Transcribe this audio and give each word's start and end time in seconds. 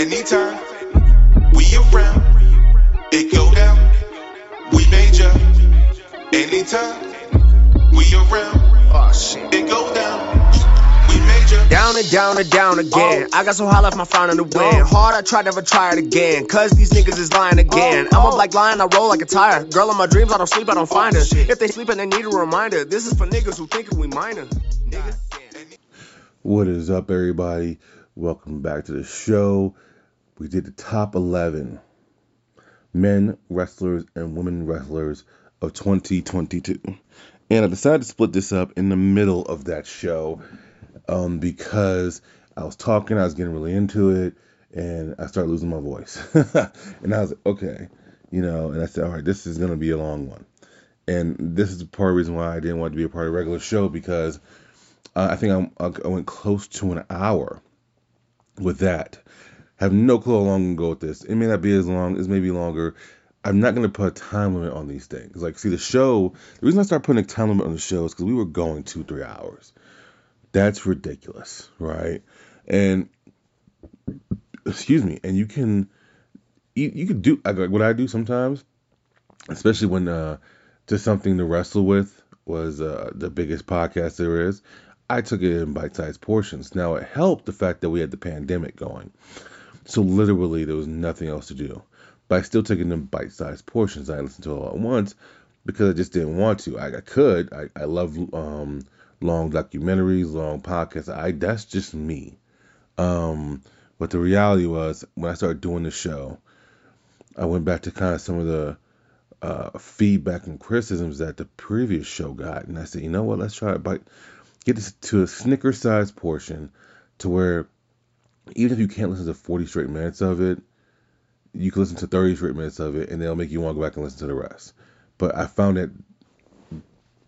Anytime 0.00 0.58
we 1.52 1.76
around, 1.76 2.24
it 3.12 3.30
go 3.34 3.52
down. 3.52 3.76
We 4.72 4.88
major. 4.88 5.30
Anytime 6.32 7.12
we 7.92 8.06
around, 8.14 8.60
Oh 8.94 9.12
it 9.52 9.68
go 9.68 9.92
down. 9.92 11.06
We 11.06 11.20
major. 11.20 11.68
Down 11.68 11.98
and 11.98 12.10
down 12.10 12.38
and 12.38 12.50
down 12.50 12.78
again. 12.78 13.28
I 13.34 13.44
got 13.44 13.56
so 13.56 13.66
high 13.66 13.80
left 13.80 13.94
my 13.98 14.06
frown 14.06 14.30
in 14.30 14.38
the 14.38 14.44
wind. 14.44 14.86
Hard, 14.88 15.16
I 15.16 15.20
tried, 15.20 15.44
never 15.44 15.60
try 15.60 15.92
it 15.92 15.98
again. 15.98 16.46
Cause 16.46 16.70
these 16.70 16.92
niggas 16.92 17.18
is 17.18 17.30
lying 17.30 17.58
again. 17.58 18.08
I'm 18.10 18.24
a 18.24 18.30
black 18.30 18.54
lion, 18.54 18.80
I 18.80 18.86
roll 18.86 19.10
like 19.10 19.20
a 19.20 19.26
tire. 19.26 19.64
Girl 19.64 19.90
in 19.90 19.98
my 19.98 20.06
dreams, 20.06 20.32
I 20.32 20.38
don't 20.38 20.46
sleep, 20.46 20.70
I 20.70 20.74
don't 20.76 20.88
find 20.88 21.14
her. 21.14 21.20
If 21.30 21.58
they 21.58 21.68
sleep 21.68 21.90
and 21.90 22.00
they 22.00 22.06
need 22.06 22.24
a 22.24 22.30
reminder, 22.30 22.86
this 22.86 23.06
is 23.06 23.18
for 23.18 23.26
niggas 23.26 23.58
who 23.58 23.66
think 23.66 23.90
we 23.90 24.06
minor. 24.06 24.46
Nigga. 24.46 25.14
What 26.40 26.68
is 26.68 26.88
up, 26.88 27.10
everybody? 27.10 27.80
Welcome 28.14 28.62
back 28.62 28.86
to 28.86 28.92
the 28.92 29.04
show. 29.04 29.74
We 30.40 30.48
did 30.48 30.64
the 30.64 30.70
top 30.70 31.16
11 31.16 31.80
men 32.94 33.36
wrestlers 33.50 34.06
and 34.14 34.34
women 34.34 34.64
wrestlers 34.64 35.22
of 35.60 35.74
2022. 35.74 36.80
And 37.50 37.64
I 37.66 37.68
decided 37.68 38.00
to 38.00 38.08
split 38.08 38.32
this 38.32 38.50
up 38.50 38.72
in 38.78 38.88
the 38.88 38.96
middle 38.96 39.44
of 39.44 39.66
that 39.66 39.86
show 39.86 40.40
um, 41.06 41.40
because 41.40 42.22
I 42.56 42.64
was 42.64 42.74
talking, 42.74 43.18
I 43.18 43.24
was 43.24 43.34
getting 43.34 43.52
really 43.52 43.74
into 43.74 44.12
it, 44.12 44.34
and 44.72 45.14
I 45.18 45.26
started 45.26 45.50
losing 45.50 45.68
my 45.68 45.78
voice. 45.78 46.16
and 46.34 47.14
I 47.14 47.20
was 47.20 47.32
like, 47.32 47.40
okay, 47.44 47.88
you 48.30 48.40
know, 48.40 48.70
and 48.70 48.82
I 48.82 48.86
said, 48.86 49.04
all 49.04 49.10
right, 49.10 49.24
this 49.24 49.46
is 49.46 49.58
going 49.58 49.72
to 49.72 49.76
be 49.76 49.90
a 49.90 49.98
long 49.98 50.26
one. 50.26 50.46
And 51.06 51.36
this 51.54 51.70
is 51.70 51.84
part 51.84 52.08
of 52.08 52.14
the 52.14 52.16
reason 52.16 52.34
why 52.34 52.56
I 52.56 52.60
didn't 52.60 52.78
want 52.78 52.94
to 52.94 52.96
be 52.96 53.04
a 53.04 53.10
part 53.10 53.26
of 53.26 53.34
a 53.34 53.36
regular 53.36 53.58
show 53.58 53.90
because 53.90 54.40
uh, 55.14 55.28
I 55.30 55.36
think 55.36 55.52
I'm, 55.52 55.72
I 55.78 56.08
went 56.08 56.26
close 56.26 56.66
to 56.68 56.92
an 56.92 57.04
hour 57.10 57.60
with 58.58 58.78
that. 58.78 59.18
Have 59.80 59.94
no 59.94 60.18
clue 60.18 60.34
how 60.34 60.40
long 60.40 60.56
I'm 60.56 60.76
gonna 60.76 60.76
go 60.76 60.88
with 60.90 61.00
this. 61.00 61.24
It 61.24 61.34
may 61.34 61.46
not 61.46 61.62
be 61.62 61.72
as 61.72 61.86
long, 61.86 62.20
it 62.20 62.28
may 62.28 62.40
be 62.40 62.50
longer. 62.50 62.94
I'm 63.42 63.60
not 63.60 63.74
gonna 63.74 63.88
put 63.88 64.08
a 64.08 64.10
time 64.10 64.54
limit 64.54 64.74
on 64.74 64.88
these 64.88 65.06
things. 65.06 65.42
Like, 65.42 65.58
see, 65.58 65.70
the 65.70 65.78
show. 65.78 66.34
The 66.60 66.66
reason 66.66 66.80
I 66.80 66.82
started 66.82 67.06
putting 67.06 67.24
a 67.24 67.26
time 67.26 67.48
limit 67.48 67.64
on 67.64 67.72
the 67.72 67.78
show 67.78 68.04
is 68.04 68.12
because 68.12 68.26
we 68.26 68.34
were 68.34 68.44
going 68.44 68.82
two, 68.84 69.04
three 69.04 69.22
hours. 69.22 69.72
That's 70.52 70.84
ridiculous, 70.84 71.66
right? 71.78 72.22
And 72.66 73.08
excuse 74.66 75.02
me. 75.02 75.18
And 75.24 75.34
you 75.34 75.46
can, 75.46 75.88
you, 76.74 77.06
could 77.06 77.22
do 77.22 77.40
like 77.42 77.70
what 77.70 77.80
I 77.80 77.94
do 77.94 78.06
sometimes, 78.06 78.62
especially 79.48 79.86
when 79.86 80.08
uh, 80.08 80.36
just 80.88 81.04
something 81.04 81.38
to 81.38 81.44
wrestle 81.46 81.86
with 81.86 82.22
was 82.44 82.82
uh, 82.82 83.12
the 83.14 83.30
biggest 83.30 83.64
podcast 83.64 84.16
there 84.16 84.42
is. 84.42 84.60
I 85.08 85.22
took 85.22 85.40
it 85.40 85.62
in 85.62 85.72
bite-sized 85.72 86.20
portions. 86.20 86.74
Now 86.74 86.96
it 86.96 87.08
helped 87.08 87.46
the 87.46 87.52
fact 87.52 87.80
that 87.80 87.90
we 87.90 88.00
had 88.00 88.10
the 88.10 88.18
pandemic 88.18 88.76
going, 88.76 89.10
so 89.84 90.02
literally 90.02 90.64
there 90.64 90.76
was 90.76 90.86
nothing 90.86 91.28
else 91.28 91.48
to 91.48 91.54
do. 91.54 91.82
But 92.28 92.38
I 92.38 92.42
still 92.42 92.62
took 92.62 92.78
it 92.78 92.82
in 92.82 93.04
bite-sized 93.06 93.66
portions. 93.66 94.08
I 94.08 94.20
listened 94.20 94.44
to 94.44 94.52
all 94.52 94.68
at 94.68 94.78
once 94.78 95.14
because 95.66 95.90
I 95.90 95.92
just 95.94 96.12
didn't 96.12 96.36
want 96.36 96.60
to. 96.60 96.78
I, 96.78 96.96
I 96.96 97.00
could. 97.00 97.52
I, 97.52 97.68
I 97.74 97.84
love 97.84 98.16
um, 98.32 98.82
long 99.20 99.50
documentaries, 99.50 100.32
long 100.32 100.60
podcasts. 100.60 101.14
I 101.14 101.32
that's 101.32 101.64
just 101.64 101.94
me. 101.94 102.38
Um, 102.98 103.62
but 103.98 104.10
the 104.10 104.18
reality 104.18 104.66
was 104.66 105.04
when 105.14 105.30
I 105.30 105.34
started 105.34 105.60
doing 105.60 105.82
the 105.82 105.90
show, 105.90 106.38
I 107.36 107.46
went 107.46 107.64
back 107.64 107.82
to 107.82 107.90
kind 107.90 108.14
of 108.14 108.20
some 108.20 108.38
of 108.38 108.46
the 108.46 108.76
uh, 109.42 109.78
feedback 109.78 110.46
and 110.46 110.60
criticisms 110.60 111.18
that 111.18 111.36
the 111.36 111.44
previous 111.44 112.06
show 112.06 112.32
got, 112.32 112.66
and 112.66 112.78
I 112.78 112.84
said, 112.84 113.02
you 113.02 113.10
know 113.10 113.24
what? 113.24 113.38
Let's 113.38 113.54
try 113.54 113.74
it. 113.74 113.82
But 113.82 114.02
get 114.64 114.76
this 114.76 114.92
to 114.92 115.22
a 115.22 115.26
snicker 115.26 115.72
sized 115.72 116.16
portion 116.16 116.72
to 117.18 117.28
where 117.28 117.68
even 118.56 118.72
if 118.72 118.78
you 118.78 118.88
can't 118.88 119.10
listen 119.10 119.26
to 119.26 119.34
40 119.34 119.66
straight 119.66 119.88
minutes 119.88 120.20
of 120.20 120.40
it, 120.40 120.60
you 121.52 121.70
can 121.70 121.82
listen 121.82 121.96
to 121.98 122.06
30 122.06 122.36
straight 122.36 122.54
minutes 122.54 122.78
of 122.78 122.96
it, 122.96 123.10
and 123.10 123.20
they'll 123.20 123.34
make 123.34 123.50
you 123.50 123.60
want 123.60 123.74
to 123.74 123.80
go 123.80 123.86
back 123.86 123.96
and 123.96 124.04
listen 124.04 124.20
to 124.20 124.26
the 124.26 124.34
rest. 124.34 124.72
But 125.18 125.34
I 125.36 125.46
found 125.46 125.76
that 125.76 125.90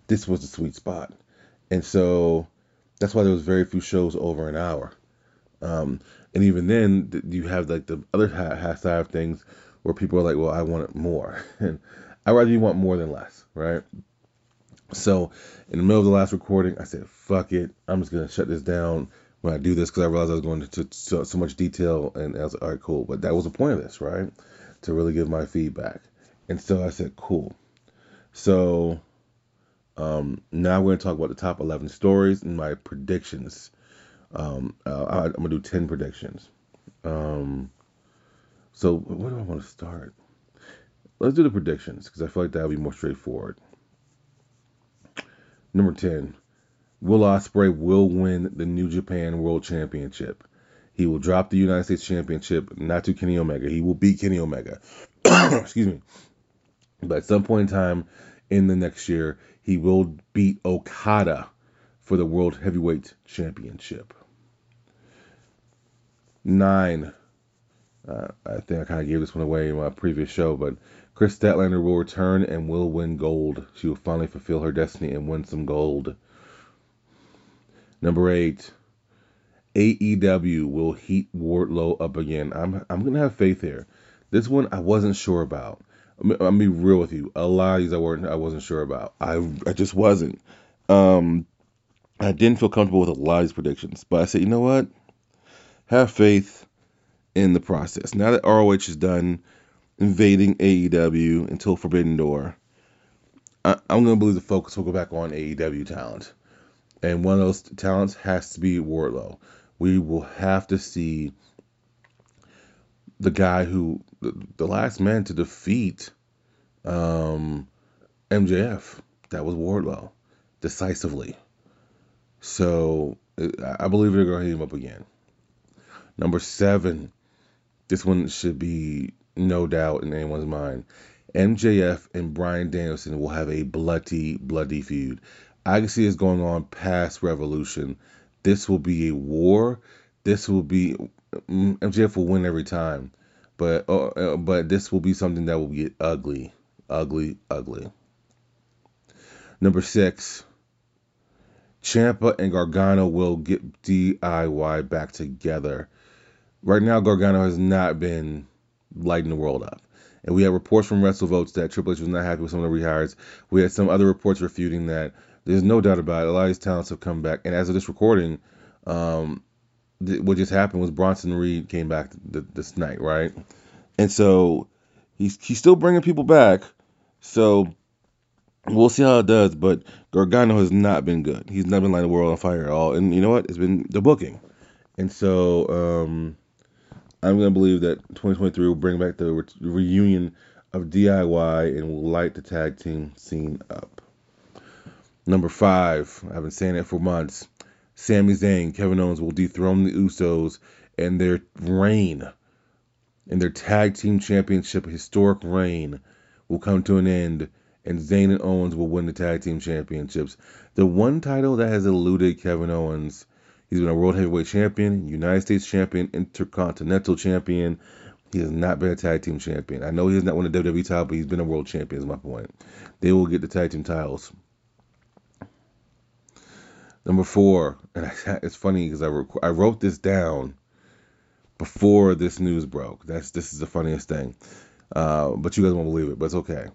this 0.07 0.29
was 0.29 0.41
the 0.41 0.47
sweet 0.47 0.75
spot, 0.75 1.13
and 1.71 1.85
so 1.85 2.47
that's 3.01 3.15
why 3.15 3.23
there 3.23 3.33
was 3.33 3.43
very 3.43 3.65
few 3.65 3.81
shows 3.81 4.17
over 4.17 4.49
an 4.49 4.57
hour. 4.57 4.93
Um, 5.61 6.01
and 6.35 6.45
even 6.45 6.67
then, 6.67 7.23
you 7.29 7.49
have 7.49 7.69
like 7.69 7.87
the 7.87 8.03
other 8.15 8.29
half, 8.29 8.81
side 8.81 9.01
of 9.01 9.09
things 9.09 9.45
where 9.83 9.95
people 9.95 10.19
are 10.19 10.23
like, 10.23 10.37
"Well, 10.37 10.51
I 10.51 10.63
want 10.63 10.85
it 10.85 10.95
more," 10.95 11.43
and 11.59 11.79
I'd 12.27 12.33
rather 12.33 12.51
you 12.51 12.61
want 12.61 12.79
more 12.79 12.97
than 12.97 13.11
less, 13.11 13.45
right? 13.55 13.83
So, 14.93 15.31
in 15.69 15.79
the 15.79 15.85
middle 15.85 16.01
of 16.01 16.05
the 16.05 16.13
last 16.13 16.33
recording, 16.33 16.79
I 16.79 16.85
said, 16.85 17.09
"Fuck 17.09 17.53
it, 17.53 17.71
I'm 17.89 18.01
just 18.01 18.13
gonna 18.13 18.29
shut 18.29 18.49
this 18.49 18.63
down 18.63 19.09
when 19.43 19.55
I 19.55 19.59
do 19.59 19.75
this," 19.75 19.91
because 19.91 20.05
I 20.05 20.07
realized 20.07 20.31
I 20.31 20.35
was 20.35 20.41
going 20.41 20.63
into 20.63 20.89
so, 20.91 21.25
so 21.25 21.39
much 21.39 21.57
detail, 21.57 22.13
and 22.15 22.37
I 22.37 22.45
was 22.45 22.55
like, 22.55 22.63
"All 22.63 22.71
right, 22.71 22.81
cool." 22.81 23.05
But 23.05 23.21
that 23.23 23.35
was 23.35 23.45
the 23.45 23.51
point 23.51 23.75
of 23.75 23.83
this, 23.83 24.01
right? 24.01 24.33
To 24.83 24.95
really 24.95 25.13
give 25.13 25.29
my 25.29 25.47
feedback, 25.47 26.01
and 26.49 26.61
so 26.61 26.83
I 26.83 26.91
said, 26.91 27.15
"Cool." 27.17 27.53
So, 28.33 29.01
um, 29.97 30.41
now 30.51 30.81
we're 30.81 30.93
gonna 30.93 31.03
talk 31.03 31.19
about 31.19 31.29
the 31.29 31.35
top 31.35 31.61
11 31.61 31.89
stories 31.91 32.43
and 32.43 32.57
my 32.57 32.75
predictions. 32.75 33.71
Um, 34.35 34.75
uh, 34.87 35.05
I, 35.05 35.25
I'm 35.27 35.33
gonna 35.33 35.51
do 35.51 35.61
10 35.61 35.87
predictions. 35.87 36.49
Um, 37.05 37.71
so 38.73 38.97
where 38.97 39.31
do 39.31 39.39
I 39.39 39.43
want 39.43 39.61
to 39.61 39.67
start? 39.67 40.15
Let's 41.19 41.35
do 41.35 41.43
the 41.43 41.51
predictions 41.51 42.07
because 42.07 42.23
I 42.23 42.27
feel 42.27 42.45
like 42.45 42.53
that 42.53 42.67
would 42.67 42.77
be 42.77 42.83
more 42.83 42.93
straightforward. 42.93 43.59
Number 45.75 45.93
10, 45.93 46.35
Will 47.03 47.25
Ospreay 47.25 47.77
will 47.77 48.09
win 48.09 48.53
the 48.55 48.65
New 48.65 48.89
Japan 48.89 49.39
World 49.39 49.65
Championship. 49.65 50.45
He 50.95 51.05
will 51.05 51.19
drop 51.19 51.51
the 51.51 51.59
United 51.59 51.83
States 51.83 52.07
Championship, 52.07 52.79
not 52.79 53.03
to 53.05 53.13
Kenny 53.13 53.39
Omega. 53.39 53.69
He 53.69 53.81
will 53.81 53.97
beat 53.97 54.21
Kenny 54.21 54.39
Omega. 54.39 54.79
Excuse 55.25 55.89
me. 55.89 56.01
But 57.03 57.19
at 57.19 57.25
some 57.25 57.43
point 57.43 57.63
in 57.63 57.77
time 57.77 58.05
in 58.51 58.69
the 58.69 58.77
next 58.77 59.09
year, 59.09 59.41
he 59.63 59.79
will 59.79 60.17
beat 60.33 60.61
Okada 60.65 61.49
for 62.03 62.17
the 62.17 62.25
World 62.25 62.57
Heavyweight 62.63 63.13
Championship. 63.25 64.15
Nine. 66.45 67.13
Uh, 68.07 68.29
I 68.47 68.61
think 68.61 68.81
I 68.81 68.85
kind 68.85 69.01
of 69.01 69.09
gave 69.09 69.19
this 69.19 69.35
one 69.35 69.43
away 69.43 69.71
in 69.71 69.77
my 69.77 69.91
previous 69.91 70.31
show, 70.31 70.57
but 70.57 70.77
Kris 71.17 71.37
Statlander 71.37 71.83
will 71.83 71.97
return 71.97 72.45
and 72.45 72.69
will 72.69 72.89
win 72.89 73.17
gold. 73.17 73.67
She 73.75 73.89
will 73.89 73.97
finally 73.97 74.29
fulfill 74.29 74.61
her 74.61 74.71
destiny 74.71 75.11
and 75.11 75.27
win 75.27 75.43
some 75.43 75.67
gold. 75.67 76.15
Number 78.03 78.29
eight. 78.31 78.71
AEW 79.75 80.71
will 80.71 80.93
heat 80.93 81.29
Wardlow 81.35 81.99
up 82.01 82.17
again. 82.17 82.53
I'm 82.55 82.85
I'm 82.91 83.05
gonna 83.05 83.21
have 83.21 83.37
faith 83.37 83.63
here. 83.63 83.87
This 84.31 84.49
one 84.49 84.69
I 84.71 84.81
wasn't 84.81 85.17
sure 85.17 85.41
about. 85.41 85.81
I'm, 86.21 86.33
I'm 86.33 86.39
gonna 86.39 86.59
be 86.59 86.69
real 86.69 86.99
with 86.99 87.13
you. 87.13 87.33
A 87.35 87.47
lot 87.47 87.77
of 87.77 87.83
these 87.83 87.93
I 87.93 87.97
weren't 87.97 88.27
I 88.27 88.35
wasn't 88.35 88.63
sure 88.63 88.83
about. 88.83 89.15
I 89.21 89.37
I 89.67 89.73
just 89.73 89.95
wasn't. 89.95 90.41
Um, 90.91 91.47
I 92.21 92.33
didn't 92.33 92.59
feel 92.61 92.69
comfortable 92.69 93.01
with 93.01 93.09
a 93.09 93.13
lot 93.21 93.39
of 93.39 93.45
these 93.45 93.53
predictions, 93.53 94.05
but 94.05 94.21
I 94.21 94.25
said, 94.27 94.43
you 94.43 94.47
know 94.47 94.61
what? 94.61 94.89
Have 95.87 96.11
faith 96.11 96.67
in 97.35 97.53
the 97.53 97.61
process. 97.61 98.15
Now 98.15 98.33
that 98.33 98.45
ROH 98.45 98.73
is 98.73 98.97
done 98.97 99.43
invading 99.99 100.57
AEW 100.57 101.51
until 101.51 101.77
Forbidden 101.77 102.17
Door, 102.17 102.57
I, 103.65 103.77
I'm 103.89 104.05
gonna 104.05 104.17
believe 104.17 104.35
the 104.35 104.41
focus 104.43 104.77
will 104.77 104.85
go 104.85 104.93
back 104.93 105.13
on 105.13 105.31
AEW 105.31 105.87
talent, 105.87 106.33
and 107.03 107.25
one 107.25 107.35
of 107.35 107.41
those 107.41 107.63
talents 107.63 108.15
has 108.15 108.55
to 108.55 108.61
be 108.61 108.79
Wardlow. 108.79 109.39
We 109.79 109.99
will 109.99 110.23
have 110.23 110.69
to 110.69 110.79
see 110.79 111.33
the 113.19 113.31
guy 113.31 113.65
who 113.65 114.01
the, 114.21 114.33
the 114.57 114.67
last 114.67 115.01
man 115.01 115.25
to 115.25 115.35
defeat 115.35 116.11
um, 116.85 117.69
MJF. 118.31 119.01
That 119.31 119.45
was 119.45 119.55
Wardlow, 119.55 120.11
decisively. 120.61 121.37
So 122.41 123.17
I 123.79 123.89
believe 123.89 124.13
they're 124.13 124.25
gonna 124.25 124.45
hit 124.45 124.53
him 124.53 124.63
up 124.63 124.73
again. 124.73 125.05
Number 126.19 126.39
seven, 126.39 127.13
this 127.89 128.05
one 128.05 128.29
should 128.29 128.59
be 128.59 129.15
no 129.37 129.67
doubt 129.67 130.03
in 130.03 130.13
anyone's 130.13 130.47
mind. 130.47 130.85
MJF 131.35 132.07
and 132.15 132.35
Bryan 132.35 132.71
Danielson 132.71 133.19
will 133.19 133.31
have 133.31 133.49
a 133.49 133.63
bloody, 133.63 134.37
bloody 134.37 134.83
feud. 134.83 135.21
I 135.65 135.81
can 135.81 135.89
see 135.89 136.11
going 136.15 136.43
on 136.43 136.65
past 136.65 137.23
Revolution. 137.23 137.97
This 138.43 138.69
will 138.69 138.79
be 138.79 139.09
a 139.09 139.15
war. 139.15 139.81
This 140.25 140.49
will 140.49 140.63
be 140.63 140.95
mm, 141.49 141.79
MJF 141.79 142.17
will 142.17 142.27
win 142.27 142.45
every 142.45 142.65
time, 142.65 143.13
but 143.57 143.89
uh, 143.89 144.07
uh, 144.09 144.37
but 144.37 144.69
this 144.69 144.91
will 144.91 145.01
be 145.01 145.15
something 145.15 145.47
that 145.47 145.59
will 145.59 145.69
get 145.69 145.95
ugly, 146.01 146.53
ugly, 146.91 147.37
ugly. 147.51 147.91
Number 149.61 149.83
six, 149.83 150.45
Ciampa 151.83 152.39
and 152.39 152.51
Gargano 152.51 153.07
will 153.07 153.37
get 153.37 153.83
DIY 153.83 154.89
back 154.89 155.13
together. 155.13 155.89
Right 156.65 156.83
now, 156.83 157.01
Gargano 157.01 157.45
has 157.45 157.59
not 157.59 158.01
been 158.01 158.47
lighting 158.95 159.31
the 159.31 159.37
world 159.37 159.63
up. 159.63 159.81
And 160.25 160.37
we 160.37 160.45
have 160.45 160.53
reports 160.53 160.87
from 160.87 161.03
WrestleVotes 161.03 161.55
that 161.55 161.73
Triple 161.73 161.93
H 161.93 161.99
was 161.99 162.09
not 162.09 162.25
happy 162.25 162.43
with 162.43 162.53
some 162.53 162.63
of 162.63 162.71
the 162.71 162.77
rehires. 162.77 163.17
We 163.51 163.63
had 163.63 163.73
some 163.73 163.89
other 163.89 164.07
reports 164.07 164.41
refuting 164.41 164.87
that. 164.87 165.13
There's 165.45 165.63
no 165.63 165.81
doubt 165.81 165.99
about 165.99 166.25
it. 166.25 166.29
A 166.29 166.33
lot 166.33 166.43
of 166.43 166.49
these 166.49 166.59
talents 166.59 166.91
have 166.91 167.01
come 167.01 167.23
back. 167.23 167.41
And 167.45 167.55
as 167.55 167.69
of 167.69 167.75
this 167.75 167.89
recording, 167.89 168.39
um, 168.87 169.43
th- 170.05 170.21
what 170.21 170.37
just 170.37 170.53
happened 170.53 170.81
was 170.81 170.91
Bronson 170.91 171.35
Reed 171.35 171.69
came 171.69 171.89
back 171.89 172.13
th- 172.33 172.45
this 172.55 172.77
night, 172.77 173.01
right? 173.01 173.33
And 173.99 174.11
so 174.11 174.69
he's 175.17 175.39
he's 175.45 175.59
still 175.59 175.77
bringing 175.77 176.03
people 176.03 176.25
back. 176.25 176.63
So 177.21 177.75
we'll 178.67 178.89
see 178.89 179.03
how 179.03 179.19
it 179.21 179.27
does. 179.27 179.55
But 179.55 179.83
Gargano 180.13 180.59
has 180.59 180.71
not 180.71 181.05
been 181.05 181.23
good. 181.23 181.49
He's 181.51 181.67
not 181.67 181.83
been 181.83 181.93
lighting 181.93 182.09
the 182.09 182.15
world 182.15 182.31
on 182.31 182.37
fire 182.37 182.65
at 182.65 182.71
all. 182.71 182.95
And 182.95 183.15
you 183.15 183.21
know 183.21 183.31
what? 183.31 183.47
It's 183.47 183.59
been 183.59 183.87
the 183.89 184.03
booking. 184.03 184.41
And 184.99 185.11
so 185.11 185.69
um, 185.69 186.37
I'm 187.23 187.39
gonna 187.39 187.51
believe 187.51 187.81
that 187.81 187.99
2023 188.11 188.69
will 188.69 188.75
bring 188.75 188.99
back 188.99 189.17
the 189.17 189.33
re- 189.33 189.45
reunion 189.61 190.37
of 190.73 190.85
DIY 190.85 191.77
and 191.77 191.89
will 191.89 192.09
light 192.09 192.35
the 192.35 192.43
tag 192.43 192.79
team 192.79 193.13
scene 193.17 193.61
up. 193.71 194.02
Number 195.25 195.49
five, 195.49 196.25
I've 196.35 196.43
been 196.43 196.51
saying 196.51 196.75
it 196.75 196.87
for 196.87 196.99
months. 196.99 197.47
Sami 197.95 198.33
Zayn, 198.33 198.75
Kevin 198.75 198.99
Owens 198.99 199.21
will 199.21 199.31
dethrone 199.31 199.85
the 199.85 199.93
Usos, 199.93 200.59
and 200.99 201.21
their 201.21 201.43
reign, 201.61 202.29
and 203.31 203.41
their 203.41 203.51
tag 203.51 203.95
team 203.95 204.19
championship 204.19 204.85
historic 204.85 205.39
reign, 205.45 206.01
will 206.49 206.59
come 206.59 206.83
to 206.83 206.99
an 206.99 207.07
end, 207.07 207.49
and 207.85 208.01
Zayn 208.01 208.33
and 208.33 208.43
Owens 208.43 208.75
will 208.75 208.89
win 208.89 209.07
the 209.07 209.13
tag 209.13 209.43
team 209.43 209.61
championships. 209.61 210.37
The 210.75 210.87
one 210.87 211.21
title 211.21 211.55
that 211.57 211.69
has 211.69 211.87
eluded 211.87 212.43
Kevin 212.43 212.71
Owens, 212.71 213.25
he's 213.71 213.79
been 213.79 213.89
a 213.89 213.95
world 213.95 214.17
heavyweight 214.17 214.49
champion, 214.49 215.07
United 215.07 215.43
States 215.43 215.65
champion, 215.65 216.11
intercontinental 216.13 217.15
champion. 217.15 217.79
He 218.33 218.41
has 218.41 218.51
not 218.51 218.81
been 218.81 218.91
a 218.91 218.97
tag 218.97 219.23
team 219.23 219.39
champion. 219.39 219.85
I 219.85 219.93
know 219.93 220.09
he 220.09 220.17
has 220.17 220.25
not 220.25 220.35
won 220.35 220.47
a 220.47 220.51
WWE 220.51 220.85
title, 220.85 221.05
but 221.05 221.15
he's 221.15 221.27
been 221.27 221.39
a 221.39 221.45
world 221.45 221.69
champion. 221.69 222.03
Is 222.03 222.07
my 222.07 222.17
point. 222.17 222.51
They 222.99 223.13
will 223.13 223.27
get 223.27 223.41
the 223.41 223.47
tag 223.47 223.71
team 223.71 223.85
titles. 223.85 224.33
Number 227.05 227.25
four, 227.25 227.79
and 227.95 228.07
I, 228.07 228.13
it's 228.43 228.57
funny 228.57 228.87
because 228.87 229.03
I 229.03 229.09
rec- 229.09 229.43
I 229.43 229.49
wrote 229.49 229.81
this 229.81 229.99
down 229.99 230.55
before 231.59 232.15
this 232.15 232.39
news 232.39 232.67
broke. 232.67 233.07
That's 233.07 233.31
this 233.33 233.53
is 233.53 233.59
the 233.59 233.67
funniest 233.67 234.09
thing, 234.09 234.37
uh, 234.95 235.31
but 235.31 235.57
you 235.57 235.65
guys 235.65 235.73
won't 235.73 235.89
believe 235.89 236.11
it, 236.11 236.19
but 236.19 236.27
it's 236.27 236.35
okay. 236.35 236.67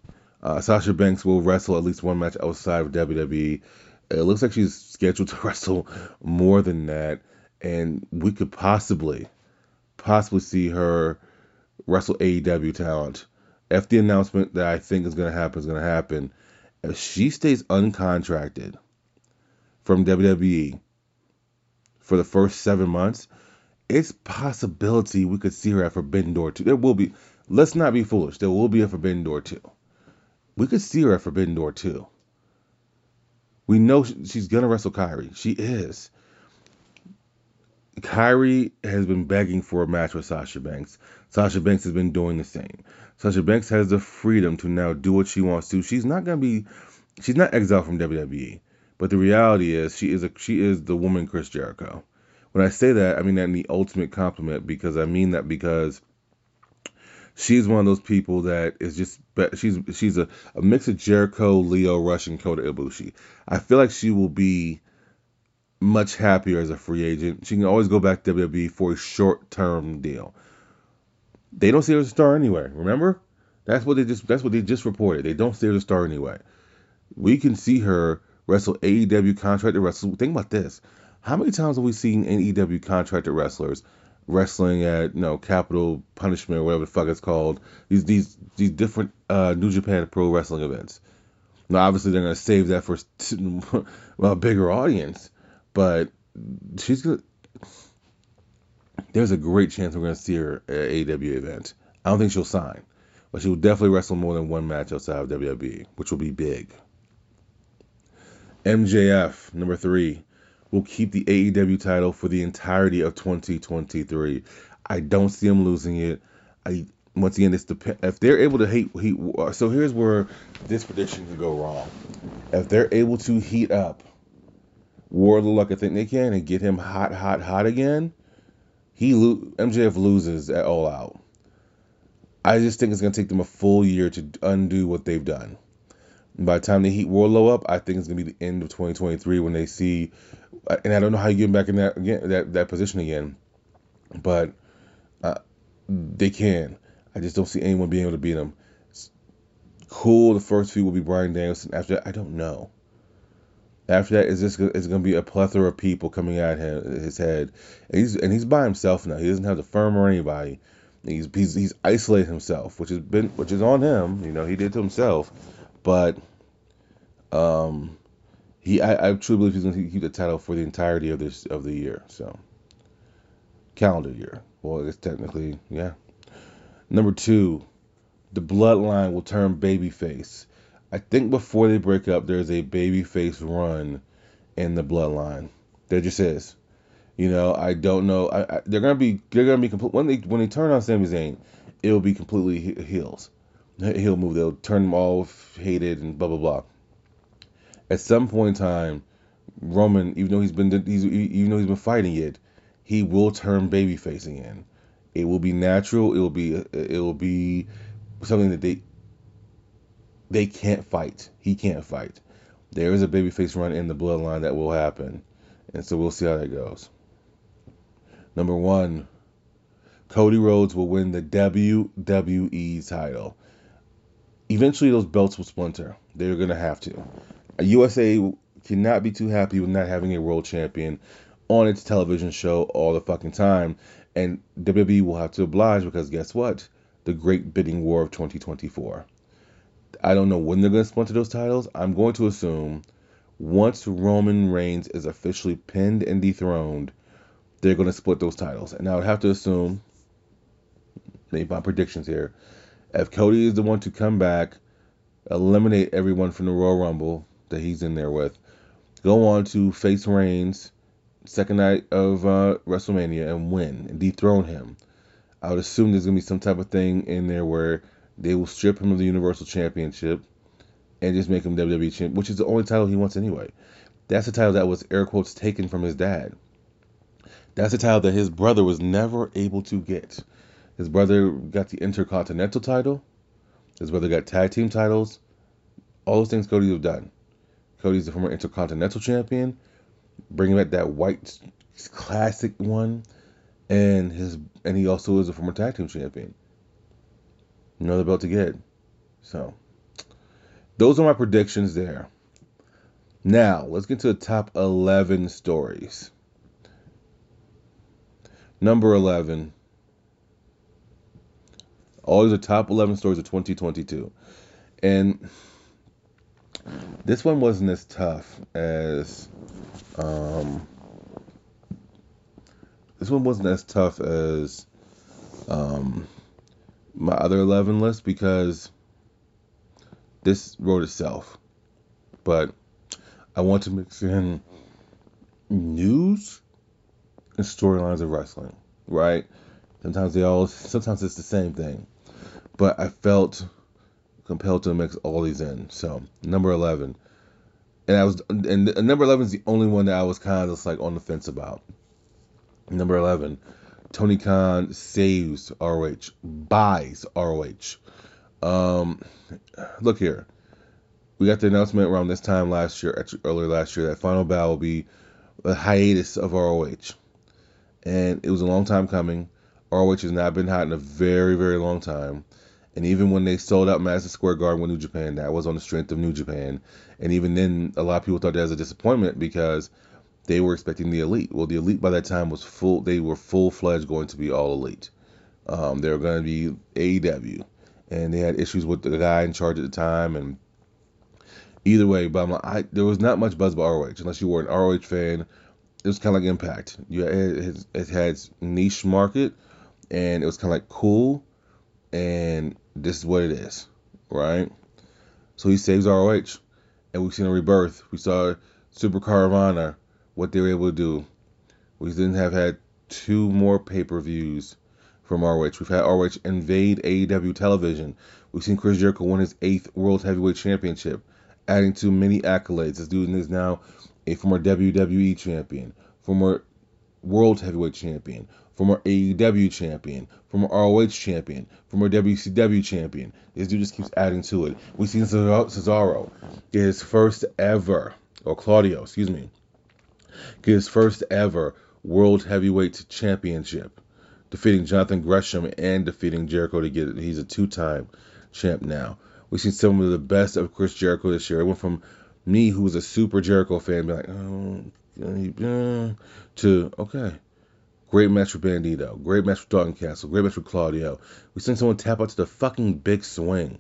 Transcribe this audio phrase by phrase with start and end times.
[0.41, 3.61] Uh, Sasha Banks will wrestle at least one match outside of WWE.
[4.09, 5.87] It looks like she's scheduled to wrestle
[6.21, 7.21] more than that,
[7.61, 9.27] and we could possibly,
[9.95, 11.19] possibly see her
[11.85, 13.25] wrestle AEW talent.
[13.69, 16.31] If the announcement that I think is going to happen is going to happen,
[16.83, 18.75] if she stays uncontracted
[19.87, 20.81] from WWE
[21.99, 23.29] for the first seven months,
[23.87, 26.65] it's possibility we could see her at Forbidden Door 2.
[26.65, 27.13] There will be,
[27.47, 29.61] let's not be foolish, there will be a Forbidden Door 2.
[30.57, 32.05] We could see her at Forbidden Door 2.
[33.65, 35.31] We know she's going to wrestle Kyrie.
[35.35, 36.09] She is.
[38.01, 40.97] Kyrie has been begging for a match with Sasha Banks.
[41.29, 42.83] Sasha Banks has been doing the same.
[43.19, 45.81] Sasha Banks has the freedom to now do what she wants to.
[45.81, 46.65] She's not going to be,
[47.21, 48.59] she's not exiled from WWE.
[48.97, 52.03] But the reality is, she is a she is the woman Chris Jericho.
[52.51, 55.47] When I say that, I mean that in the ultimate compliment because I mean that
[55.47, 56.01] because
[57.35, 59.19] she's one of those people that is just
[59.55, 63.13] she's she's a, a mix of Jericho, Lio Rush, and Kota Ibushi.
[63.47, 64.81] I feel like she will be
[65.79, 67.45] much happier as a free agent.
[67.45, 70.33] She can always go back to WWE for a short term deal.
[71.53, 72.69] They don't see her as a star anyway.
[72.73, 73.21] Remember,
[73.65, 75.23] that's what they just that's what they just reported.
[75.23, 76.39] They don't see her as a star anyway.
[77.15, 80.15] We can see her wrestle AEW contracted wrestlers.
[80.15, 80.81] Think about this.
[81.21, 83.83] How many times have we seen AEW contracted wrestlers
[84.27, 87.59] wrestling at you know Capital Punishment or whatever the fuck it's called?
[87.89, 91.01] These these these different uh, New Japan Pro Wrestling events.
[91.69, 92.97] Now obviously they're gonna save that for
[94.19, 95.29] a bigger audience,
[95.73, 96.09] but
[96.79, 97.19] she's gonna.
[99.13, 101.73] There's a great chance we're gonna see her at AEW event.
[102.05, 102.83] I don't think she'll sign,
[103.31, 106.31] but she will definitely wrestle more than one match outside of WWE, which will be
[106.31, 106.73] big.
[108.67, 110.25] MJF, number three,
[110.71, 114.43] will keep the AEW title for the entirety of 2023.
[114.85, 116.21] I don't see him losing it.
[116.65, 116.85] I
[117.15, 119.15] once again, this depend if they're able to heat heat.
[119.37, 120.27] Uh, so here's where
[120.65, 121.95] this prediction could go wrong.
[122.51, 124.03] If they're able to heat up
[125.13, 128.13] Wardlow like I think they can and get him hot, hot, hot again,
[128.93, 131.17] he lo- MJF loses at All Out.
[132.43, 135.57] I just think it's gonna take them a full year to undo what they've done.
[136.39, 138.69] By the time they heat Wardlow up, I think it's gonna be the end of
[138.69, 140.11] 2023 when they see,
[140.83, 142.99] and I don't know how you get him back in that again that that position
[142.99, 143.35] again,
[144.13, 144.53] but
[145.23, 145.35] uh,
[145.89, 146.77] they can.
[147.15, 148.53] I just don't see anyone being able to beat him.
[148.91, 149.09] It's
[149.89, 150.35] cool.
[150.35, 151.73] The first few will be Bryan Danielson.
[151.73, 152.69] After that, I don't know.
[153.89, 156.83] After that, is this is going to be a plethora of people coming at him
[156.83, 157.53] his head,
[157.89, 159.17] and he's and he's by himself now.
[159.17, 160.59] He doesn't have the firm or anybody.
[161.05, 164.25] He's he's he's isolated himself, which has been which is on him.
[164.25, 165.31] You know, he did to himself.
[165.87, 166.17] But
[167.31, 167.97] um,
[168.59, 171.19] he I, I truly believe he's going to keep the title for the entirety of
[171.19, 172.03] this of the year.
[172.09, 172.37] So
[173.75, 174.41] calendar year.
[174.61, 175.93] Well, it's technically yeah.
[176.89, 177.63] Number two,
[178.33, 180.45] the bloodline will turn babyface.
[180.91, 184.01] I think before they break up, there's a babyface run
[184.57, 185.47] in the bloodline.
[185.87, 186.57] There just is.
[187.15, 188.27] You know, I don't know.
[188.27, 190.81] I, I, they're gonna be they're gonna be complete when they when they turn on
[190.81, 191.37] Sami Zayn,
[191.81, 193.29] it'll be completely he- heels.
[193.79, 194.33] Heel move.
[194.33, 195.27] They'll turn them all
[195.59, 196.63] hated and blah blah blah.
[197.89, 199.03] At some point in time,
[199.61, 202.39] Roman, even though he's been he's even though he's been fighting it,
[202.83, 204.65] he will turn babyface again.
[205.13, 206.13] It will be natural.
[206.13, 207.67] It will be it will be
[208.23, 208.81] something that they
[210.29, 211.29] they can't fight.
[211.39, 212.19] He can't fight.
[212.71, 215.23] There is a babyface run in the bloodline that will happen,
[215.73, 216.89] and so we'll see how that goes.
[218.35, 219.07] Number one,
[220.09, 223.35] Cody Rhodes will win the WWE title.
[224.49, 225.95] Eventually, those belts will splinter.
[226.15, 227.03] They're gonna have to.
[227.59, 228.33] USA
[228.65, 230.99] cannot be too happy with not having a world champion.
[231.49, 233.77] on its television show all the fucking time.
[234.15, 236.67] And WWE will have to oblige because guess what?
[237.05, 239.05] The great bidding war of 2024.
[240.03, 241.67] I don't know when they're going to splinter those titles.
[241.73, 242.81] I'm going to assume
[243.39, 246.91] once Roman Reigns is officially pinned and dethroned,
[247.61, 248.73] they're going to split those titles.
[248.73, 249.81] And I would have to assume,
[251.31, 252.33] make my predictions here,
[252.97, 254.57] if Cody is the one to come back,
[255.29, 258.35] eliminate everyone from the Royal Rumble that he's in there with,
[259.03, 260.71] go on to face Reigns
[261.25, 264.77] second night of uh, WrestleMania and win and dethrone him.
[265.43, 267.83] I would assume there's gonna be some type of thing in there where
[268.17, 270.23] they will strip him of the Universal Championship
[270.99, 273.51] and just make him WWE champ, which is the only title he wants anyway.
[274.07, 276.33] That's the title that was air quotes taken from his dad.
[277.53, 280.19] That's the title that his brother was never able to get.
[280.77, 283.03] His brother got the Intercontinental title.
[283.79, 285.19] His brother got tag team titles.
[286.05, 287.11] All those things Cody have done.
[287.81, 289.57] Cody's the former Intercontinental champion.
[290.29, 291.39] Bringing back that white
[291.91, 293.03] classic one,
[293.69, 296.33] and his and he also is a former tag team champion.
[297.79, 298.55] Another belt to get.
[299.21, 299.53] So
[300.77, 302.07] those are my predictions there.
[303.23, 306.11] Now, let's get to the top 11 stories.
[308.61, 309.53] Number 11,
[312.07, 314.11] all these the top 11 stories of 2022.
[314.81, 315.29] And
[317.03, 319.27] this one wasn't as tough as.
[319.97, 320.65] Um,
[322.97, 324.65] this one wasn't as tough as
[325.49, 326.07] um,
[326.95, 328.71] my other 11 list because
[330.23, 331.37] this wrote itself.
[332.23, 332.53] But
[333.35, 334.41] I want to mix in
[335.49, 336.41] news
[337.35, 338.55] and storylines of wrestling,
[338.87, 339.25] right?
[339.81, 341.85] Sometimes they all, sometimes it's the same thing.
[342.57, 343.45] But I felt
[344.25, 345.69] compelled to mix all these in.
[345.69, 346.95] So, number 11
[347.87, 350.49] and I was and number eleven is the only one that I was kind of
[350.49, 351.61] just like on the fence about.
[352.69, 353.37] Number eleven,
[353.93, 357.77] Tony Khan saves ROH, buys ROH.
[358.43, 359.01] Um,
[359.79, 360.27] look here,
[361.17, 364.25] we got the announcement around this time last year, actually earlier last year, that Final
[364.25, 364.85] Battle will be
[365.45, 366.93] a hiatus of ROH,
[367.83, 369.29] and it was a long time coming.
[369.71, 372.25] ROH has not been hot in a very very long time.
[372.77, 375.55] And even when they sold out Madison Square Garden with New Japan, that was on
[375.55, 376.61] the strength of New Japan.
[376.99, 379.71] And even then, a lot of people thought that was a disappointment because
[380.27, 381.33] they were expecting the elite.
[381.33, 382.81] Well, the elite by that time was full.
[382.81, 384.91] They were full fledged going to be all elite.
[385.49, 387.43] Um, they were going to be AEW,
[387.89, 390.15] and they had issues with the guy in charge at the time.
[390.15, 390.37] And
[391.65, 394.41] either way, but like, I, there was not much buzz about ROH unless you were
[394.41, 395.25] an ROH fan.
[395.83, 396.77] It was kind of like Impact.
[396.89, 399.33] You it, it had niche market,
[399.89, 401.25] and it was kind of like cool,
[401.91, 403.67] and this is what it is,
[404.09, 404.51] right?
[405.35, 406.39] So he saves ROH,
[406.93, 407.83] and we've seen a rebirth.
[407.91, 408.35] We saw
[408.71, 409.75] Super Caravana,
[410.15, 411.05] what they were able to do.
[411.79, 412.57] We then have had
[412.89, 414.55] two more pay per views
[415.03, 415.51] from ROH.
[415.59, 417.95] We've had ROH invade AEW television.
[418.31, 421.03] We've seen Chris Jericho win his eighth World Heavyweight Championship,
[421.47, 422.77] adding to many accolades.
[422.77, 423.61] This dude is now
[424.05, 426.43] a former WWE champion, former
[427.03, 428.27] World Heavyweight Champion,
[428.57, 433.13] former AEW champion, former ROH champion, former WCW champion.
[433.35, 434.57] This dude just keeps adding to it.
[434.75, 436.11] We've seen Cesaro
[436.51, 437.93] get his first ever,
[438.25, 439.29] or Claudio, excuse me,
[440.41, 443.79] get his first ever World Heavyweight Championship,
[444.31, 446.97] defeating Jonathan Gresham and defeating Jericho to get it.
[446.97, 447.87] He's a two-time
[448.31, 448.97] champ now.
[449.29, 451.41] We've seen some of the best of Chris Jericho this year.
[451.41, 451.83] It went from
[452.25, 454.63] me, who was a super Jericho fan, be like, oh,
[454.99, 455.93] uh,
[456.37, 457.13] to okay,
[457.89, 459.01] Great match with Bandito.
[459.01, 460.09] Great match with Dalton Castle.
[460.09, 460.99] Great match with Claudio.
[461.33, 463.59] We seen someone tap out to the fucking big swing.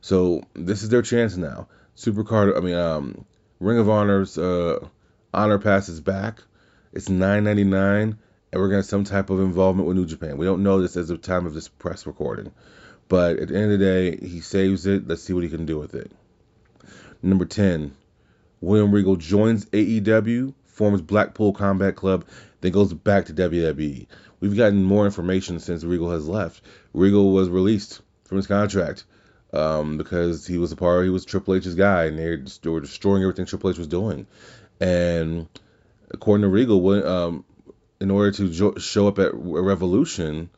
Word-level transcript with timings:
So 0.00 0.42
this 0.54 0.82
is 0.82 0.88
their 0.88 1.02
chance 1.02 1.36
now. 1.36 1.68
Supercard, 1.96 2.56
I 2.56 2.60
mean, 2.60 2.74
um, 2.74 3.24
Ring 3.60 3.78
of 3.78 3.88
Honor's 3.88 4.36
uh, 4.36 4.86
Honor 5.32 5.58
Pass 5.58 5.88
is 5.88 6.00
back. 6.00 6.42
It's 6.92 7.08
nine 7.08 7.44
ninety 7.44 7.64
nine, 7.64 8.18
and 8.52 8.60
we're 8.60 8.68
gonna 8.68 8.78
have 8.78 8.86
some 8.86 9.04
type 9.04 9.30
of 9.30 9.40
involvement 9.40 9.86
with 9.86 9.96
New 9.96 10.06
Japan. 10.06 10.38
We 10.38 10.46
don't 10.46 10.62
know 10.62 10.80
this 10.80 10.96
as 10.96 11.10
of 11.10 11.20
time 11.20 11.46
of 11.46 11.54
this 11.54 11.68
press 11.68 12.06
recording, 12.06 12.52
but 13.08 13.38
at 13.38 13.48
the 13.48 13.56
end 13.56 13.72
of 13.72 13.78
the 13.78 13.84
day, 13.84 14.16
he 14.16 14.40
saves 14.40 14.86
it. 14.86 15.06
Let's 15.06 15.22
see 15.22 15.32
what 15.32 15.44
he 15.44 15.50
can 15.50 15.66
do 15.66 15.78
with 15.78 15.94
it. 15.94 16.10
Number 17.22 17.44
ten, 17.44 17.94
William 18.60 18.90
Regal 18.92 19.16
joins 19.16 19.66
AEW, 19.66 20.54
forms 20.78 21.02
Blackpool 21.02 21.52
Combat 21.52 21.94
Club, 21.96 22.24
then 22.60 22.72
goes 22.72 22.94
back 22.94 23.26
to 23.26 23.34
WWE. 23.34 24.06
We've 24.40 24.56
gotten 24.56 24.84
more 24.84 25.04
information 25.04 25.58
since 25.58 25.84
Regal 25.84 26.10
has 26.12 26.28
left. 26.28 26.62
Regal 26.94 27.32
was 27.32 27.48
released 27.48 28.00
from 28.24 28.36
his 28.36 28.46
contract 28.46 29.04
um, 29.52 29.98
because 29.98 30.46
he 30.46 30.56
was 30.56 30.70
a 30.72 30.76
part. 30.76 31.04
He 31.04 31.10
was 31.10 31.24
Triple 31.24 31.56
H's 31.56 31.74
guy, 31.74 32.04
and 32.04 32.18
they 32.18 32.70
were 32.70 32.80
destroying 32.80 33.22
everything 33.22 33.46
Triple 33.46 33.70
H 33.70 33.78
was 33.78 33.88
doing. 33.88 34.26
And 34.80 35.48
according 36.12 36.42
to 36.42 36.48
Regal, 36.48 37.06
um, 37.06 37.44
in 38.00 38.10
order 38.10 38.30
to 38.32 38.48
jo- 38.48 38.76
show 38.76 39.08
up 39.08 39.18
at 39.18 39.32
Revolution, 39.34 40.50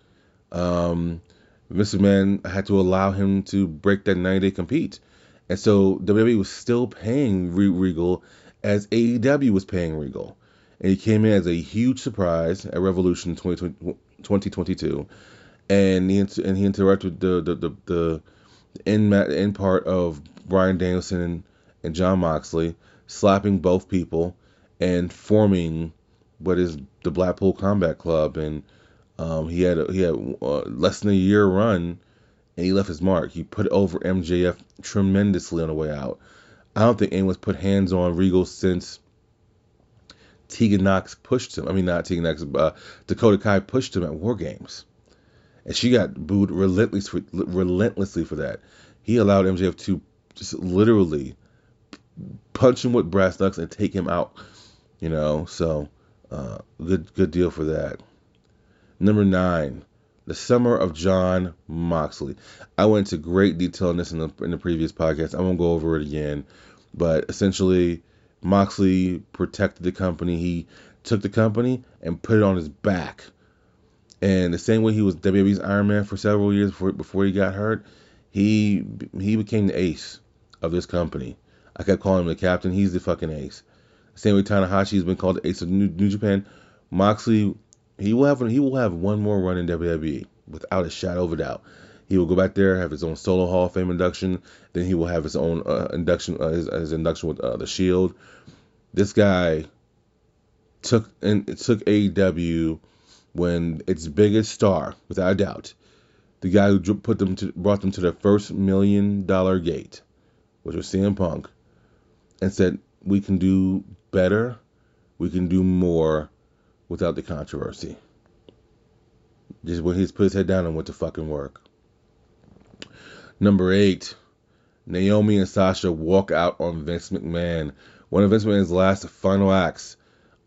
um, 0.52 1.22
Vince 1.70 1.94
McMahon 1.94 2.46
had 2.46 2.66
to 2.66 2.78
allow 2.78 3.12
him 3.12 3.44
to 3.44 3.66
break 3.66 4.04
that 4.04 4.16
90 4.16 4.46
day 4.46 4.50
compete. 4.50 5.00
And 5.48 5.58
so 5.58 5.96
WWE 5.96 6.38
was 6.38 6.50
still 6.50 6.86
paying 6.86 7.54
Regal 7.54 8.22
as 8.62 8.86
AEW 8.88 9.50
was 9.50 9.64
paying 9.64 9.96
Regal 9.96 10.36
and 10.80 10.90
he 10.90 10.96
came 10.96 11.24
in 11.24 11.32
as 11.32 11.46
a 11.46 11.54
huge 11.54 12.00
surprise 12.00 12.64
at 12.64 12.80
Revolution 12.80 13.36
2022, 13.36 15.06
and 15.68 16.10
he 16.10 16.18
and 16.18 16.56
he 16.56 16.64
interrupted 16.64 17.20
the 17.20 17.42
the 17.42 17.54
the, 17.54 17.70
the 17.86 18.22
end 18.86 19.12
end 19.12 19.54
part 19.54 19.84
of 19.84 20.22
Bryan 20.48 20.78
Danielson 20.78 21.20
and, 21.20 21.42
and 21.82 21.94
Jon 21.94 22.20
Moxley, 22.20 22.74
slapping 23.06 23.58
both 23.58 23.88
people 23.88 24.34
and 24.80 25.12
forming 25.12 25.92
what 26.38 26.58
is 26.58 26.78
the 27.04 27.10
Blackpool 27.10 27.52
Combat 27.52 27.98
Club, 27.98 28.38
and 28.38 28.62
um, 29.18 29.48
he 29.50 29.62
had 29.62 29.90
he 29.90 30.00
had 30.00 30.14
uh, 30.40 30.60
less 30.60 31.00
than 31.00 31.10
a 31.10 31.14
year 31.14 31.44
run, 31.44 31.98
and 32.56 32.66
he 32.66 32.72
left 32.72 32.88
his 32.88 33.02
mark. 33.02 33.32
He 33.32 33.44
put 33.44 33.68
over 33.68 33.98
MJF 33.98 34.56
tremendously 34.80 35.62
on 35.62 35.68
the 35.68 35.74
way 35.74 35.90
out. 35.90 36.18
I 36.74 36.80
don't 36.80 36.98
think 36.98 37.12
anyone's 37.12 37.36
put 37.36 37.56
hands 37.56 37.92
on 37.92 38.16
Regal 38.16 38.46
since 38.46 39.00
Tegan 40.48 40.84
Nox 40.84 41.14
pushed 41.14 41.56
him. 41.56 41.68
I 41.68 41.72
mean, 41.72 41.84
not 41.84 42.04
Tegan 42.04 42.24
Nox, 42.24 42.44
uh, 42.54 42.72
Dakota 43.06 43.38
Kai 43.38 43.60
pushed 43.60 43.96
him 43.96 44.04
at 44.04 44.14
War 44.14 44.34
Games, 44.36 44.84
and 45.64 45.74
she 45.74 45.90
got 45.90 46.14
booed 46.14 46.50
relentlessly, 46.50 47.24
relentlessly 47.32 48.24
for 48.24 48.36
that. 48.36 48.60
He 49.02 49.16
allowed 49.16 49.46
MJF 49.46 49.76
to 49.78 50.00
just 50.34 50.54
literally 50.54 51.36
punch 52.52 52.84
him 52.84 52.92
with 52.92 53.10
brass 53.10 53.40
knucks 53.40 53.58
and 53.58 53.70
take 53.70 53.94
him 53.94 54.08
out. 54.08 54.34
You 55.00 55.08
know, 55.08 55.46
so 55.46 55.88
uh, 56.30 56.58
good 56.84 57.12
good 57.14 57.30
deal 57.30 57.50
for 57.50 57.64
that. 57.64 58.00
Number 58.98 59.24
nine, 59.24 59.84
the 60.30 60.36
summer 60.36 60.76
of 60.76 60.94
Jon 60.94 61.54
Moxley. 61.66 62.36
I 62.78 62.86
went 62.86 63.10
into 63.10 63.20
great 63.20 63.58
detail 63.58 63.90
in 63.90 63.96
this 63.96 64.12
in 64.12 64.20
the 64.20 64.30
in 64.44 64.52
the 64.52 64.58
previous 64.58 64.92
podcast. 64.92 65.34
I 65.34 65.40
won't 65.40 65.58
go 65.58 65.72
over 65.72 65.96
it 65.96 66.06
again, 66.06 66.46
but 66.94 67.24
essentially, 67.28 68.04
Moxley 68.40 69.24
protected 69.32 69.82
the 69.82 69.90
company. 69.90 70.36
He 70.36 70.68
took 71.02 71.20
the 71.20 71.30
company 71.30 71.82
and 72.00 72.22
put 72.22 72.36
it 72.36 72.44
on 72.44 72.54
his 72.54 72.68
back. 72.68 73.24
And 74.22 74.54
the 74.54 74.58
same 74.58 74.82
way 74.84 74.92
he 74.92 75.02
was 75.02 75.16
WWE's 75.16 75.58
Iron 75.58 75.88
Man 75.88 76.04
for 76.04 76.16
several 76.16 76.54
years 76.54 76.70
before 76.70 76.92
before 76.92 77.24
he 77.24 77.32
got 77.32 77.54
hurt, 77.54 77.84
he 78.30 78.84
he 79.18 79.34
became 79.34 79.66
the 79.66 79.76
ace 79.76 80.20
of 80.62 80.70
this 80.70 80.86
company. 80.86 81.36
I 81.76 81.82
kept 81.82 82.02
calling 82.02 82.20
him 82.20 82.28
the 82.28 82.36
captain. 82.36 82.70
He's 82.70 82.92
the 82.92 83.00
fucking 83.00 83.32
ace. 83.32 83.64
Same 84.14 84.36
way 84.36 84.44
Tanahashi's 84.44 85.02
been 85.02 85.16
called 85.16 85.38
the 85.42 85.48
ace 85.48 85.60
of 85.60 85.68
New, 85.68 85.88
New 85.88 86.08
Japan. 86.08 86.46
Moxley, 86.88 87.56
he 88.00 88.14
will 88.14 88.24
have 88.24 88.40
he 88.40 88.58
will 88.58 88.76
have 88.76 88.92
one 88.92 89.20
more 89.20 89.38
run 89.40 89.58
in 89.58 89.66
WWE 89.66 90.26
without 90.48 90.86
a 90.86 90.90
shadow 90.90 91.24
of 91.24 91.32
a 91.32 91.36
doubt. 91.36 91.62
He 92.08 92.18
will 92.18 92.26
go 92.26 92.34
back 92.34 92.54
there, 92.54 92.76
have 92.80 92.90
his 92.90 93.04
own 93.04 93.14
solo 93.14 93.46
Hall 93.46 93.66
of 93.66 93.72
Fame 93.72 93.90
induction. 93.90 94.42
Then 94.72 94.84
he 94.84 94.94
will 94.94 95.06
have 95.06 95.22
his 95.22 95.36
own 95.36 95.62
uh, 95.64 95.88
induction, 95.92 96.38
uh, 96.40 96.48
his, 96.48 96.66
his, 96.66 96.92
induction 96.92 97.28
with 97.28 97.38
uh, 97.38 97.56
the 97.56 97.68
Shield. 97.68 98.14
This 98.92 99.12
guy 99.12 99.66
took 100.82 101.08
and 101.22 101.46
took 101.58 101.84
AEW 101.84 102.80
when 103.32 103.82
its 103.86 104.08
biggest 104.08 104.50
star, 104.52 104.96
without 105.08 105.32
a 105.32 105.34
doubt, 105.36 105.74
the 106.40 106.48
guy 106.48 106.68
who 106.68 106.80
put 106.94 107.18
them 107.18 107.36
to, 107.36 107.52
brought 107.52 107.80
them 107.80 107.92
to 107.92 108.00
their 108.00 108.12
first 108.12 108.52
million 108.52 109.26
dollar 109.26 109.58
gate, 109.60 110.00
which 110.62 110.74
was 110.74 110.86
CM 110.86 111.14
Punk, 111.14 111.48
and 112.40 112.52
said, 112.52 112.78
"We 113.04 113.20
can 113.20 113.38
do 113.38 113.84
better, 114.10 114.58
we 115.18 115.30
can 115.30 115.48
do 115.48 115.62
more, 115.62 116.29
without 116.90 117.14
the 117.14 117.22
controversy." 117.22 117.96
Just 119.64 119.82
when 119.82 119.96
he's 119.96 120.12
put 120.12 120.24
his 120.24 120.34
head 120.34 120.46
down 120.46 120.66
and 120.66 120.74
went 120.74 120.86
to 120.88 120.92
fucking 120.92 121.28
work. 121.28 121.62
Number 123.38 123.72
eight, 123.72 124.14
Naomi 124.86 125.38
and 125.38 125.48
Sasha 125.48 125.90
walk 125.90 126.30
out 126.30 126.60
on 126.60 126.84
Vince 126.84 127.10
McMahon. 127.10 127.72
One 128.10 128.22
of 128.22 128.30
Vince 128.30 128.44
McMahon's 128.44 128.70
last 128.70 129.08
final 129.08 129.52
acts 129.52 129.96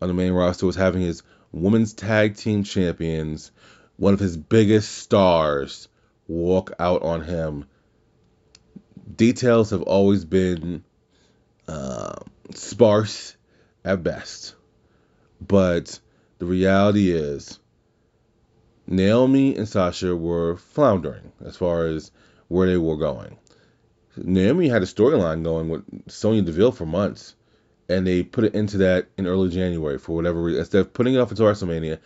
on 0.00 0.08
the 0.08 0.14
main 0.14 0.32
roster 0.32 0.66
was 0.66 0.76
having 0.76 1.02
his 1.02 1.22
women's 1.52 1.92
tag 1.92 2.36
team 2.36 2.62
champions, 2.62 3.50
one 3.96 4.14
of 4.14 4.20
his 4.20 4.36
biggest 4.36 4.90
stars, 4.98 5.88
walk 6.28 6.72
out 6.78 7.02
on 7.02 7.22
him. 7.22 7.66
Details 9.16 9.70
have 9.70 9.82
always 9.82 10.24
been 10.24 10.84
uh, 11.68 12.16
sparse 12.54 13.36
at 13.84 14.02
best, 14.02 14.54
but 15.40 16.00
the 16.38 16.46
reality 16.46 17.10
is 17.10 17.58
Naomi 18.86 19.56
and 19.56 19.68
Sasha 19.68 20.14
were 20.14 20.56
floundering 20.56 21.32
as 21.44 21.56
far 21.56 21.86
as 21.86 22.10
where 22.48 22.68
they 22.68 22.76
were 22.76 22.96
going. 22.96 23.38
Naomi 24.16 24.68
had 24.68 24.82
a 24.82 24.86
storyline 24.86 25.42
going 25.42 25.68
with 25.68 25.82
Sonya 26.10 26.42
Deville 26.42 26.72
for 26.72 26.86
months, 26.86 27.34
and 27.88 28.06
they 28.06 28.22
put 28.22 28.44
it 28.44 28.54
into 28.54 28.78
that 28.78 29.08
in 29.16 29.26
early 29.26 29.50
January 29.50 29.98
for 29.98 30.14
whatever 30.14 30.42
reason. 30.42 30.60
Instead 30.60 30.80
of 30.80 30.92
putting 30.92 31.14
it 31.14 31.18
off 31.18 31.30
until 31.30 31.46
WrestleMania, 31.46 31.98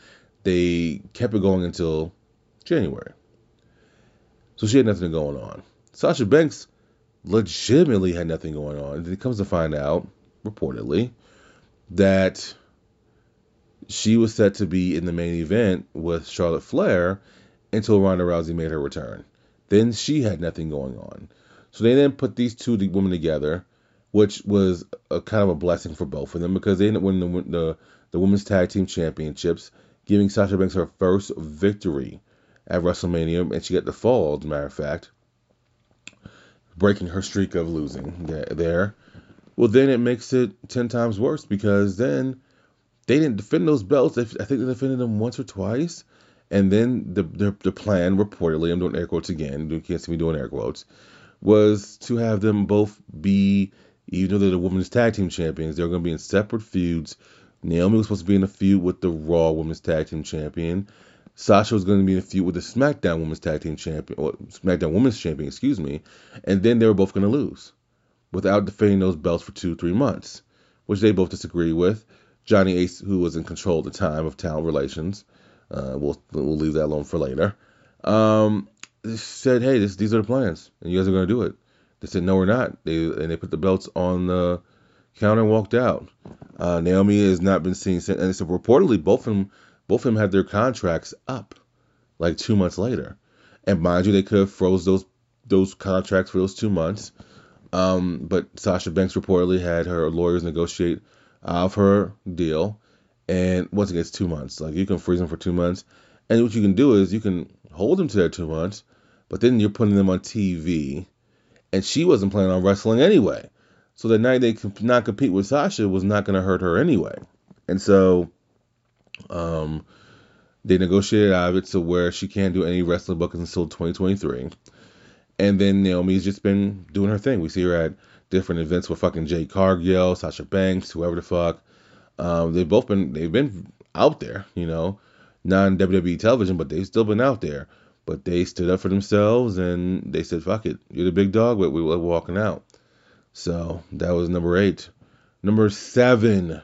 they 0.45 1.03
kept 1.13 1.35
it 1.35 1.43
going 1.43 1.65
until 1.65 2.13
January. 2.65 3.13
So 4.57 4.67
she 4.67 4.79
had 4.79 4.87
nothing 4.87 5.13
going 5.13 5.37
on. 5.37 5.63
Sasha 5.93 6.27
Banks 6.27 6.67
legitimately 7.25 8.13
had 8.13 8.27
nothing 8.27 8.55
going 8.55 8.79
on. 8.79 8.97
And 8.99 9.09
it 9.09 9.21
comes 9.21 9.39
to 9.39 9.45
find 9.45 9.75
out, 9.75 10.09
reportedly, 10.45 11.11
that 11.91 12.55
she 13.89 14.17
was 14.17 14.35
set 14.35 14.55
to 14.55 14.67
be 14.67 14.97
in 14.97 15.07
the 15.07 15.13
main 15.13 15.35
event 15.35 15.89
with 15.95 16.29
Charlotte 16.29 16.63
Flair 16.63 17.21
until 17.73 18.01
Ronda 18.01 18.25
Rousey 18.25 18.55
made 18.55 18.71
her 18.71 18.81
return. 18.81 19.25
Then 19.69 19.93
she 19.93 20.23
had 20.23 20.41
nothing 20.41 20.71
going 20.71 20.99
on. 20.99 21.29
So 21.71 21.85
they 21.85 21.95
then 21.95 22.13
put 22.13 22.37
these 22.37 22.55
two 22.55 22.77
women 22.77 23.11
together, 23.11 23.65
which 24.11 24.43
was 24.45 24.85
a 25.11 25.21
kind 25.21 25.43
of 25.43 25.49
a 25.51 25.55
blessing 25.55 25.95
for 25.95 26.07
both 26.07 26.35
of 26.35 26.41
them 26.41 26.55
because 26.55 26.79
they 26.79 26.87
ended 26.87 27.03
up 27.03 27.05
winning 27.05 27.33
the, 27.33 27.43
the, 27.43 27.77
the 28.11 28.19
women's 28.19 28.45
tag 28.45 28.69
team 28.69 28.87
championships, 28.87 29.71
giving 30.05 30.29
Sasha 30.29 30.57
Banks 30.57 30.75
her 30.75 30.91
first 30.99 31.33
victory 31.37 32.21
at 32.67 32.83
WrestleMania, 32.83 33.53
and 33.53 33.65
she 33.65 33.75
got 33.75 33.85
the 33.85 33.93
fall, 33.93 34.37
as 34.39 34.45
a 34.45 34.49
matter 34.49 34.67
of 34.67 34.73
fact, 34.73 35.11
breaking 36.77 37.09
her 37.09 37.23
streak 37.23 37.55
of 37.55 37.69
losing 37.69 38.27
there. 38.27 38.95
Well, 39.57 39.69
then 39.69 39.89
it 39.89 39.99
makes 39.99 40.33
it 40.33 40.53
10 40.69 40.89
times 40.89 41.19
worse 41.19 41.45
because 41.45 41.97
then 41.97 42.41
they 43.09 43.19
didn't 43.19 43.39
defend 43.39 43.67
those 43.67 43.83
belts. 43.83 44.19
I 44.19 44.25
think 44.25 44.61
they 44.61 44.67
defended 44.67 44.99
them 44.99 45.19
once 45.19 45.41
or 45.41 45.45
twice. 45.45 46.05
And 46.51 46.71
then 46.71 47.15
the, 47.15 47.23
the, 47.63 47.73
plan, 47.73 48.17
reportedly, 48.17 48.73
I'm 48.73 48.79
doing 48.79 48.97
air 48.97 49.07
quotes 49.07 49.29
again, 49.29 49.69
you 49.71 49.81
can't 49.81 50.01
see 50.01 50.13
me 50.13 50.19
doing 50.19 50.37
air 50.37 50.49
quotes, 50.49 50.85
was 51.43 51.99
to 51.99 52.17
have 52.17 52.41
them 52.41 52.67
both 52.67 52.99
be, 53.21 53.73
even 54.07 54.31
though 54.31 54.39
they're 54.39 54.51
the 54.51 54.59
women's 54.59 54.89
tag 54.89 55.15
team 55.15 55.29
champions, 55.29 55.77
they're 55.77 55.89
going 55.89 56.03
to 56.03 56.05
be 56.05 56.13
in 56.13 56.19
separate 56.19 56.63
feuds. 56.63 57.17
Naomi 57.63 57.97
was 57.97 58.07
supposed 58.07 58.23
to 58.23 58.29
be 58.29 58.37
in 58.37 58.45
a 58.45 58.49
feud 58.49 58.83
with 58.83 59.01
the 59.01 59.11
Raw 59.11 59.51
Women's 59.51 59.81
Tag 59.81 60.07
Team 60.07 60.23
Champion. 60.23 60.89
Sasha 61.35 61.75
was 61.75 61.85
going 61.85 61.99
to 61.99 62.05
be 62.05 62.13
in 62.13 62.19
a 62.19 62.23
feud 62.23 62.47
with 62.47 62.55
the 62.55 62.61
SmackDown 62.61 63.19
Women's 63.19 63.41
Tag 63.41 63.63
Team 63.63 63.77
Champion, 63.77 64.19
or 64.19 64.33
SmackDown 64.33 64.93
Women's 64.93 65.19
Champion, 65.19 65.49
excuse 65.49 65.81
me. 65.81 66.03
And 66.45 66.63
then 66.63 66.79
they 66.79 66.87
were 66.87 66.95
both 66.95 67.15
going 67.15 67.25
to 67.25 67.29
lose 67.29 67.73
without 68.33 68.65
defending 68.65 69.01
those 69.01 69.17
belts 69.17 69.43
for 69.43 69.53
two, 69.53 69.75
three 69.75 69.93
months, 69.93 70.43
which 70.87 71.01
they 71.01 71.11
both 71.11 71.31
disagree 71.31 71.73
with. 71.73 72.05
Johnny 72.49 72.79
Ace, 72.79 72.99
who 72.99 73.19
was 73.19 73.37
in 73.37 73.45
control 73.45 73.81
at 73.81 73.85
the 73.85 73.91
time 73.91 74.25
of 74.25 74.39
talent 74.39 74.65
relations, 74.65 75.23
uh, 75.71 75.93
we'll 75.99 76.19
we'll 76.33 76.57
leave 76.57 76.73
that 76.73 76.87
alone 76.87 77.05
for 77.05 77.19
later. 77.19 77.55
Um, 78.03 78.69
said, 79.17 79.61
hey, 79.61 79.79
this, 79.79 79.97
these 79.97 80.15
are 80.15 80.23
the 80.23 80.27
plans, 80.27 80.71
and 80.81 80.91
you 80.91 80.99
guys 80.99 81.07
are 81.07 81.13
gonna 81.13 81.27
do 81.27 81.43
it. 81.43 81.55
They 82.01 82.07
said, 82.07 82.23
no, 82.23 82.37
we're 82.37 82.47
not. 82.47 82.83
They 82.85 83.05
and 83.05 83.31
they 83.31 83.37
put 83.37 83.51
the 83.51 83.59
belts 83.59 83.91
on 83.95 84.29
the 84.29 84.63
counter 85.17 85.43
and 85.43 85.51
walked 85.51 85.75
out. 85.75 86.09
Uh, 86.59 86.81
Naomi 86.81 87.21
has 87.29 87.43
not 87.43 87.63
been 87.63 87.75
seen 87.75 88.01
since, 88.01 88.19
and 88.19 88.35
so 88.35 88.47
reportedly 88.47 89.03
both 89.03 89.27
of 89.27 89.35
them 89.35 89.51
both 89.87 90.01
of 90.01 90.05
them 90.05 90.17
had 90.17 90.33
their 90.33 90.45
contracts 90.45 91.13
up 91.27 91.55
like 92.19 92.39
two 92.39 92.57
months 92.57 92.79
later. 92.79 93.19
And 93.65 93.83
mind 93.83 94.07
you, 94.07 94.13
they 94.13 94.23
could 94.23 94.39
have 94.39 94.53
froze 94.53 94.87
those 94.87 95.05
those 95.47 95.75
contracts 95.75 96.31
for 96.31 96.39
those 96.39 96.55
two 96.55 96.71
months. 96.71 97.13
Um, 97.75 98.21
but 98.23 98.59
Sasha 98.59 98.91
Banks 98.91 99.13
reportedly 99.13 99.61
had 99.61 99.85
her 99.85 100.09
lawyers 100.09 100.43
negotiate 100.43 101.03
of 101.43 101.75
her 101.75 102.13
deal 102.33 102.81
and 103.29 103.69
once 103.71 103.91
again, 103.91 104.01
it's 104.01 104.11
two 104.11 104.27
months. 104.27 104.61
Like 104.61 104.75
you 104.75 104.87
can 104.87 104.99
freeze 104.99 105.19
them 105.19 105.29
for 105.29 105.37
two 105.37 105.53
months, 105.53 105.85
and 106.29 106.43
what 106.43 106.55
you 106.55 106.63
can 106.63 106.75
do 106.75 106.95
is 106.95 107.13
you 107.13 107.21
can 107.21 107.51
hold 107.73 107.99
them 107.99 108.09
to 108.09 108.17
their 108.17 108.31
two 108.31 108.49
months, 108.49 108.83
but 109.29 109.41
then 109.41 109.61
you're 109.61 109.71
putting 109.71 109.95
them 109.95 110.11
on 110.11 110.21
TV, 110.21 111.07
and 111.73 111.85
she 111.85 112.05
wasn't 112.05 112.33
planning 112.33 112.51
on 112.51 112.63
wrestling 112.63 113.01
anyway. 113.01 113.49
So 113.95 114.09
the 114.09 114.19
night 114.19 114.41
they 114.41 114.55
could 114.55 114.83
not 114.83 115.05
compete 115.05 115.33
with 115.33 115.47
Sasha 115.47 115.89
was 115.89 116.05
not 116.05 116.25
going 116.25 116.37
to 116.37 116.43
hurt 116.43 116.63
her 116.63 116.79
anyway, 116.79 117.17
and 117.69 117.81
so, 117.81 118.31
um, 119.29 119.85
they 120.65 120.79
negotiated 120.79 121.33
out 121.33 121.51
of 121.51 121.57
it 121.57 121.67
to 121.67 121.81
where 121.81 122.11
she 122.11 122.29
can't 122.29 122.55
do 122.55 122.65
any 122.65 122.83
wrestling 122.83 123.19
bookings 123.19 123.51
until 123.51 123.69
2023. 123.69 124.51
And 125.41 125.61
then 125.61 125.85
Naomi's 125.85 126.25
just 126.25 126.43
been 126.43 126.85
doing 126.93 127.11
her 127.11 127.19
thing. 127.19 127.41
We 127.41 127.49
see 127.49 127.63
her 127.63 127.75
at 127.75 127.95
different 128.31 128.61
events 128.61 128.89
with 128.89 129.01
fucking 129.01 129.27
Jade 129.27 129.51
Cargill, 129.51 130.15
Sasha 130.15 130.45
Banks, 130.45 130.91
whoever 130.91 131.17
the 131.17 131.23
fuck. 131.23 131.63
Um, 132.19 132.53
they've 132.53 132.69
both 132.69 132.87
been 132.87 133.13
they've 133.13 133.31
been 133.31 133.73
out 133.95 134.21
there, 134.21 134.45
you 134.55 134.67
know, 134.67 135.01
non 135.45 135.79
WWE 135.79 136.19
television, 136.19 136.57
but 136.57 136.69
they've 136.69 136.87
still 136.87 137.05
been 137.05 137.21
out 137.21 137.41
there. 137.41 137.69
But 138.07 138.25
they 138.25 138.45
stood 138.45 138.71
up 138.71 138.81
for 138.81 138.89
themselves 138.89 139.59
and 139.59 140.13
they 140.13 140.23
said, 140.23 140.43
"Fuck 140.43 140.67
it, 140.67 140.79
you're 140.91 141.05
the 141.05 141.13
big 141.13 141.33
dog, 141.33 141.59
but 141.59 141.71
we 141.71 141.83
were 141.83 141.99
walking 141.99 142.39
out." 142.39 142.65
So 143.33 143.83
that 143.93 144.11
was 144.11 144.29
number 144.29 144.57
eight. 144.57 144.89
Number 145.43 145.71
seven, 145.71 146.61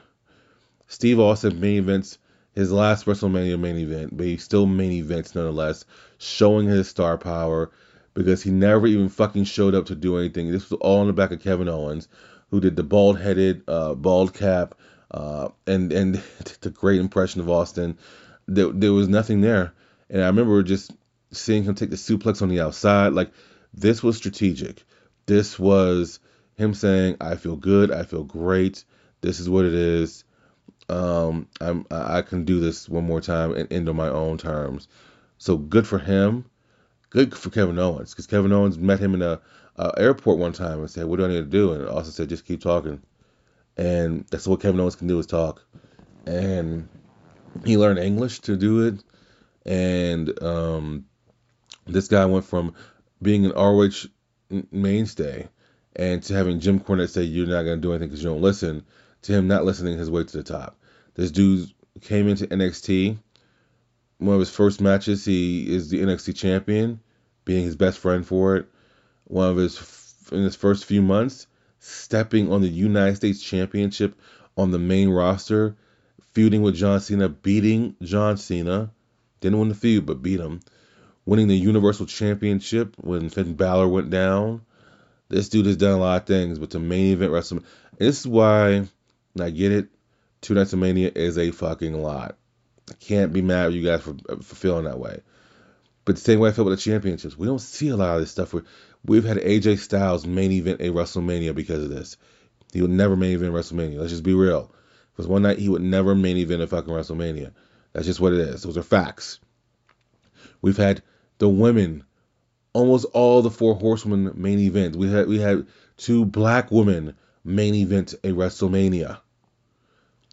Steve 0.87 1.19
Austin 1.19 1.59
main 1.59 1.77
events 1.77 2.17
his 2.55 2.71
last 2.71 3.05
WrestleMania 3.05 3.59
main 3.59 3.77
event, 3.77 4.15
but 4.15 4.25
he 4.25 4.37
still 4.37 4.65
main 4.65 4.93
events 4.93 5.35
nonetheless, 5.35 5.85
showing 6.17 6.67
his 6.67 6.87
star 6.87 7.17
power 7.17 7.69
because 8.15 8.41
he 8.41 8.49
never 8.49 8.87
even 8.87 9.09
fucking 9.09 9.43
showed 9.43 9.75
up 9.75 9.85
to 9.87 9.95
do 9.95 10.17
anything. 10.17 10.51
This 10.51 10.71
was 10.71 10.79
all 10.81 11.01
on 11.01 11.07
the 11.07 11.13
back 11.13 11.31
of 11.31 11.41
Kevin 11.41 11.69
Owens, 11.69 12.07
who 12.49 12.59
did 12.59 12.75
the 12.75 12.83
bald 12.83 13.19
headed, 13.19 13.61
uh, 13.67 13.93
bald 13.93 14.33
cap, 14.33 14.73
uh, 15.11 15.49
and 15.67 15.93
and 15.93 16.15
the 16.61 16.71
great 16.71 16.99
impression 16.99 17.41
of 17.41 17.49
Austin. 17.49 17.99
There, 18.47 18.69
there 18.69 18.93
was 18.93 19.07
nothing 19.07 19.41
there, 19.41 19.73
and 20.09 20.23
I 20.23 20.27
remember 20.27 20.63
just 20.63 20.91
seeing 21.31 21.63
him 21.63 21.75
take 21.75 21.89
the 21.89 21.97
suplex 21.97 22.41
on 22.41 22.49
the 22.49 22.61
outside. 22.61 23.13
Like 23.13 23.31
this 23.73 24.01
was 24.01 24.17
strategic. 24.17 24.83
This 25.25 25.59
was 25.59 26.19
him 26.55 26.73
saying, 26.73 27.17
"I 27.19 27.35
feel 27.35 27.57
good. 27.57 27.91
I 27.91 28.03
feel 28.03 28.23
great. 28.23 28.85
This 29.21 29.39
is 29.39 29.49
what 29.49 29.65
it 29.65 29.73
is. 29.73 30.23
Um, 30.87 31.47
I'm 31.59 31.85
I 31.91 32.21
can 32.21 32.45
do 32.45 32.61
this 32.61 32.87
one 32.87 33.05
more 33.05 33.21
time 33.21 33.53
and 33.53 33.71
end 33.73 33.89
on 33.89 33.95
my 33.97 34.09
own 34.09 34.37
terms." 34.37 34.87
So 35.37 35.57
good 35.57 35.85
for 35.85 35.99
him. 35.99 36.45
Good 37.15 37.33
for 37.33 37.49
Kevin 37.49 37.79
Owens 37.79 38.09
because 38.09 38.27
Kevin 38.27 38.51
Owens 38.51 38.77
met 38.77 38.99
him 38.99 39.13
in 39.13 39.21
a, 39.21 39.39
a, 39.77 39.93
airport 39.95 40.37
one 40.37 40.51
time 40.51 40.79
and 40.79 40.91
said, 40.91 41.05
"What 41.05 41.15
do 41.15 41.23
I 41.23 41.29
need 41.29 41.35
to 41.35 41.43
do?" 41.43 41.71
And 41.71 41.87
Austin 41.87 42.11
said, 42.11 42.27
"Just 42.27 42.43
keep 42.43 42.61
talking." 42.61 43.01
And 43.77 44.25
that's 44.29 44.45
what 44.45 44.59
Kevin 44.59 44.81
Owens 44.81 44.97
can 44.97 45.07
do 45.07 45.17
is 45.17 45.25
talk. 45.25 45.65
And 46.25 46.89
he 47.63 47.77
learned 47.77 47.99
English 47.99 48.39
to 48.41 48.57
do 48.57 48.87
it. 48.87 49.01
And 49.65 50.43
um, 50.43 51.05
this 51.87 52.09
guy 52.09 52.25
went 52.25 52.43
from 52.43 52.73
being 53.21 53.45
an 53.45 53.53
ROH 53.53 54.07
mainstay 54.69 55.47
and 55.95 56.21
to 56.23 56.33
having 56.33 56.59
Jim 56.59 56.81
Cornette 56.81 57.11
say 57.11 57.23
you're 57.23 57.47
not 57.47 57.63
going 57.63 57.77
to 57.77 57.81
do 57.81 57.93
anything 57.93 58.09
because 58.09 58.21
you 58.21 58.29
don't 58.29 58.41
listen, 58.41 58.83
to 59.21 59.31
him 59.31 59.47
not 59.47 59.63
listening 59.63 59.97
his 59.97 60.11
way 60.11 60.25
to 60.25 60.37
the 60.37 60.43
top. 60.43 60.77
This 61.13 61.31
dude 61.31 61.71
came 62.01 62.27
into 62.27 62.45
NXT. 62.47 63.17
One 64.17 64.35
of 64.35 64.39
his 64.39 64.49
first 64.49 64.79
matches, 64.79 65.25
he 65.25 65.73
is 65.73 65.89
the 65.89 66.01
NXT 66.01 66.35
champion, 66.35 67.01
being 67.43 67.63
his 67.63 67.75
best 67.75 67.99
friend 67.99 68.25
for 68.25 68.55
it. 68.55 68.67
One 69.25 69.49
of 69.49 69.57
his 69.57 70.13
in 70.31 70.43
his 70.43 70.55
first 70.55 70.85
few 70.85 71.01
months, 71.01 71.47
stepping 71.79 72.51
on 72.51 72.61
the 72.61 72.67
United 72.67 73.17
States 73.17 73.41
Championship 73.41 74.19
on 74.57 74.71
the 74.71 74.79
main 74.79 75.09
roster, 75.09 75.75
feuding 76.33 76.61
with 76.61 76.75
John 76.75 76.99
Cena, 76.99 77.29
beating 77.29 77.95
John 78.01 78.37
Cena. 78.37 78.91
Didn't 79.41 79.59
win 79.59 79.69
the 79.69 79.75
feud, 79.75 80.05
but 80.05 80.21
beat 80.21 80.39
him. 80.39 80.61
Winning 81.25 81.47
the 81.47 81.57
Universal 81.57 82.05
Championship 82.07 82.95
when 82.97 83.29
Finn 83.29 83.55
Balor 83.55 83.87
went 83.87 84.09
down. 84.09 84.61
This 85.27 85.49
dude 85.49 85.65
has 85.65 85.77
done 85.77 85.93
a 85.93 85.97
lot 85.97 86.21
of 86.21 86.27
things, 86.27 86.59
but 86.59 86.69
the 86.69 86.79
main 86.79 87.13
event 87.13 87.31
WrestleMania. 87.31 87.63
This 87.97 88.19
is 88.21 88.27
why 88.27 88.87
I 89.39 89.49
get 89.49 89.71
it. 89.71 89.89
Two 90.41 90.53
Nights 90.53 90.73
of 90.73 90.79
Mania 90.79 91.11
is 91.13 91.37
a 91.37 91.51
fucking 91.51 92.01
lot. 92.01 92.37
I 92.89 92.93
can't 92.93 93.33
be 93.33 93.41
mad 93.41 93.67
at 93.67 93.73
you 93.73 93.83
guys 93.83 94.01
for, 94.01 94.15
for 94.41 94.55
feeling 94.55 94.85
that 94.85 94.99
way. 94.99 95.21
But 96.05 96.15
the 96.15 96.21
same 96.21 96.39
way 96.39 96.49
I 96.49 96.51
feel 96.51 96.65
with 96.65 96.77
the 96.77 96.81
championships, 96.81 97.37
we 97.37 97.47
don't 97.47 97.59
see 97.59 97.89
a 97.89 97.97
lot 97.97 98.15
of 98.15 98.21
this 98.21 98.31
stuff. 98.31 98.53
Where 98.53 98.63
we've 99.03 99.23
had 99.23 99.37
AJ 99.37 99.79
Styles 99.79 100.25
main 100.25 100.51
event 100.51 100.81
a 100.81 100.89
WrestleMania 100.89 101.55
because 101.55 101.83
of 101.83 101.89
this. 101.89 102.17
He 102.73 102.81
would 102.81 102.91
never 102.91 103.15
main 103.15 103.33
event 103.33 103.53
WrestleMania. 103.53 103.99
Let's 103.99 104.11
just 104.11 104.23
be 104.23 104.33
real. 104.33 104.71
Because 105.11 105.27
one 105.27 105.41
night 105.41 105.59
he 105.59 105.69
would 105.69 105.81
never 105.81 106.13
main 106.13 106.37
event 106.37 106.61
a 106.61 106.67
fucking 106.67 106.93
WrestleMania. 106.93 107.53
That's 107.93 108.05
just 108.05 108.19
what 108.19 108.33
it 108.33 108.39
is. 108.39 108.63
Those 108.63 108.77
are 108.77 108.83
facts. 108.83 109.39
We've 110.61 110.77
had 110.77 111.01
the 111.37 111.49
women, 111.49 112.03
almost 112.73 113.05
all 113.13 113.41
the 113.41 113.49
four 113.49 113.75
horsewomen 113.75 114.33
main 114.35 114.59
events. 114.59 114.97
We 114.97 115.09
had 115.09 115.27
we 115.27 115.39
had 115.39 115.67
two 115.97 116.25
black 116.25 116.69
women 116.69 117.15
main 117.43 117.75
event 117.75 118.13
a 118.23 118.29
WrestleMania. 118.29 119.19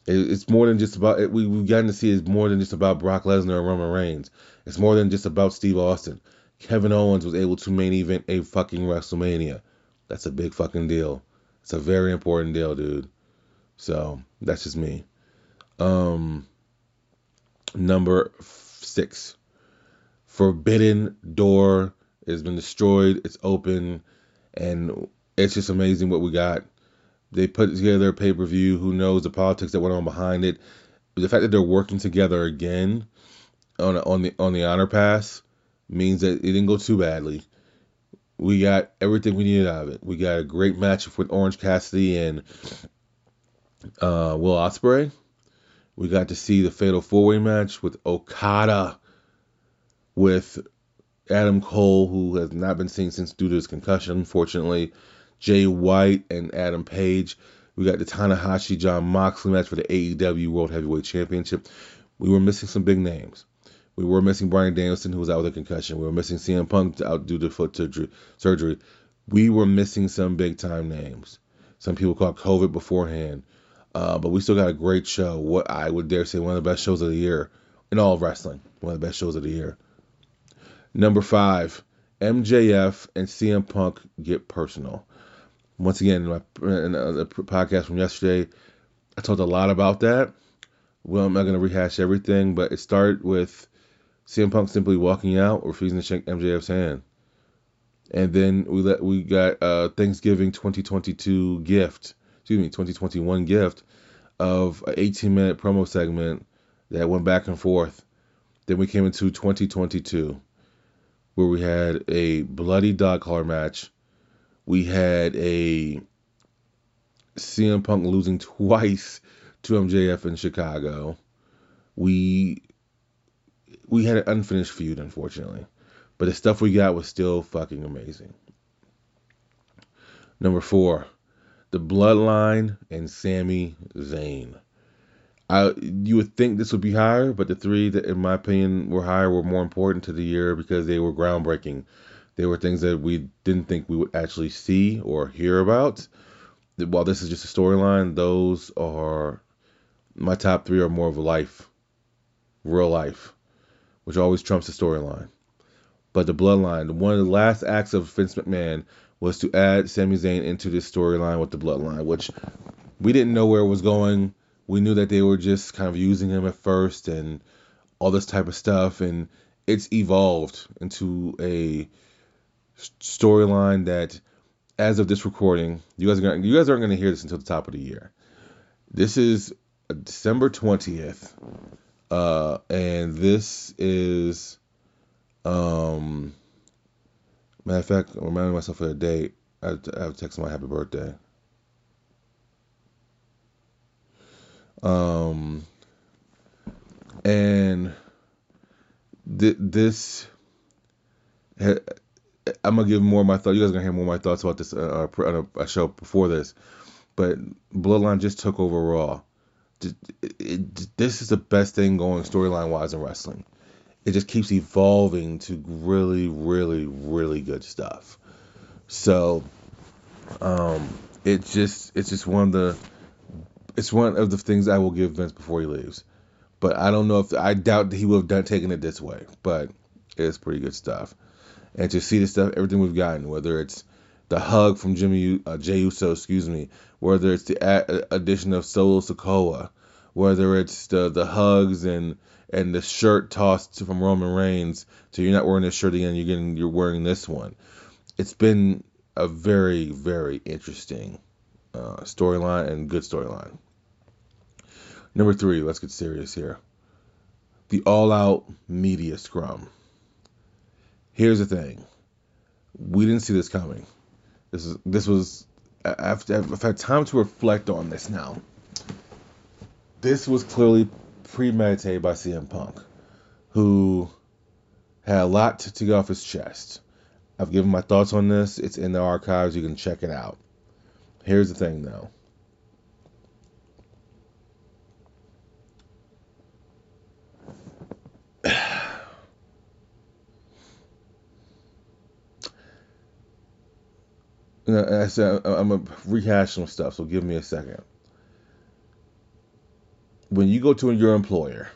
It's 0.06 0.48
more 0.48 0.66
than 0.66 0.78
just 0.78 0.96
about 0.96 1.18
we 1.30 1.46
we've 1.46 1.66
gotten 1.66 1.86
to 1.86 1.92
see 1.92 2.10
it's 2.10 2.26
more 2.26 2.48
than 2.48 2.58
just 2.58 2.72
about 2.72 2.98
Brock 2.98 3.22
Lesnar 3.22 3.58
and 3.58 3.66
Roman 3.66 3.90
Reigns. 3.90 4.30
It's 4.66 4.78
more 4.78 4.96
than 4.96 5.10
just 5.10 5.26
about 5.26 5.52
Steve 5.52 5.78
Austin. 5.78 6.20
Kevin 6.58 6.92
Owens 6.92 7.24
was 7.24 7.34
able 7.34 7.56
to 7.56 7.70
main 7.70 7.92
event 7.92 8.24
a 8.28 8.42
fucking 8.42 8.80
WrestleMania. 8.80 9.60
That's 10.08 10.26
a 10.26 10.32
big 10.32 10.54
fucking 10.54 10.88
deal. 10.88 11.22
It's 11.62 11.72
a 11.72 11.78
very 11.78 12.12
important 12.12 12.54
deal, 12.54 12.74
dude. 12.74 13.08
So 13.76 14.22
that's 14.40 14.64
just 14.64 14.76
me. 14.76 15.04
Um, 15.78 16.46
number 17.74 18.32
six, 18.40 19.36
Forbidden 20.26 21.16
Door 21.34 21.94
has 22.26 22.42
been 22.42 22.56
destroyed. 22.56 23.22
It's 23.24 23.38
open, 23.42 24.02
and 24.54 25.08
it's 25.36 25.54
just 25.54 25.70
amazing 25.70 26.10
what 26.10 26.20
we 26.20 26.30
got 26.30 26.64
they 27.32 27.46
put 27.46 27.74
together 27.74 28.08
a 28.08 28.12
pay 28.12 28.32
per 28.32 28.44
view. 28.44 28.78
Who 28.78 28.92
knows 28.92 29.22
the 29.22 29.30
politics 29.30 29.72
that 29.72 29.80
went 29.80 29.94
on 29.94 30.04
behind 30.04 30.44
it? 30.44 30.60
The 31.14 31.28
fact 31.28 31.42
that 31.42 31.50
they're 31.50 31.60
working 31.60 31.98
together 31.98 32.42
again 32.44 33.06
on 33.78 33.96
on 33.98 34.22
the 34.22 34.34
on 34.38 34.52
the 34.52 34.64
honor 34.64 34.86
pass 34.86 35.42
means 35.88 36.20
that 36.20 36.38
it 36.38 36.42
didn't 36.42 36.66
go 36.66 36.76
too 36.76 36.98
badly. 36.98 37.42
We 38.38 38.60
got 38.60 38.92
everything 39.00 39.34
we 39.34 39.44
needed 39.44 39.68
out 39.68 39.84
of 39.84 39.88
it. 39.90 40.00
We 40.02 40.16
got 40.16 40.38
a 40.38 40.44
great 40.44 40.76
match 40.76 41.16
with 41.16 41.32
Orange 41.32 41.58
Cassidy 41.58 42.18
and 42.18 42.42
uh, 44.00 44.36
Will 44.38 44.56
Ospreay. 44.56 45.10
We 45.96 46.08
got 46.08 46.28
to 46.28 46.34
see 46.34 46.62
the 46.62 46.70
Fatal 46.70 47.02
Four 47.02 47.26
Way 47.26 47.38
match 47.38 47.82
with 47.82 47.98
Okada, 48.06 48.98
with 50.14 50.58
Adam 51.30 51.60
Cole, 51.60 52.08
who 52.08 52.36
has 52.36 52.52
not 52.52 52.78
been 52.78 52.88
seen 52.88 53.10
since 53.10 53.32
due 53.32 53.48
to 53.48 53.54
his 53.54 53.66
concussion, 53.66 54.16
unfortunately. 54.18 54.92
Jay 55.42 55.66
White 55.66 56.24
and 56.30 56.54
Adam 56.54 56.84
Page. 56.84 57.36
We 57.74 57.84
got 57.84 57.98
the 57.98 58.04
Tanahashi 58.04 58.78
Jon 58.78 59.04
Moxley 59.04 59.50
match 59.50 59.66
for 59.66 59.74
the 59.74 59.82
AEW 59.82 60.46
World 60.46 60.70
Heavyweight 60.70 61.02
Championship. 61.02 61.66
We 62.16 62.28
were 62.28 62.38
missing 62.38 62.68
some 62.68 62.84
big 62.84 62.98
names. 62.98 63.44
We 63.96 64.04
were 64.04 64.22
missing 64.22 64.50
Bryan 64.50 64.74
Danielson, 64.74 65.12
who 65.12 65.18
was 65.18 65.28
out 65.28 65.38
with 65.38 65.46
a 65.46 65.50
concussion. 65.50 65.98
We 65.98 66.04
were 66.04 66.12
missing 66.12 66.36
CM 66.36 66.68
Punk 66.68 67.00
out 67.00 67.26
due 67.26 67.40
to 67.40 67.50
foot 67.50 67.76
surgery. 68.36 68.78
We 69.26 69.50
were 69.50 69.66
missing 69.66 70.06
some 70.06 70.36
big 70.36 70.58
time 70.58 70.88
names. 70.88 71.40
Some 71.80 71.96
people 71.96 72.14
called 72.14 72.38
COVID 72.38 72.70
beforehand. 72.70 73.42
Uh, 73.96 74.18
but 74.18 74.28
we 74.28 74.40
still 74.40 74.54
got 74.54 74.68
a 74.68 74.72
great 74.72 75.08
show. 75.08 75.38
What 75.38 75.68
I 75.68 75.90
would 75.90 76.06
dare 76.06 76.24
say 76.24 76.38
one 76.38 76.56
of 76.56 76.62
the 76.62 76.70
best 76.70 76.84
shows 76.84 77.02
of 77.02 77.08
the 77.08 77.16
year 77.16 77.50
in 77.90 77.98
all 77.98 78.14
of 78.14 78.22
wrestling. 78.22 78.60
One 78.78 78.94
of 78.94 79.00
the 79.00 79.06
best 79.08 79.18
shows 79.18 79.34
of 79.34 79.42
the 79.42 79.50
year. 79.50 79.76
Number 80.94 81.20
five, 81.20 81.82
MJF 82.20 83.08
and 83.16 83.26
CM 83.26 83.68
Punk 83.68 84.00
get 84.22 84.46
personal 84.46 85.04
once 85.82 86.00
again, 86.00 86.22
in, 86.22 86.28
my, 86.28 86.40
in 86.62 86.94
uh, 86.94 87.12
the 87.12 87.26
podcast 87.26 87.86
from 87.86 87.98
yesterday, 87.98 88.48
I 89.16 89.20
talked 89.20 89.40
a 89.40 89.44
lot 89.44 89.70
about 89.70 90.00
that. 90.00 90.32
Well, 91.04 91.24
I'm 91.24 91.32
not 91.32 91.42
going 91.42 91.54
to 91.54 91.60
rehash 91.60 91.98
everything, 91.98 92.54
but 92.54 92.72
it 92.72 92.78
started 92.78 93.24
with 93.24 93.66
CM 94.26 94.52
Punk 94.52 94.68
simply 94.68 94.96
walking 94.96 95.38
out, 95.38 95.62
or 95.64 95.70
refusing 95.70 95.98
to 95.98 96.04
shake 96.04 96.26
MJF's 96.26 96.68
hand. 96.68 97.02
And 98.12 98.32
then 98.32 98.66
we 98.68 98.82
let 98.82 99.02
we 99.02 99.22
got 99.22 99.56
a 99.60 99.88
Thanksgiving 99.88 100.52
2022 100.52 101.60
gift, 101.60 102.14
excuse 102.40 102.58
me, 102.60 102.66
2021 102.68 103.44
gift 103.46 103.82
of 104.38 104.84
an 104.86 104.94
18 104.96 105.34
minute 105.34 105.58
promo 105.58 105.88
segment 105.88 106.46
that 106.90 107.08
went 107.08 107.24
back 107.24 107.48
and 107.48 107.58
forth. 107.58 108.04
Then 108.66 108.76
we 108.76 108.86
came 108.86 109.06
into 109.06 109.30
2022 109.30 110.40
where 111.34 111.46
we 111.46 111.60
had 111.62 112.04
a 112.08 112.42
bloody 112.42 112.92
dog 112.92 113.22
collar 113.22 113.44
match 113.44 113.90
we 114.66 114.84
had 114.84 115.34
a 115.36 116.00
CM 117.36 117.82
Punk 117.82 118.06
losing 118.06 118.38
twice 118.38 119.20
to 119.62 119.74
MJF 119.74 120.24
in 120.26 120.36
Chicago. 120.36 121.16
We 121.96 122.62
we 123.86 124.04
had 124.04 124.18
an 124.18 124.24
unfinished 124.26 124.72
feud, 124.72 124.98
unfortunately, 124.98 125.66
but 126.18 126.26
the 126.26 126.34
stuff 126.34 126.60
we 126.60 126.72
got 126.72 126.94
was 126.94 127.06
still 127.06 127.42
fucking 127.42 127.84
amazing. 127.84 128.34
Number 130.40 130.60
four, 130.60 131.06
the 131.70 131.80
Bloodline 131.80 132.78
and 132.90 133.10
Sami 133.10 133.76
Zayn. 133.94 134.54
I 135.48 135.72
you 135.80 136.16
would 136.16 136.36
think 136.36 136.56
this 136.56 136.72
would 136.72 136.80
be 136.80 136.92
higher, 136.92 137.32
but 137.32 137.48
the 137.48 137.54
three 137.54 137.90
that, 137.90 138.06
in 138.06 138.18
my 138.18 138.34
opinion, 138.34 138.90
were 138.90 139.02
higher 139.02 139.30
were 139.30 139.42
more 139.42 139.62
important 139.62 140.04
to 140.04 140.12
the 140.12 140.24
year 140.24 140.56
because 140.56 140.86
they 140.86 140.98
were 140.98 141.12
groundbreaking. 141.12 141.84
They 142.34 142.46
were 142.46 142.56
things 142.56 142.80
that 142.80 142.98
we 142.98 143.28
didn't 143.44 143.68
think 143.68 143.88
we 143.88 143.96
would 143.96 144.14
actually 144.14 144.48
see 144.48 145.00
or 145.00 145.28
hear 145.28 145.60
about. 145.60 146.06
While 146.76 147.04
this 147.04 147.22
is 147.22 147.28
just 147.28 147.44
a 147.44 147.48
storyline, 147.48 148.14
those 148.14 148.70
are 148.76 149.42
my 150.14 150.34
top 150.34 150.64
three 150.64 150.80
are 150.80 150.88
more 150.88 151.08
of 151.08 151.16
a 151.16 151.22
life, 151.22 151.68
real 152.64 152.88
life, 152.88 153.32
which 154.04 154.16
always 154.16 154.42
trumps 154.42 154.66
the 154.66 154.72
storyline. 154.72 155.28
But 156.12 156.26
the 156.26 156.34
bloodline, 156.34 156.90
one 156.92 157.12
of 157.12 157.24
the 157.24 157.30
last 157.30 157.62
acts 157.62 157.94
of 157.94 158.10
Vince 158.10 158.34
McMahon 158.34 158.84
was 159.20 159.38
to 159.38 159.52
add 159.54 159.88
Sami 159.88 160.16
Zayn 160.16 160.42
into 160.42 160.68
this 160.68 160.90
storyline 160.90 161.38
with 161.38 161.50
the 161.50 161.58
bloodline, 161.58 162.04
which 162.04 162.30
we 163.00 163.12
didn't 163.12 163.34
know 163.34 163.46
where 163.46 163.60
it 163.60 163.68
was 163.68 163.82
going. 163.82 164.34
We 164.66 164.80
knew 164.80 164.94
that 164.94 165.08
they 165.08 165.22
were 165.22 165.36
just 165.36 165.74
kind 165.74 165.88
of 165.88 165.96
using 165.96 166.30
him 166.30 166.46
at 166.46 166.54
first 166.54 167.08
and 167.08 167.40
all 167.98 168.10
this 168.10 168.26
type 168.26 168.48
of 168.48 168.54
stuff, 168.54 169.00
and 169.00 169.28
it's 169.66 169.92
evolved 169.92 170.66
into 170.80 171.36
a 171.40 171.88
storyline 172.76 173.86
that, 173.86 174.20
as 174.78 174.98
of 174.98 175.08
this 175.08 175.24
recording, 175.24 175.82
you 175.96 176.08
guys 176.08 176.18
are 176.18 176.22
gonna, 176.22 176.46
you 176.46 176.56
guys 176.56 176.68
aren't 176.68 176.80
going 176.80 176.90
to 176.90 176.96
hear 176.96 177.10
this 177.10 177.22
until 177.22 177.38
the 177.38 177.44
top 177.44 177.66
of 177.68 177.74
the 177.74 177.80
year. 177.80 178.12
This 178.90 179.16
is 179.16 179.54
December 180.02 180.50
twentieth, 180.50 181.34
uh, 182.10 182.58
and 182.68 183.14
this 183.14 183.74
is, 183.78 184.58
um, 185.44 186.34
matter 187.64 187.80
of 187.80 187.86
fact, 187.86 188.14
I'm 188.14 188.24
reminding 188.24 188.54
myself 188.54 188.80
of 188.80 188.88
the 188.88 188.94
date. 188.94 189.34
I 189.62 189.68
have, 189.68 189.82
to, 189.82 189.98
I 189.98 190.02
have 190.04 190.14
to 190.14 190.18
text 190.18 190.38
my 190.38 190.50
happy 190.50 190.66
birthday. 190.66 191.14
Um, 194.82 195.64
and 197.24 197.92
th- 199.38 199.56
this, 199.60 200.26
I'm 202.64 202.76
gonna 202.76 202.88
give 202.88 203.02
more 203.02 203.20
of 203.20 203.26
my 203.26 203.36
thoughts. 203.36 203.56
You 203.56 203.62
guys 203.62 203.70
are 203.70 203.74
gonna 203.74 203.84
hear 203.84 203.92
more 203.92 204.02
of 204.02 204.08
my 204.08 204.18
thoughts 204.18 204.42
about 204.42 204.58
this 204.58 204.72
uh, 204.72 205.06
on 205.18 205.48
a, 205.56 205.60
a 205.60 205.68
show 205.68 205.88
before 205.88 206.28
this, 206.28 206.54
but 207.14 207.38
Bloodline 207.72 208.20
just 208.20 208.40
took 208.40 208.58
over 208.58 208.80
Raw. 208.80 209.22
It, 209.80 209.94
it, 210.38 210.96
this 210.96 211.22
is 211.22 211.28
the 211.28 211.36
best 211.36 211.74
thing 211.74 211.96
going 211.96 212.22
storyline 212.22 212.70
wise 212.70 212.94
in 212.94 213.00
wrestling. 213.00 213.44
It 214.04 214.12
just 214.12 214.28
keeps 214.28 214.50
evolving 214.50 215.38
to 215.40 215.62
really, 215.66 216.28
really, 216.28 216.86
really 216.86 217.40
good 217.40 217.62
stuff. 217.62 218.18
So, 218.88 219.44
um, 220.40 220.88
it 221.24 221.44
just 221.44 221.92
it's 221.96 222.08
just 222.08 222.26
one 222.26 222.48
of 222.48 222.52
the 222.52 222.76
it's 223.76 223.92
one 223.92 224.16
of 224.16 224.30
the 224.30 224.38
things 224.38 224.68
I 224.68 224.78
will 224.78 224.90
give 224.90 225.12
Vince 225.12 225.32
before 225.32 225.60
he 225.60 225.66
leaves. 225.66 226.04
But 226.60 226.76
I 226.76 226.90
don't 226.90 227.08
know 227.08 227.20
if 227.20 227.32
I 227.32 227.54
doubt 227.54 227.90
that 227.90 227.96
he 227.96 228.04
would 228.04 228.16
have 228.16 228.28
done 228.28 228.44
taken 228.44 228.70
it 228.70 228.80
this 228.80 229.00
way. 229.00 229.24
But 229.42 229.70
it's 230.16 230.38
pretty 230.38 230.60
good 230.60 230.74
stuff. 230.74 231.14
And 231.74 231.90
to 231.90 232.00
see 232.00 232.18
the 232.18 232.26
stuff, 232.26 232.54
everything 232.56 232.80
we've 232.80 232.94
gotten, 232.94 233.28
whether 233.28 233.60
it's 233.60 233.84
the 234.28 234.38
hug 234.38 234.78
from 234.78 234.94
Jimmy 234.94 235.40
uh, 235.44 235.58
Jey 235.58 235.78
Uso, 235.78 236.12
excuse 236.12 236.48
me, 236.48 236.68
whether 236.98 237.32
it's 237.32 237.44
the 237.44 237.58
a- 237.60 238.14
addition 238.14 238.52
of 238.52 238.64
Solo 238.64 239.00
Sikoa, 239.00 239.70
whether 240.12 240.58
it's 240.58 240.86
the 240.88 241.08
the 241.08 241.26
hugs 241.26 241.84
and 241.84 242.16
and 242.50 242.74
the 242.74 242.82
shirt 242.82 243.30
tossed 243.30 243.84
from 243.84 244.02
Roman 244.02 244.32
Reigns, 244.34 244.86
so 245.10 245.22
you're 245.22 245.32
not 245.32 245.46
wearing 245.46 245.62
this 245.62 245.74
shirt 245.74 245.94
again, 245.94 246.14
you're 246.14 246.26
getting 246.26 246.56
you're 246.56 246.68
wearing 246.68 247.04
this 247.04 247.28
one. 247.28 247.54
It's 248.18 248.34
been 248.34 248.84
a 249.16 249.28
very 249.28 249.90
very 249.90 250.40
interesting 250.44 251.18
uh, 251.74 251.96
storyline 252.04 252.68
and 252.68 252.88
good 252.88 253.02
storyline. 253.02 253.56
Number 255.14 255.34
three, 255.34 255.62
let's 255.62 255.78
get 255.78 255.90
serious 255.90 256.34
here. 256.34 256.58
The 257.68 257.82
all 257.82 258.12
out 258.12 258.44
media 258.68 259.18
scrum. 259.18 259.68
Here's 261.12 261.38
the 261.38 261.46
thing. 261.46 261.84
We 262.78 263.04
didn't 263.06 263.20
see 263.20 263.34
this 263.34 263.48
coming. 263.48 263.86
This 264.50 264.66
is 264.66 264.76
this 264.84 265.06
was 265.06 265.46
I've, 265.84 266.28
I've 266.30 266.62
had 266.62 266.78
time 266.78 267.04
to 267.06 267.18
reflect 267.18 267.70
on 267.70 267.90
this 267.90 268.08
now. 268.08 268.40
This 270.00 270.26
was 270.26 270.42
clearly 270.42 270.88
premeditated 271.24 272.02
by 272.02 272.12
CM 272.12 272.48
Punk, 272.48 272.80
who 273.50 274.10
had 275.04 275.22
a 275.22 275.26
lot 275.26 275.60
to, 275.60 275.72
to 275.74 275.84
get 275.84 275.94
off 275.94 276.08
his 276.08 276.22
chest. 276.22 276.80
I've 277.38 277.50
given 277.50 277.70
my 277.70 277.80
thoughts 277.80 278.12
on 278.12 278.28
this. 278.28 278.58
It's 278.58 278.78
in 278.78 278.92
the 278.92 279.00
archives. 279.00 279.56
You 279.56 279.62
can 279.62 279.76
check 279.76 280.02
it 280.02 280.10
out. 280.10 280.38
Here's 281.24 281.48
the 281.48 281.54
thing, 281.54 281.82
though. 281.82 282.10
I 294.74 295.06
said 295.06 295.42
I'm 295.44 295.68
gonna 295.68 295.82
rehash 296.06 296.52
some 296.52 296.66
stuff, 296.66 296.94
so 296.94 297.04
give 297.04 297.24
me 297.24 297.36
a 297.36 297.42
second. 297.42 297.82
When 300.28 300.48
you 300.48 300.60
go 300.60 300.72
to 300.74 300.92
your 300.92 301.14
employer 301.14 301.68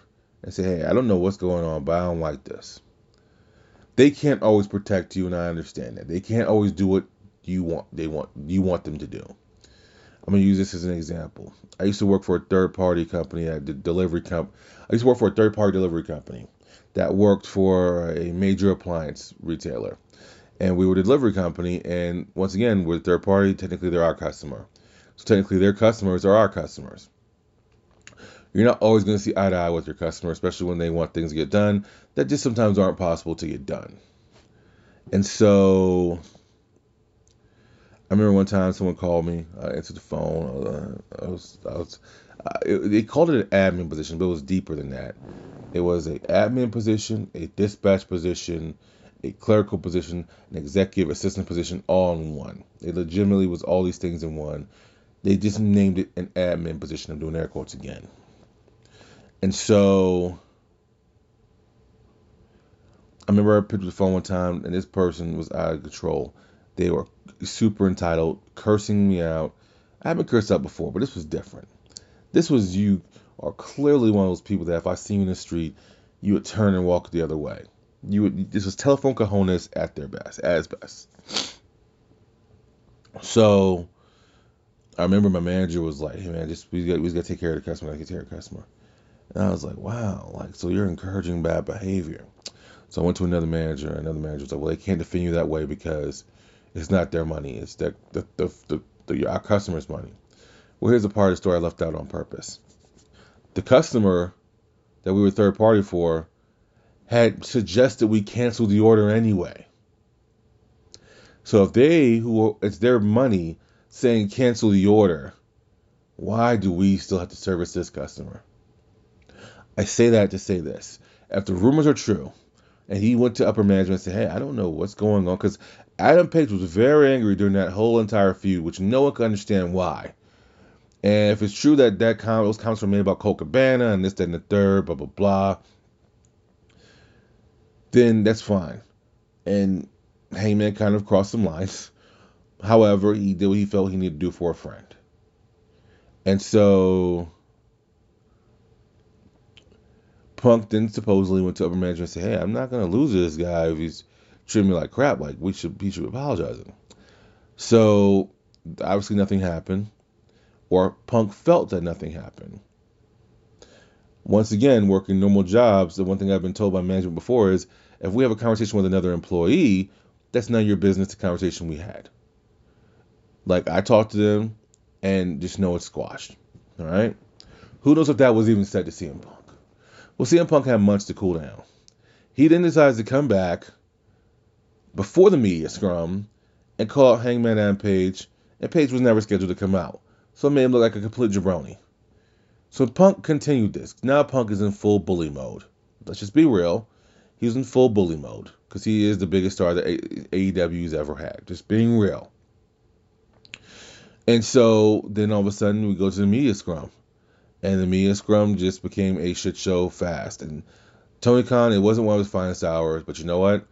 and 0.43 0.53
say, 0.53 0.63
"Hey, 0.63 0.85
I 0.85 0.93
don't 0.93 1.09
know 1.09 1.19
what's 1.19 1.37
going 1.37 1.65
on, 1.65 1.85
but 1.85 1.99
I 1.99 2.05
don't 2.05 2.21
like 2.21 2.45
this," 2.45 2.81
they 3.97 4.11
can't 4.11 4.43
always 4.43 4.67
protect 4.67 5.17
you, 5.17 5.27
and 5.27 5.35
I 5.35 5.49
understand 5.49 5.99
that. 5.99 6.09
They 6.09 6.21
can't 6.21 6.49
always 6.49 6.73
do 6.73 6.87
what 6.87 7.05
you 7.45 7.63
want. 7.65 7.87
They 7.93 8.07
want 8.07 8.31
you 8.47 8.63
want 8.63 8.85
them 8.85 8.99
to 8.99 9.07
do. 9.07 9.23
I'm 10.27 10.35
gonna 10.35 10.43
use 10.45 10.59
this 10.59 10.75
as 10.75 10.85
an 10.85 10.93
example. 10.93 11.53
I 11.79 11.85
used 11.85 12.01
to 12.01 12.07
work 12.07 12.25
for 12.25 12.37
a 12.37 12.41
third 12.41 12.75
party 12.75 13.05
company, 13.05 13.47
a 13.47 13.61
delivery 13.61 14.23
comp. 14.23 14.53
I 14.91 14.95
used 14.95 15.03
to 15.03 15.09
work 15.09 15.19
for 15.19 15.29
a 15.29 15.35
third 15.35 15.55
party 15.55 15.73
delivery 15.73 16.03
company 16.03 16.49
that 16.95 17.15
worked 17.15 17.47
for 17.47 18.11
a 18.13 18.33
major 18.33 18.71
appliance 18.71 19.35
retailer 19.41 19.99
and 20.61 20.77
we 20.77 20.87
were 20.87 20.97
a 20.97 21.03
delivery 21.03 21.33
company. 21.33 21.85
And 21.85 22.31
once 22.35 22.55
again, 22.55 22.85
we're 22.85 22.99
third 22.99 23.23
party. 23.23 23.55
Technically, 23.55 23.91
they're 23.91 24.05
our 24.05 24.15
customer. 24.15 24.67
So 25.17 25.25
technically, 25.25 25.59
their 25.59 25.73
customers 25.73 26.25
are 26.25 26.35
our 26.35 26.49
customers. 26.49 27.09
You're 28.53 28.67
not 28.67 28.81
always 28.81 29.05
going 29.05 29.19
to 29.19 29.23
see 29.23 29.35
eye 29.37 29.51
to 29.51 29.57
eye 29.57 29.71
with 29.71 29.87
your 29.87 29.97
customer, 29.97 30.33
especially 30.33 30.69
when 30.69 30.79
they 30.79 30.89
want 30.89 31.13
things 31.13 31.31
to 31.31 31.37
get 31.37 31.51
done 31.51 31.87
that 32.15 32.27
just 32.27 32.43
sometimes 32.43 32.79
aren't 32.79 32.97
possible 32.97 33.35
to 33.37 33.47
get 33.47 33.67
done. 33.67 33.99
And 35.13 35.25
so, 35.25 36.21
I 38.11 38.15
remember 38.15 38.33
one 38.33 38.47
time 38.47 38.73
someone 38.73 38.97
called 38.97 39.27
me. 39.27 39.47
I 39.61 39.69
answered 39.71 39.97
the 39.97 40.01
phone. 40.01 40.67
Uh, 40.67 41.25
I 41.25 41.29
was, 41.29 41.59
I 41.67 41.73
was, 41.75 41.99
uh, 42.45 42.59
it, 42.65 42.79
they 42.91 43.03
called 43.03 43.31
it 43.31 43.49
an 43.53 43.77
admin 43.77 43.89
position, 43.89 44.19
but 44.19 44.27
it 44.27 44.29
was 44.29 44.43
deeper 44.43 44.75
than 44.75 44.91
that. 44.91 45.17
It 45.73 45.81
was 45.81 46.07
an 46.07 46.21
admin 46.21 46.71
position, 46.73 47.31
a 47.35 47.47
dispatch 47.47 48.09
position, 48.09 48.79
a 49.23 49.33
clerical 49.33 49.79
position, 49.79 50.29
an 50.51 50.57
executive 50.57 51.11
assistant 51.11 51.47
position, 51.47 51.83
all 51.87 52.15
in 52.15 52.35
one. 52.35 52.65
It 52.81 52.95
legitimately 52.95 53.47
was 53.47 53.63
all 53.63 53.83
these 53.83 53.99
things 53.99 54.23
in 54.23 54.37
one. 54.37 54.69
They 55.23 55.37
just 55.37 55.59
named 55.59 55.99
it 55.99 56.11
an 56.17 56.31
admin 56.37 56.81
position. 56.81 57.13
I'm 57.13 57.19
doing 57.19 57.37
air 57.37 57.49
quotes 57.49 57.75
again. 57.75 58.07
And 59.43 59.55
so 59.55 60.39
I 63.27 63.33
remember 63.33 63.59
I 63.59 63.61
picked 63.61 63.83
up 63.83 63.87
the 63.87 63.91
phone 63.91 64.13
one 64.13 64.23
time 64.23 64.65
and 64.65 64.75
this 64.75 64.87
person 64.87 65.37
was 65.37 65.51
out 65.51 65.75
of 65.75 65.83
control. 65.83 66.35
They 66.77 66.91
were 66.91 67.07
super 67.43 67.89
entitled, 67.89 68.41
cursing 68.55 69.09
me 69.09 69.23
out. 69.23 69.55
I 70.03 70.09
haven't 70.09 70.29
cursed 70.29 70.53
out 70.53 70.63
before, 70.63 70.93
but 70.93 71.01
this 71.01 71.15
was 71.15 71.25
different. 71.25 71.69
This 72.33 72.51
was 72.51 72.77
you 72.77 73.03
are 73.41 73.53
clearly 73.53 74.11
one 74.11 74.27
of 74.27 74.31
those 74.31 74.43
people 74.43 74.67
that 74.67 74.77
if 74.77 74.87
I 74.87 74.95
see 74.95 75.15
you 75.15 75.23
in 75.23 75.27
the 75.27 75.35
street, 75.35 75.77
you 76.21 76.35
would 76.35 76.45
turn 76.45 76.75
and 76.75 76.87
walk 76.87 77.11
the 77.11 77.23
other 77.23 77.37
way. 77.37 77.65
You 78.03 78.23
would 78.23 78.51
this 78.51 78.65
was 78.65 78.77
telephone 78.77 79.15
cojones 79.15 79.69
at 79.75 79.95
their 79.95 80.09
best, 80.09 80.39
as 80.41 80.67
best. 80.67 81.09
So 83.23 83.89
I 84.99 85.03
remember 85.03 85.31
my 85.31 85.41
manager 85.41 85.81
was 85.81 86.01
like, 86.01 86.17
"Hey 86.19 86.31
man, 86.31 86.49
just 86.49 86.71
we 86.73 86.87
got 86.87 87.01
we 87.01 87.11
got 87.11 87.25
to 87.25 87.29
take 87.29 87.41
care 87.41 87.55
of 87.55 87.65
the 87.65 87.71
customer. 87.71 87.93
I 87.93 87.97
take 87.97 88.09
care 88.09 88.21
of 88.21 88.29
the 88.29 88.37
customer." 88.37 88.65
And 89.35 89.45
I 89.45 89.51
was 89.51 89.65
like, 89.65 89.77
"Wow, 89.77 90.31
like 90.35 90.55
so 90.55 90.69
you're 90.69 90.89
encouraging 90.89 91.43
bad 91.43 91.65
behavior." 91.65 92.25
So 92.89 93.03
I 93.03 93.05
went 93.05 93.17
to 93.19 93.25
another 93.25 93.47
manager, 93.47 93.89
and 93.89 94.01
another 94.01 94.21
manager 94.21 94.45
was 94.45 94.53
like, 94.53 94.61
"Well, 94.61 94.71
they 94.71 94.77
can't 94.77 94.99
defend 94.99 95.25
you 95.25 95.33
that 95.33 95.49
way 95.49 95.65
because 95.65 96.25
it's 96.75 96.91
not 96.91 97.11
their 97.11 97.25
money. 97.25 97.57
It's 97.59 97.75
the 97.75 97.95
the 98.13 98.27
the, 98.37 98.55
the, 98.69 98.83
the 99.07 99.27
our 99.27 99.41
customer's 99.41 99.89
money." 99.89 100.13
Well, 100.79 100.91
here's 100.91 101.05
a 101.05 101.09
part 101.09 101.31
of 101.31 101.33
the 101.33 101.37
story 101.39 101.57
I 101.57 101.61
left 101.61 101.83
out 101.83 101.95
on 101.95 102.07
purpose. 102.07 102.61
The 103.55 103.63
customer 103.63 104.35
that 105.03 105.15
we 105.15 105.23
were 105.23 105.31
third 105.31 105.57
party 105.57 105.83
for 105.83 106.29
had 107.07 107.45
suggested 107.45 108.09
we 108.09 108.23
cancel 108.23 108.67
the 108.67 108.81
order 108.81 109.11
anyway. 109.11 109.67
So 111.45 111.63
if 111.63 111.73
they 111.73 112.17
who 112.17 112.59
it's 112.61 112.79
their 112.79 112.99
money 112.99 113.59
saying 113.89 114.31
cancel 114.31 114.71
the 114.71 114.89
order, 114.89 115.33
why 116.17 116.57
do 116.57 116.73
we 116.73 116.97
still 116.97 117.19
have 117.19 117.29
to 117.29 117.37
service 117.37 117.73
this 117.73 117.91
customer? 117.91 118.43
I 119.79 119.85
say 119.85 120.11
that 120.11 120.33
to 120.33 120.39
say 120.39 120.61
this. 120.61 120.99
If 121.31 121.45
the 121.45 121.55
rumors 121.55 121.87
are 121.87 121.95
true, 121.95 122.33
and 122.89 122.99
he 122.99 123.17
went 123.17 123.37
to 123.37 123.49
upper 123.49 123.65
management 123.65 124.01
and 124.07 124.13
said, 124.15 124.15
Hey, 124.15 124.35
I 124.35 124.39
don't 124.39 124.57
know 124.57 124.69
what's 124.69 124.95
going 124.95 125.29
on, 125.29 125.37
because 125.37 125.59
Adam 125.99 126.29
Page 126.29 126.51
was 126.51 126.63
very 126.63 127.15
angry 127.15 127.35
during 127.35 127.55
that 127.55 127.73
whole 127.73 128.01
entire 128.01 128.35
feud, 128.35 128.65
which 128.65 128.81
no 128.81 129.03
one 129.03 129.13
could 129.13 129.25
understand 129.25 129.73
why. 129.73 130.15
And 131.03 131.33
if 131.33 131.43
it's 131.43 131.59
true 131.59 131.77
that 131.77 131.99
that 131.99 132.19
comment, 132.19 132.49
those 132.49 132.59
comments 132.59 132.83
were 132.83 132.89
made 132.89 133.01
about 133.01 133.19
Colt 133.19 133.39
Cabana 133.39 133.93
and 133.93 134.05
this, 134.05 134.15
that, 134.15 134.25
and 134.25 134.35
the 134.35 134.41
third, 134.41 134.87
blah, 134.87 134.95
blah, 134.95 135.07
blah, 135.07 135.57
then 137.91 138.25
that's 138.25 138.43
fine. 138.43 138.81
And 139.45 139.89
Hangman 140.33 140.75
kind 140.75 140.95
of 140.95 141.07
crossed 141.07 141.31
some 141.33 141.45
lines. 141.45 141.91
However, 142.63 143.15
he 143.15 143.35
did 143.35 143.47
what 143.47 143.59
he 143.59 143.67
felt 143.67 143.91
he 143.91 143.97
needed 143.97 144.21
to 144.21 144.27
do 144.27 144.31
for 144.31 144.51
a 144.51 144.55
friend. 144.55 144.87
And 146.25 146.43
so 146.43 147.31
Punk 150.37 150.71
then 150.71 150.89
supposedly 150.89 151.43
went 151.43 151.57
to 151.59 151.67
upper 151.67 151.75
management 151.75 152.15
and 152.17 152.23
said, 152.23 152.23
Hey, 152.25 152.37
I'm 152.37 152.53
not 152.53 152.71
gonna 152.71 152.87
lose 152.87 153.13
this 153.13 153.37
guy 153.37 153.69
if 153.69 153.79
he's 153.79 154.05
treating 154.47 154.71
me 154.71 154.77
like 154.77 154.91
crap. 154.91 155.21
Like 155.21 155.37
we 155.39 155.53
should 155.53 155.77
he 155.81 155.91
should 155.91 156.03
be 156.03 156.09
apologizing. 156.09 156.73
So 157.57 158.31
obviously 158.81 159.17
nothing 159.17 159.41
happened. 159.41 159.91
Or 160.69 160.97
Punk 161.07 161.33
felt 161.33 161.71
that 161.71 161.83
nothing 161.83 162.11
happened 162.11 162.61
once 164.27 164.51
again, 164.51 164.89
working 164.89 165.21
normal 165.21 165.45
jobs, 165.45 165.95
the 165.95 166.03
one 166.03 166.19
thing 166.19 166.33
I've 166.33 166.43
been 166.43 166.53
told 166.53 166.73
by 166.73 166.83
management 166.83 167.15
before 167.15 167.53
is 167.53 167.69
if 168.01 168.13
we 168.13 168.25
have 168.25 168.33
a 168.33 168.37
conversation 168.37 168.77
with 168.77 168.87
another 168.87 169.13
employee, 169.13 169.91
that's 170.33 170.51
none 170.51 170.63
of 170.63 170.67
your 170.67 170.77
business, 170.77 171.09
the 171.09 171.17
conversation 171.17 171.69
we 171.69 171.77
had. 171.77 172.09
Like, 173.45 173.69
I 173.69 173.83
talked 173.83 174.13
to 174.13 174.17
them 174.17 174.57
and 175.01 175.41
just 175.41 175.61
know 175.61 175.77
it's 175.77 175.85
squashed. 175.85 176.35
All 176.81 176.87
right? 176.87 177.15
Who 177.83 177.95
knows 177.95 178.09
if 178.09 178.17
that 178.17 178.35
was 178.35 178.51
even 178.51 178.65
said 178.65 178.87
to 178.87 178.91
CM 178.91 179.23
Punk? 179.23 179.45
Well, 180.19 180.27
CM 180.27 180.49
Punk 180.49 180.67
had 180.67 180.81
months 180.81 181.05
to 181.05 181.15
cool 181.15 181.39
down. 181.39 181.63
He 182.33 182.49
then 182.49 182.63
decides 182.63 182.97
to 182.97 183.05
come 183.05 183.29
back 183.29 183.69
before 184.93 185.31
the 185.31 185.37
media 185.37 185.69
scrum 185.69 186.29
and 186.81 186.89
call 186.89 187.17
Hangman 187.17 187.59
and 187.59 187.79
Page, 187.79 188.29
and 188.61 188.73
Page 188.73 188.91
was 188.91 189.01
never 189.01 189.21
scheduled 189.21 189.51
to 189.51 189.55
come 189.55 189.77
out. 189.77 190.01
So 190.35 190.49
it 190.49 190.51
made 190.51 190.65
him 190.65 190.73
look 190.73 190.81
like 190.81 190.97
a 190.97 191.01
complete 191.01 191.31
jabroni. 191.31 191.77
So 192.77 192.87
Punk 192.87 193.23
continued 193.23 193.73
this. 193.73 193.95
Now 194.03 194.23
Punk 194.23 194.51
is 194.51 194.61
in 194.61 194.71
full 194.71 194.99
bully 194.99 195.31
mode. 195.31 195.65
Let's 196.05 196.21
just 196.21 196.35
be 196.35 196.45
real. 196.45 196.87
He's 197.39 197.57
in 197.57 197.65
full 197.65 197.89
bully 197.89 198.17
mode 198.19 198.51
because 198.69 198.85
he 198.85 199.09
is 199.09 199.17
the 199.17 199.27
biggest 199.27 199.57
star 199.57 199.73
that 199.73 199.87
AEW's 199.87 200.93
ever 200.93 201.15
had. 201.15 201.41
Just 201.47 201.69
being 201.69 201.99
real. 201.99 202.31
And 204.27 204.45
so 204.45 205.07
then 205.09 205.33
all 205.33 205.41
of 205.41 205.47
a 205.47 205.53
sudden 205.53 205.89
we 205.89 205.95
go 205.95 206.11
to 206.11 206.21
the 206.21 206.27
media 206.27 206.53
scrum. 206.53 206.91
And 207.63 207.81
the 207.81 207.87
media 207.87 208.15
scrum 208.15 208.59
just 208.59 208.83
became 208.83 209.17
a 209.17 209.33
shit 209.33 209.57
show 209.57 209.89
fast. 209.89 210.43
And 210.43 210.63
Tony 211.23 211.45
Khan, 211.45 211.73
it 211.73 211.79
wasn't 211.79 212.07
one 212.07 212.17
of 212.17 212.27
his 212.27 212.31
finest 212.31 212.63
hours, 212.63 213.05
but 213.05 213.19
you 213.19 213.25
know 213.25 213.39
what? 213.39 213.67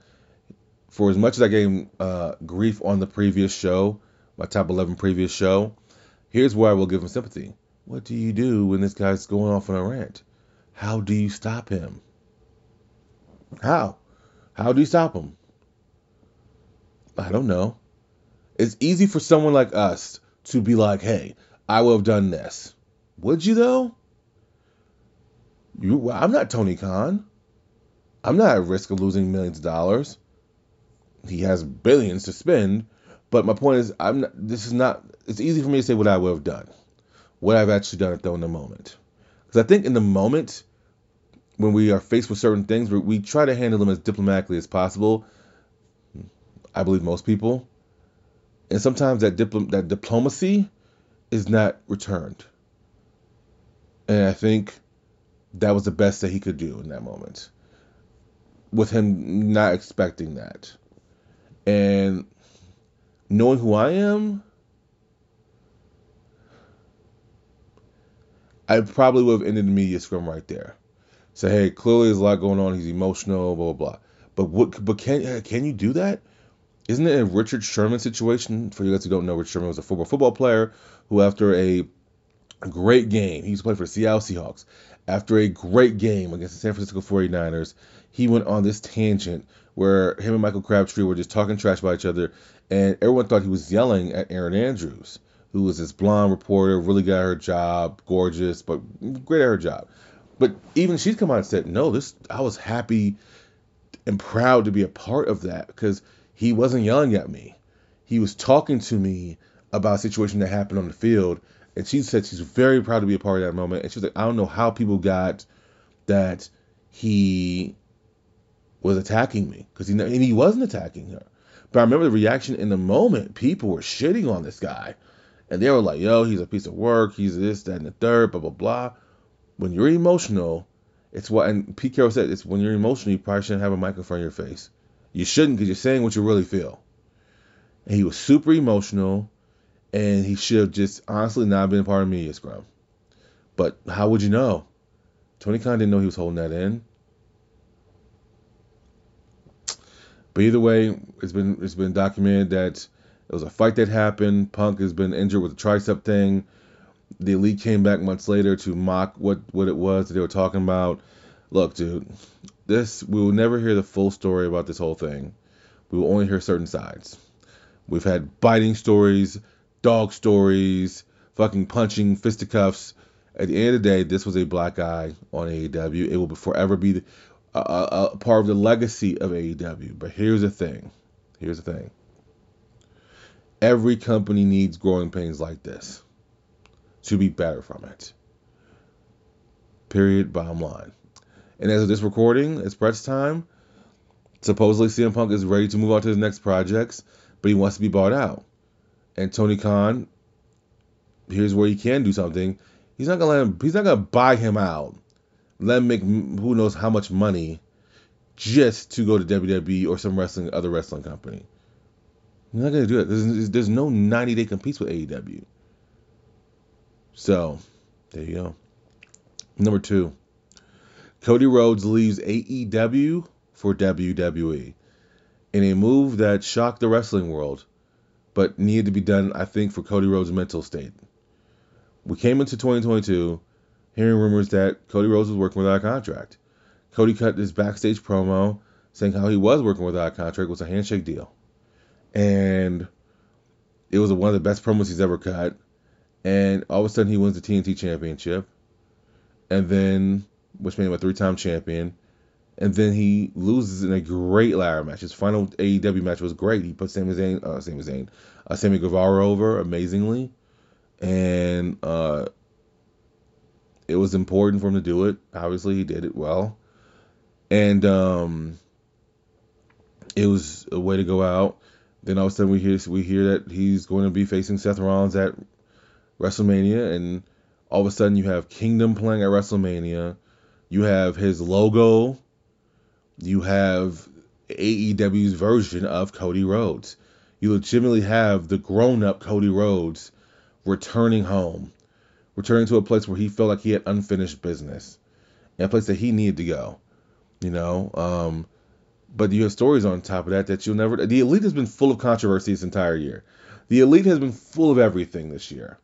For 0.89 1.11
as 1.11 1.19
much 1.19 1.37
as 1.37 1.43
I 1.43 1.49
gave 1.49 1.67
him 1.67 1.91
uh, 2.01 2.37
grief 2.47 2.81
on 2.83 3.01
the 3.01 3.07
previous 3.07 3.55
show, 3.55 4.01
my 4.39 4.47
top 4.47 4.71
11 4.71 4.97
previous 4.97 5.31
show, 5.31 5.77
here's 6.31 6.57
where 6.57 6.71
I 6.71 6.75
will 6.75 6.87
give 6.87 7.03
him 7.03 7.09
sympathy. 7.09 7.53
What 7.85 8.05
do 8.05 8.15
you 8.15 8.33
do 8.33 8.67
when 8.67 8.81
this 8.81 8.95
guy's 8.95 9.27
going 9.27 9.53
off 9.53 9.69
on 9.69 9.77
a 9.77 9.83
rant? 9.83 10.23
How 10.73 11.01
do 11.01 11.15
you 11.15 11.29
stop 11.29 11.69
him? 11.69 12.01
How? 13.63 13.97
How 14.55 14.73
do 14.73 14.81
you 14.81 14.87
stop 14.87 15.15
him? 15.15 15.37
I 17.17 17.31
don't 17.31 17.47
know. 17.47 17.77
It's 18.57 18.77
easy 18.81 19.07
for 19.07 19.21
someone 19.21 19.53
like 19.53 19.75
us 19.75 20.21
to 20.45 20.61
be 20.61 20.75
like, 20.75 21.03
hey, 21.03 21.37
I 21.69 21.83
would 21.83 21.93
have 21.93 22.05
done 22.05 22.31
this. 22.31 22.75
Would 23.19 23.45
you 23.45 23.55
though? 23.55 23.95
You, 25.81 26.11
I'm 26.11 26.33
not 26.33 26.51
Tony 26.51 26.77
Khan. 26.77 27.27
I'm 28.23 28.37
not 28.37 28.57
at 28.57 28.65
risk 28.65 28.91
of 28.91 29.01
losing 29.01 29.33
millions 29.33 29.59
of 29.59 29.65
dollars. 29.65 30.19
He 31.29 31.41
has 31.41 31.63
billions 31.63 32.25
to 32.25 32.33
spend, 32.33 32.87
but 33.31 33.45
my 33.45 33.55
point 33.55 33.79
is, 33.79 33.93
I'm 33.99 34.21
not, 34.23 34.31
this 34.35 34.67
is 34.67 34.73
not. 34.73 35.05
It's 35.27 35.41
easy 35.41 35.63
for 35.63 35.69
me 35.69 35.79
to 35.79 35.83
say 35.83 35.95
what 35.95 36.07
I 36.07 36.17
would 36.17 36.31
have 36.31 36.45
done, 36.45 36.69
what 37.45 37.59
I've 37.59 37.69
actually 37.69 37.99
done 37.99 38.15
it 38.15 38.23
though 38.23 38.35
in 38.35 38.41
the 38.41 38.49
moment, 38.49 38.97
because 39.47 39.63
I 39.63 39.67
think 39.67 39.85
in 39.85 39.93
the 39.93 40.01
moment 40.01 40.63
when 41.59 41.75
we 41.75 41.93
are 41.93 42.01
faced 42.01 42.31
with 42.31 42.39
certain 42.39 42.65
things, 42.65 42.91
we, 42.91 42.99
we 42.99 43.19
try 43.19 43.45
to 43.45 43.55
handle 43.55 43.79
them 43.79 43.91
as 43.91 43.99
diplomatically 43.99 44.57
as 44.57 44.67
possible. 44.67 45.27
I 46.75 46.85
believe 46.85 47.03
most 47.03 47.27
people, 47.27 47.69
and 48.71 48.81
sometimes 48.81 49.21
that 49.21 49.37
dipl- 49.37 49.71
that 49.73 49.89
diplomacy 49.89 50.71
is 51.31 51.47
not 51.47 51.77
returned. 51.87 52.43
And 54.09 54.27
I 54.27 54.33
think 54.33 54.73
that 55.53 55.73
was 55.73 55.85
the 55.85 55.91
best 55.91 56.23
that 56.23 56.33
he 56.33 56.41
could 56.41 56.57
do 56.57 56.81
in 56.81 56.89
that 56.89 57.03
moment, 57.03 57.51
with 58.73 58.91
him 58.91 59.53
not 59.53 59.75
expecting 59.75 60.37
that, 60.37 60.73
and 61.67 62.25
knowing 63.29 63.59
who 63.59 63.75
I 63.75 63.91
am. 63.91 64.43
I 68.69 68.81
probably 68.81 69.23
would 69.23 69.41
have 69.41 69.49
ended 69.49 69.67
the 69.67 69.71
media 69.71 70.01
scrum 70.01 70.29
right 70.29 70.47
there. 70.49 70.77
Say, 71.35 71.51
hey, 71.51 71.71
clearly 71.71 72.07
there's 72.07 72.19
a 72.19 72.25
lot 72.25 72.37
going 72.37 72.61
on. 72.61 72.75
He's 72.75 72.87
emotional, 72.87 73.57
blah 73.57 73.73
blah 73.73 73.91
blah. 73.91 73.99
But 74.37 74.45
what? 74.45 74.85
But 74.85 74.99
can 74.99 75.27
uh, 75.27 75.41
can 75.45 75.65
you 75.65 75.73
do 75.73 75.93
that? 75.95 76.21
Isn't 76.89 77.07
it 77.07 77.19
a 77.19 77.25
Richard 77.25 77.65
Sherman 77.65 77.99
situation? 77.99 78.71
For 78.71 78.85
you 78.85 78.93
guys 78.93 79.05
who 79.05 79.11
don't 79.11 79.27
know, 79.27 79.35
Richard 79.35 79.51
Sherman 79.51 79.69
was 79.69 79.79
a 79.79 79.83
football 79.83 80.05
football 80.05 80.33
player 80.33 80.73
who, 81.09 81.23
after 81.23 81.55
a 81.55 81.87
great 82.61 83.09
game, 83.09 83.45
he 83.45 83.51
used 83.51 83.61
to 83.61 83.65
play 83.65 83.75
for 83.75 83.85
the 83.85 83.89
Seattle 83.89 84.21
Seahawks. 84.21 84.65
After 85.07 85.39
a 85.39 85.49
great 85.49 85.99
game 85.99 86.33
against 86.33 86.55
the 86.55 86.61
San 86.61 86.73
Francisco 86.73 87.01
49ers, 87.01 87.75
he 88.11 88.29
went 88.29 88.47
on 88.47 88.63
this 88.63 88.81
tangent 88.81 89.47
where 89.75 90.15
him 90.17 90.35
and 90.35 90.43
Michael 90.43 90.63
Crabtree 90.63 91.05
were 91.05 91.15
just 91.15 91.31
talking 91.31 91.57
trash 91.57 91.81
about 91.81 91.97
each 91.97 92.07
other, 92.07 92.33
and 92.71 92.97
everyone 93.03 93.27
thought 93.27 93.43
he 93.43 93.49
was 93.49 93.73
yelling 93.73 94.13
at 94.13 94.31
Erin 94.31 94.55
Andrews, 94.55 95.19
who 95.55 95.63
was 95.63 95.79
this 95.79 95.93
blonde 95.93 96.33
reporter, 96.33 96.81
really 96.81 97.05
got 97.05 97.23
her 97.23 97.37
job, 97.37 98.03
gorgeous, 98.07 98.61
but 98.61 98.81
great 99.25 99.41
at 99.41 99.47
her 99.47 99.57
job. 99.57 99.87
But 100.37 100.57
even 100.75 100.97
she's 100.97 101.15
come 101.15 101.31
out 101.31 101.37
and 101.37 101.47
said, 101.47 101.69
no, 101.69 101.93
this 101.93 102.13
I 102.29 102.41
was 102.41 102.57
happy 102.57 103.15
and 104.05 104.19
proud 104.19 104.65
to 104.65 104.73
be 104.73 104.83
a 104.83 104.89
part 104.89 105.29
of 105.29 105.43
that 105.43 105.69
because 105.69 106.03
he 106.35 106.53
wasn't 106.53 106.83
yelling 106.83 107.15
at 107.15 107.29
me. 107.29 107.55
He 108.05 108.19
was 108.19 108.35
talking 108.35 108.81
to 108.81 108.97
me 108.97 109.39
about 109.73 109.95
a 109.95 109.99
situation 109.99 110.41
that 110.41 110.49
happened 110.49 110.81
on 110.81 110.89
the 110.89 110.93
field. 110.93 111.41
And 111.77 111.87
she 111.87 112.03
said 112.03 112.27
she's 112.27 112.41
very 112.41 112.83
proud 112.83 113.01
to 113.01 113.07
be 113.07 113.15
a 113.15 113.21
part 113.21 113.41
of 113.41 113.47
that 113.47 113.55
moment. 113.55 113.85
And 113.85 113.93
she 113.93 114.01
was 114.01 114.05
like, 114.05 114.19
I 114.19 114.25
don't 114.25 114.37
know 114.37 114.47
how 114.47 114.73
people 114.73 114.99
got 114.99 115.47
that 116.07 116.49
he 116.91 117.77
was 118.83 118.99
attacking 118.99 119.49
me 119.49 119.69
because 119.73 119.87
he 119.87 119.95
and 119.95 120.11
he 120.11 120.33
wasn't 120.33 120.65
attacking 120.65 121.11
her. 121.11 121.23
But 121.71 121.79
I 121.79 121.83
remember 121.85 122.07
the 122.07 122.11
reaction 122.11 122.57
in 122.57 122.71
the 122.71 122.77
moment. 122.77 123.37
People 123.37 123.71
were 123.71 123.83
shitting 123.83 124.29
on 124.29 124.43
this 124.43 124.59
guy, 124.59 124.97
and 125.51 125.61
they 125.61 125.71
were 125.71 125.81
like, 125.81 126.01
"Yo, 126.01 126.25
he's 126.25 126.41
a 126.41 126.47
piece 126.47 126.67
of 126.67 126.75
work. 126.75 127.15
He's 127.15 127.39
this, 127.39 127.65
that, 127.65 127.77
and 127.77 127.87
the 127.87 127.91
third, 127.93 128.33
blah 128.33 128.41
blah 128.41 128.51
blah." 128.51 128.93
When 129.57 129.73
you're 129.73 129.89
emotional, 129.89 130.67
it's 131.13 131.31
what 131.31 131.49
and 131.49 131.77
Pete 131.77 131.95
Carroll 131.95 132.11
said. 132.11 132.31
It's 132.31 132.45
when 132.45 132.61
you're 132.61 132.73
emotional, 132.73 133.13
you 133.13 133.19
probably 133.19 133.43
shouldn't 133.43 133.63
have 133.63 133.73
a 133.73 133.77
microphone 133.77 134.19
in 134.19 134.23
your 134.23 134.31
face. 134.31 134.71
You 135.13 135.25
shouldn't 135.25 135.57
because 135.57 135.69
you're 135.69 135.77
saying 135.77 136.03
what 136.03 136.17
you 136.17 136.23
really 136.23 136.43
feel. 136.43 136.81
And 137.87 137.95
he 137.95 138.05
was 138.05 138.17
super 138.17 138.53
emotional, 138.53 139.31
and 139.93 140.25
he 140.25 140.35
should 140.35 140.59
have 140.59 140.71
just 140.73 141.03
honestly 141.07 141.47
not 141.47 141.71
been 141.71 141.81
a 141.81 141.85
part 141.85 142.03
of 142.03 142.09
media 142.09 142.33
scrum. 142.33 142.67
But 143.57 143.79
how 143.89 144.09
would 144.09 144.23
you 144.23 144.31
know? 144.31 144.67
Tony 145.39 145.59
Khan 145.59 145.79
didn't 145.79 145.91
know 145.91 146.01
he 146.01 146.07
was 146.07 146.17
holding 146.17 146.37
that 146.37 146.51
in. 146.51 146.83
But 150.33 150.43
either 150.43 150.59
way, 150.59 150.99
it's 151.23 151.33
been 151.33 151.59
it's 151.63 151.77
been 151.77 151.93
documented 151.93 152.51
that 152.51 152.89
it 153.29 153.33
was 153.33 153.43
a 153.43 153.51
fight 153.51 153.77
that 153.77 153.89
happened. 153.89 154.53
Punk 154.53 154.81
has 154.81 154.93
been 154.93 155.15
injured 155.15 155.43
with 155.43 155.53
a 155.53 155.57
tricep 155.57 156.03
thing. 156.03 156.45
The 157.21 157.33
elite 157.33 157.61
came 157.61 157.83
back 157.83 158.01
months 158.01 158.29
later 158.29 158.57
to 158.57 158.75
mock 158.75 159.15
what 159.17 159.41
what 159.53 159.69
it 159.69 159.77
was 159.77 160.09
that 160.09 160.15
they 160.15 160.21
were 160.21 160.29
talking 160.29 160.63
about. 160.63 161.01
Look, 161.51 161.75
dude, 161.75 162.07
this 162.67 163.03
we 163.03 163.21
will 163.21 163.33
never 163.33 163.59
hear 163.59 163.75
the 163.75 163.83
full 163.83 164.11
story 164.11 164.47
about 164.47 164.67
this 164.67 164.79
whole 164.79 164.95
thing. 164.95 165.35
We 165.91 165.99
will 165.99 166.11
only 166.11 166.27
hear 166.27 166.41
certain 166.41 166.67
sides. 166.67 167.17
We've 167.87 168.05
had 168.05 168.41
biting 168.41 168.75
stories, 168.75 169.39
dog 169.83 170.13
stories, 170.13 171.05
fucking 171.35 171.67
punching, 171.67 172.17
fisticuffs. 172.17 172.95
At 173.37 173.49
the 173.49 173.57
end 173.57 173.77
of 173.77 173.83
the 173.83 173.89
day, 173.89 174.03
this 174.05 174.25
was 174.25 174.37
a 174.37 174.45
black 174.45 174.79
eye 174.79 175.15
on 175.33 175.49
AEW. 175.49 176.09
It 176.09 176.17
will 176.17 176.35
forever 176.35 176.77
be 176.77 177.03
a, 177.55 177.59
a, 177.59 178.11
a 178.13 178.17
part 178.17 178.41
of 178.41 178.47
the 178.47 178.55
legacy 178.55 179.19
of 179.19 179.33
AEW. 179.33 179.99
But 179.99 180.13
here's 180.13 180.41
the 180.41 180.51
thing. 180.51 180.91
Here's 181.39 181.61
the 181.61 181.73
thing. 181.73 181.91
Every 183.65 183.97
company 183.97 184.45
needs 184.45 184.77
growing 184.77 185.11
pains 185.11 185.41
like 185.41 185.63
this 185.63 186.03
to 187.05 187.17
be 187.17 187.31
better 187.31 187.63
from 187.63 187.85
it. 187.85 188.13
Period. 189.89 190.35
Bottom 190.35 190.61
line. 190.61 190.93
And 191.59 191.71
as 191.71 191.81
of 191.81 191.89
this 191.89 192.03
recording, 192.03 192.61
it's 192.61 192.75
press 192.75 193.03
time. 193.03 193.49
Supposedly, 194.43 194.89
CM 194.89 195.15
Punk 195.15 195.33
is 195.33 195.47
ready 195.47 195.69
to 195.69 195.79
move 195.79 195.93
on 195.93 196.03
to 196.03 196.09
his 196.09 196.19
next 196.19 196.41
projects, 196.41 197.05
but 197.41 197.49
he 197.49 197.55
wants 197.55 197.77
to 197.77 197.81
be 197.81 197.89
bought 197.89 198.13
out. 198.13 198.45
And 199.17 199.33
Tony 199.33 199.57
Khan, 199.57 200.09
here's 201.31 201.55
where 201.55 201.67
he 201.67 201.77
can 201.77 202.03
do 202.03 202.13
something. 202.13 202.59
He's 202.99 203.09
not 203.09 203.19
gonna 203.19 203.31
let 203.31 203.41
him. 203.41 203.59
He's 203.63 203.73
not 203.73 203.85
gonna 203.85 203.97
buy 203.97 204.37
him 204.37 204.59
out. 204.59 204.95
Let 205.59 205.79
him 205.79 205.89
make 205.89 206.03
who 206.03 206.55
knows 206.55 206.75
how 206.75 206.91
much 206.91 207.11
money 207.11 207.63
just 208.37 208.91
to 208.97 209.07
go 209.07 209.17
to 209.17 209.25
WWE 209.25 209.89
or 209.89 209.97
some 209.97 210.19
wrestling 210.19 210.53
other 210.53 210.69
wrestling 210.69 211.03
company. 211.03 211.47
He's 212.55 212.63
not 212.63 212.71
gonna 212.71 212.87
do 212.87 213.01
it. 213.01 213.09
There's, 213.09 213.51
there's 213.51 213.69
no 213.69 213.89
90 213.89 214.37
day 214.37 214.45
competes 214.45 214.79
with 214.79 214.89
AEW. 214.89 215.45
So 217.13 217.59
there 218.13 218.23
you 218.23 218.35
go. 218.35 218.55
Number 219.59 219.81
two. 219.81 220.13
Cody 221.21 221.47
Rhodes 221.47 221.85
leaves 221.85 222.21
AEW 222.21 223.27
for 223.55 223.75
WWE 223.75 224.75
in 225.53 225.65
a 225.65 225.75
move 225.75 226.19
that 226.19 226.45
shocked 226.45 226.79
the 226.79 226.87
wrestling 226.87 227.29
world, 227.29 227.65
but 228.35 228.57
needed 228.57 228.85
to 228.85 228.93
be 228.93 229.01
done, 229.01 229.33
I 229.33 229.47
think, 229.47 229.73
for 229.73 229.83
Cody 229.83 230.07
Rhodes' 230.07 230.31
mental 230.31 230.63
state. 230.63 230.93
We 232.07 232.17
came 232.17 232.41
into 232.41 232.57
2022 232.57 233.41
hearing 233.97 234.17
rumors 234.17 234.51
that 234.51 234.87
Cody 234.87 235.09
Rhodes 235.09 235.29
was 235.29 235.39
working 235.39 235.61
without 235.61 235.79
a 235.79 235.81
contract. 235.81 236.39
Cody 236.93 237.15
cut 237.15 237.37
his 237.37 237.51
backstage 237.51 238.01
promo 238.01 238.61
saying 238.93 239.15
how 239.15 239.27
he 239.27 239.37
was 239.37 239.61
working 239.61 239.85
without 239.85 240.13
a 240.13 240.15
contract 240.15 240.49
was 240.49 240.61
a 240.61 240.67
handshake 240.67 241.05
deal. 241.05 241.33
And 242.15 242.87
it 243.91 243.99
was 243.99 244.13
one 244.13 244.29
of 244.29 244.35
the 244.35 244.41
best 244.41 244.65
promos 244.65 244.89
he's 244.89 245.01
ever 245.01 245.19
cut. 245.19 245.57
And 246.25 246.65
all 246.71 246.81
of 246.81 246.87
a 246.87 246.89
sudden 246.89 247.11
he 247.11 247.19
wins 247.19 247.41
the 247.41 247.41
TNT 247.41 247.77
championship. 247.77 248.49
And 249.51 249.69
then 249.69 250.25
which 250.59 250.79
made 250.79 250.87
him 250.87 250.93
a 250.93 250.99
three-time 250.99 251.37
champion. 251.37 251.97
And 252.57 252.73
then 252.75 252.93
he 252.93 253.33
loses 253.35 253.83
in 253.83 253.93
a 253.93 254.01
great 254.01 254.55
ladder 254.57 254.85
match. 254.85 255.01
His 255.01 255.13
final 255.13 255.49
AEW 255.49 256.03
match 256.03 256.21
was 256.21 256.33
great. 256.33 256.65
He 256.65 256.73
put 256.73 256.91
Sami 256.91 257.15
Zayn, 257.15 257.43
uh, 257.43 257.61
Sami 257.61 257.83
Zayn, 257.83 258.09
uh, 258.47 258.55
Sammy 258.55 258.79
Guevara 258.79 259.27
over 259.27 259.59
amazingly, 259.59 260.31
and 261.01 261.79
uh, 261.83 262.27
it 263.89 263.97
was 263.97 264.15
important 264.15 264.63
for 264.63 264.69
him 264.69 264.75
to 264.75 264.81
do 264.81 265.07
it. 265.07 265.17
Obviously, 265.35 265.75
he 265.75 265.85
did 265.85 266.05
it 266.05 266.15
well, 266.15 266.57
and 267.51 267.85
um, 267.85 268.59
it 270.15 270.27
was 270.27 270.69
a 270.71 270.79
way 270.79 270.97
to 270.97 271.05
go 271.05 271.23
out. 271.23 271.59
Then 272.05 272.19
all 272.19 272.27
of 272.27 272.33
a 272.33 272.35
sudden 272.35 272.53
we 272.53 272.59
hear 272.59 272.79
we 272.87 273.03
hear 273.03 273.33
that 273.33 273.51
he's 273.51 273.87
going 273.87 274.05
to 274.05 274.11
be 274.11 274.27
facing 274.27 274.59
Seth 274.59 274.79
Rollins 274.79 275.17
at 275.17 275.35
WrestleMania, 276.21 276.95
and 276.95 277.23
All 277.71 277.81
of 277.81 277.87
a 277.87 277.91
sudden, 277.91 278.17
you 278.17 278.25
have 278.25 278.49
Kingdom 278.49 278.95
playing 278.95 279.23
at 279.23 279.31
WrestleMania. 279.31 280.17
You 280.69 280.83
have 280.83 281.17
his 281.17 281.41
logo. 281.41 282.19
You 283.19 283.41
have 283.41 284.07
AEW's 284.49 285.33
version 285.33 285.87
of 285.87 286.13
Cody 286.13 286.45
Rhodes. 286.45 286.97
You 287.41 287.53
legitimately 287.53 288.03
have 288.03 288.49
the 288.49 288.59
grown 288.59 289.03
up 289.03 289.21
Cody 289.21 289.49
Rhodes 289.49 290.13
returning 290.65 291.25
home, 291.25 291.73
returning 292.37 292.67
to 292.67 292.77
a 292.77 292.83
place 292.83 293.09
where 293.09 293.17
he 293.17 293.29
felt 293.29 293.49
like 293.49 293.61
he 293.61 293.71
had 293.73 293.83
unfinished 293.87 294.43
business, 294.43 294.99
and 295.59 295.67
a 295.67 295.69
place 295.69 295.87
that 295.87 295.97
he 295.97 296.13
needed 296.13 296.37
to 296.37 296.45
go. 296.45 296.79
You 297.41 297.51
know, 297.51 297.91
um, 297.95 298.47
but 299.15 299.33
you 299.33 299.45
have 299.45 299.53
stories 299.53 299.85
on 299.85 300.01
top 300.01 300.27
of 300.27 300.33
that 300.33 300.49
that 300.49 300.67
you'll 300.67 300.77
never. 300.77 301.07
The 301.07 301.21
Elite 301.21 301.43
has 301.45 301.53
been 301.53 301.67
full 301.67 301.91
of 301.91 301.99
controversy 301.99 302.53
this 302.53 302.63
entire 302.63 302.97
year. 302.97 303.25
The 303.69 303.81
Elite 303.81 304.07
has 304.07 304.19
been 304.19 304.33
full 304.33 304.71
of 304.71 304.79
everything 304.79 305.31
this 305.31 305.51
year. 305.51 305.79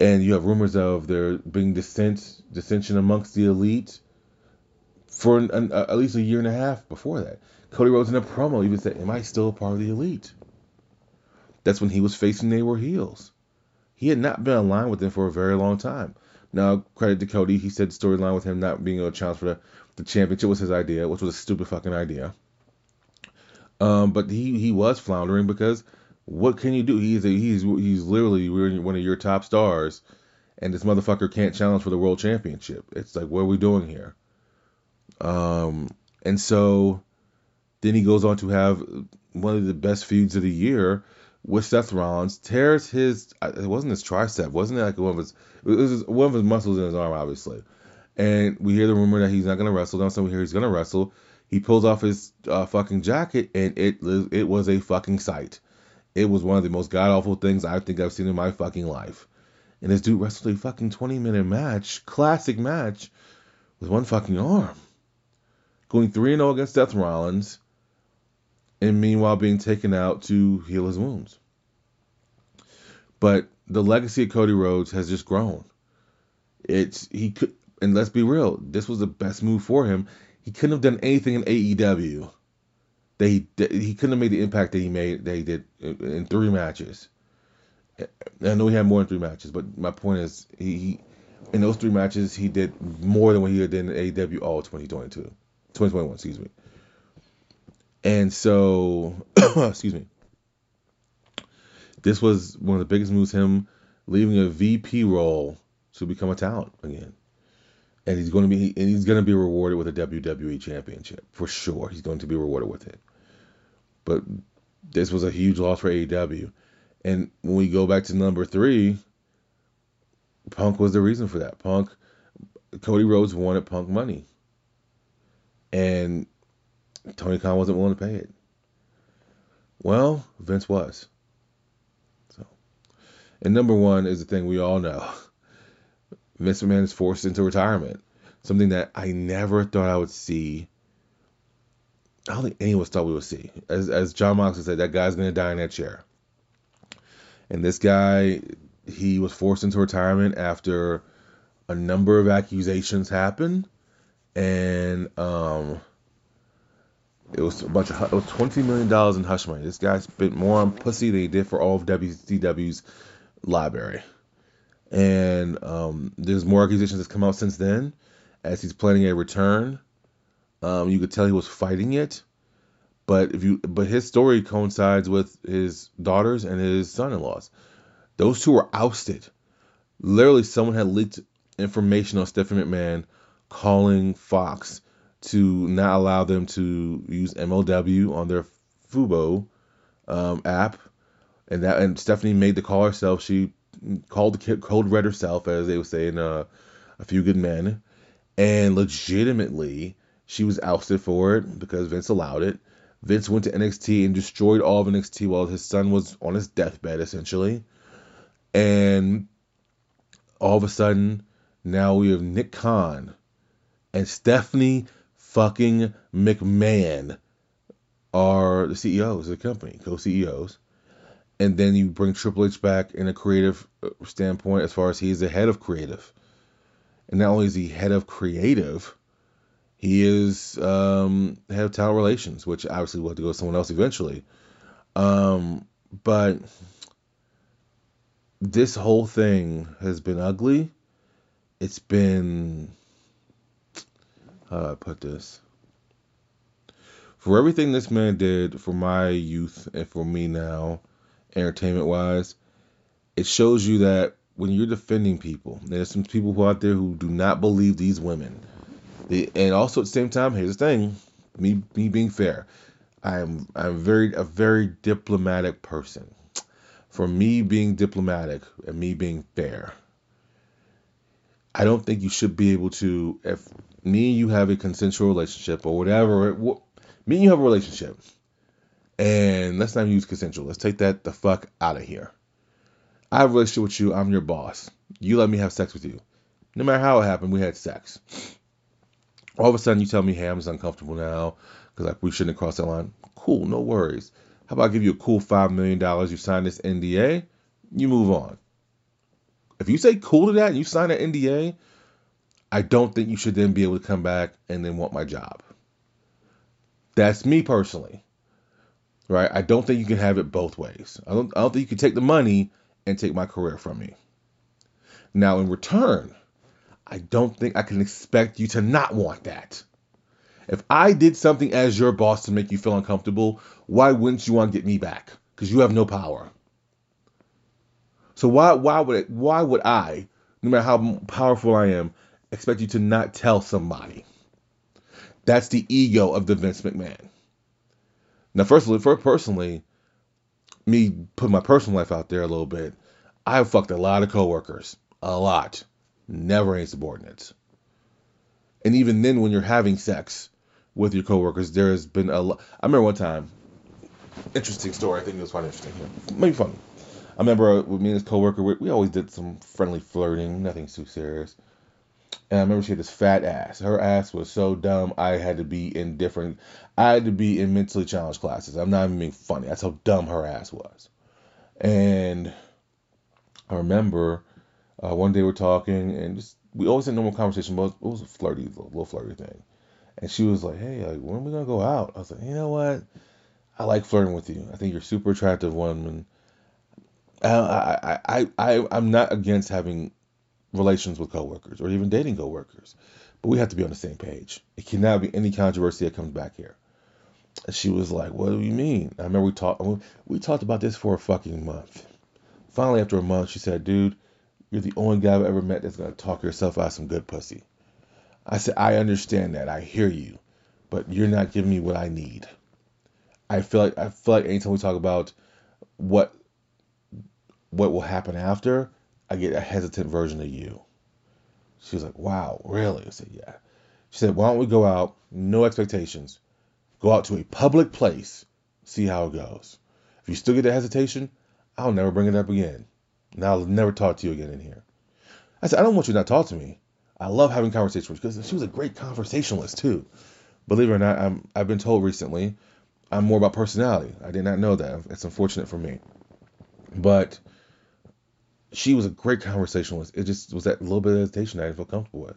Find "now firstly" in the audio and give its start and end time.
338.38-338.78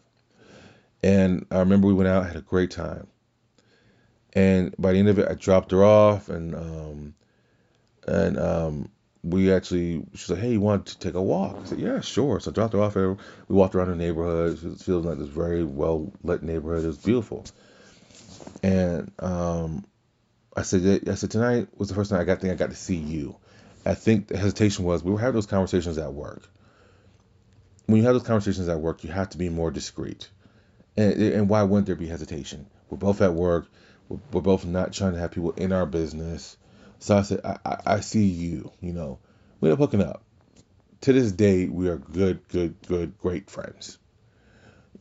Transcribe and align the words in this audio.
And 1.04 1.46
I 1.52 1.60
remember 1.60 1.88
we 1.88 1.94
went 1.94 2.08
out, 2.08 2.26
had 2.26 2.36
a 2.36 2.42
great 2.42 2.72
time. 2.72 3.08
And 4.34 4.74
by 4.78 4.94
the 4.94 5.00
end 5.00 5.10
of 5.10 5.20
it, 5.20 5.28
I 5.28 5.34
dropped 5.34 5.72
her 5.72 5.84
off, 5.84 6.30
and 6.30 6.56
um, 6.56 7.14
and 8.08 8.40
um, 8.40 8.90
we 9.24 9.52
actually, 9.52 10.06
she's 10.14 10.30
like, 10.30 10.40
"Hey, 10.40 10.54
you 10.54 10.62
want 10.62 10.86
to 10.86 11.00
take 11.00 11.16
a 11.16 11.22
walk?" 11.22 11.58
I 11.62 11.66
said, 11.66 11.80
"Yeah, 11.80 12.00
sure." 12.00 12.40
So 12.40 12.52
I 12.52 12.54
dropped 12.54 12.74
her 12.74 12.82
off. 12.82 12.96
And 12.96 13.18
we 13.50 13.56
walked 13.56 13.76
around 13.76 13.90
the 13.90 13.96
neighborhood. 13.98 14.64
It 14.64 14.80
feeling 14.80 15.04
like 15.04 15.18
this 15.18 15.28
very 15.28 15.66
well 15.66 16.14
lit 16.24 16.44
neighborhood. 16.44 16.86
It 16.86 16.88
was 16.88 16.98
beautiful. 16.98 17.46
And 18.64 19.12
um, 19.20 19.86
I 20.56 20.62
said, 20.62 21.08
I 21.10 21.16
said 21.16 21.32
tonight 21.32 21.68
was 21.78 21.90
the 21.90 21.96
first 21.96 22.10
time 22.10 22.22
I 22.22 22.24
got 22.24 22.40
think 22.40 22.54
I 22.54 22.56
got 22.56 22.70
to 22.70 22.76
see 22.76 22.96
you. 22.96 23.36
I 23.86 23.94
think 23.96 24.28
the 24.28 24.38
hesitation 24.38 24.86
was 24.86 25.04
we 25.04 25.12
were 25.12 25.20
having 25.20 25.36
those 25.36 25.48
conversations 25.48 25.98
at 25.98 26.14
work. 26.14 26.44
When 27.88 27.98
you 27.98 28.04
have 28.04 28.14
those 28.14 28.24
conversations 28.24 28.70
at 28.70 28.80
work, 28.80 29.04
you 29.04 29.12
have 29.12 29.30
to 29.30 29.38
be 29.38 29.50
more 29.50 29.72
discreet. 29.72 30.30
And, 30.96 31.14
and 31.14 31.50
why 31.50 31.64
wouldn't 31.64 31.88
there 31.88 31.96
be 31.96 32.08
hesitation? 32.08 32.68
We're 32.90 32.98
both 32.98 33.22
at 33.22 33.34
work. 33.34 33.68
We're, 34.08 34.20
we're 34.32 34.42
both 34.42 34.66
not 34.66 34.94
trying 34.94 35.14
to 35.14 35.20
have 35.20 35.32
people 35.32 35.52
in 35.52 35.72
our 35.72 35.86
business. 35.86 36.58
So 37.00 37.18
I 37.18 37.22
said, 37.24 37.42
I, 37.44 37.58
I, 37.66 37.78
I 37.86 38.00
see 38.02 38.26
you. 38.26 38.72
You 38.82 38.94
know, 38.94 39.20
we 39.60 39.70
end 39.70 39.74
up 39.74 39.80
hooking 39.80 40.02
up. 40.08 40.24
To 41.02 41.14
this 41.14 41.32
day, 41.32 41.66
we 41.66 41.90
are 41.90 41.98
good, 41.98 42.48
good, 42.50 42.76
good, 42.88 43.18
great 43.18 43.50
friends. 43.50 43.98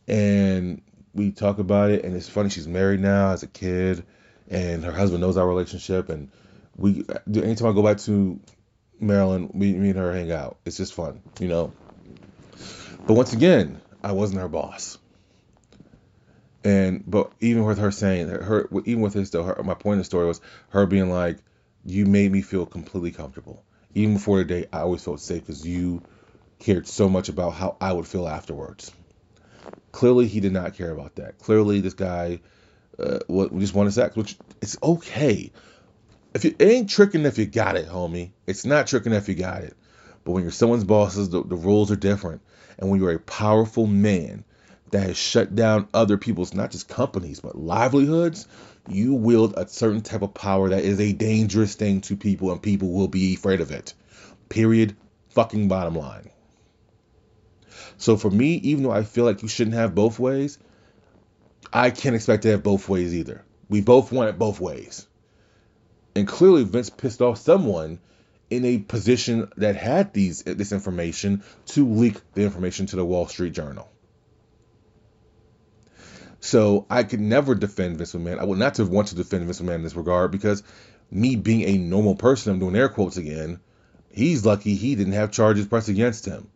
And 0.07 0.81
we 1.13 1.31
talk 1.31 1.59
about 1.59 1.91
it, 1.91 2.03
and 2.03 2.15
it's 2.15 2.27
funny. 2.27 2.49
She's 2.49 2.67
married 2.67 3.01
now, 3.01 3.29
has 3.29 3.43
a 3.43 3.47
kid, 3.47 4.03
and 4.49 4.83
her 4.83 4.91
husband 4.91 5.21
knows 5.21 5.37
our 5.37 5.47
relationship. 5.47 6.09
And 6.09 6.31
we, 6.75 7.05
anytime 7.27 7.67
I 7.67 7.73
go 7.73 7.83
back 7.83 7.99
to 7.99 8.39
Maryland, 9.01 9.51
we, 9.53 9.73
me 9.73 9.89
and 9.89 9.99
her 9.99 10.13
hang 10.13 10.31
out. 10.31 10.57
It's 10.65 10.77
just 10.77 10.93
fun, 10.93 11.21
you 11.39 11.47
know. 11.47 11.73
But 13.07 13.15
once 13.15 13.33
again, 13.33 13.81
I 14.03 14.11
wasn't 14.11 14.41
her 14.41 14.47
boss. 14.47 14.97
And 16.63 17.03
but 17.07 17.31
even 17.39 17.65
with 17.65 17.79
her 17.79 17.91
saying 17.91 18.29
her, 18.29 18.69
even 18.85 19.01
with 19.01 19.13
this 19.13 19.31
though, 19.31 19.43
her, 19.43 19.63
my 19.63 19.73
point 19.73 19.93
in 19.93 19.99
the 19.99 20.05
story 20.05 20.27
was 20.27 20.41
her 20.69 20.85
being 20.85 21.09
like, 21.09 21.39
"You 21.83 22.05
made 22.05 22.31
me 22.31 22.43
feel 22.43 22.67
completely 22.67 23.11
comfortable." 23.11 23.63
Even 23.95 24.13
before 24.13 24.37
the 24.37 24.45
date, 24.45 24.69
I 24.71 24.81
always 24.81 25.03
felt 25.03 25.19
safe 25.19 25.41
because 25.41 25.65
you 25.65 26.03
cared 26.59 26.87
so 26.87 27.09
much 27.09 27.29
about 27.29 27.51
how 27.51 27.77
I 27.81 27.91
would 27.91 28.07
feel 28.07 28.27
afterwards. 28.27 28.91
Clearly, 29.91 30.27
he 30.27 30.39
did 30.39 30.53
not 30.53 30.75
care 30.75 30.91
about 30.91 31.15
that. 31.15 31.39
Clearly, 31.39 31.81
this 31.81 31.95
guy 31.95 32.39
uh, 32.99 33.19
just 33.57 33.73
wanted 33.73 33.93
sex, 33.93 34.15
which 34.15 34.37
it's 34.61 34.77
okay 34.83 35.51
if 36.33 36.45
you, 36.45 36.55
it 36.57 36.65
ain't 36.65 36.89
tricking 36.89 37.25
if 37.25 37.37
you 37.37 37.45
got 37.45 37.75
it, 37.75 37.87
homie. 37.87 38.31
It's 38.47 38.65
not 38.65 38.87
tricking 38.87 39.13
if 39.13 39.27
you 39.27 39.35
got 39.35 39.63
it. 39.63 39.75
But 40.23 40.31
when 40.31 40.43
you're 40.43 40.51
someone's 40.51 40.83
bosses, 40.83 41.29
the, 41.29 41.43
the 41.43 41.55
rules 41.55 41.91
are 41.91 41.95
different. 41.95 42.41
And 42.77 42.89
when 42.89 42.99
you're 42.99 43.11
a 43.11 43.19
powerful 43.19 43.87
man 43.87 44.43
that 44.91 45.03
has 45.03 45.17
shut 45.17 45.55
down 45.55 45.87
other 45.93 46.17
people's, 46.17 46.53
not 46.53 46.71
just 46.71 46.87
companies, 46.87 47.39
but 47.39 47.57
livelihoods, 47.57 48.47
you 48.87 49.13
wield 49.13 49.53
a 49.57 49.67
certain 49.67 50.01
type 50.01 50.21
of 50.21 50.33
power 50.33 50.69
that 50.69 50.83
is 50.83 50.99
a 50.99 51.13
dangerous 51.13 51.75
thing 51.75 52.01
to 52.01 52.15
people, 52.15 52.51
and 52.51 52.61
people 52.61 52.91
will 52.91 53.07
be 53.07 53.35
afraid 53.35 53.61
of 53.61 53.71
it. 53.71 53.93
Period. 54.49 54.95
Fucking 55.29 55.67
bottom 55.67 55.95
line. 55.95 56.29
So 57.97 58.17
for 58.17 58.29
me, 58.29 58.55
even 58.55 58.83
though 58.83 58.91
I 58.91 59.03
feel 59.03 59.25
like 59.25 59.41
you 59.41 59.47
shouldn't 59.47 59.75
have 59.75 59.95
both 59.95 60.19
ways, 60.19 60.57
I 61.71 61.89
can't 61.91 62.15
expect 62.15 62.43
to 62.43 62.51
have 62.51 62.63
both 62.63 62.89
ways 62.89 63.13
either. 63.13 63.43
We 63.69 63.81
both 63.81 64.11
want 64.11 64.29
it 64.29 64.39
both 64.39 64.59
ways. 64.59 65.07
And 66.15 66.27
clearly 66.27 66.63
Vince 66.63 66.89
pissed 66.89 67.21
off 67.21 67.37
someone 67.37 67.99
in 68.49 68.65
a 68.65 68.77
position 68.79 69.49
that 69.57 69.77
had 69.77 70.13
these 70.13 70.43
this 70.43 70.73
information 70.73 71.43
to 71.67 71.87
leak 71.87 72.19
the 72.33 72.43
information 72.43 72.85
to 72.87 72.97
the 72.97 73.05
Wall 73.05 73.27
Street 73.27 73.53
Journal. 73.53 73.89
So 76.41 76.85
I 76.89 77.03
could 77.03 77.21
never 77.21 77.55
defend 77.55 77.97
Vince 77.97 78.13
McMahon. 78.13 78.39
I 78.39 78.43
would 78.43 78.59
not 78.59 78.77
have 78.77 78.89
want 78.89 79.09
to 79.09 79.15
defend 79.15 79.45
Vince 79.45 79.61
McMahon 79.61 79.75
in 79.75 79.83
this 79.83 79.95
regard 79.95 80.31
because 80.31 80.63
me 81.11 81.35
being 81.35 81.61
a 81.61 81.77
normal 81.77 82.15
person, 82.15 82.51
I'm 82.51 82.59
doing 82.59 82.75
air 82.75 82.89
quotes 82.89 83.17
again. 83.17 83.59
He's 84.11 84.45
lucky 84.45 84.75
he 84.75 84.95
didn't 84.95 85.13
have 85.13 85.31
charges 85.31 85.67
pressed 85.67 85.87
against 85.89 86.25
him. 86.25 86.49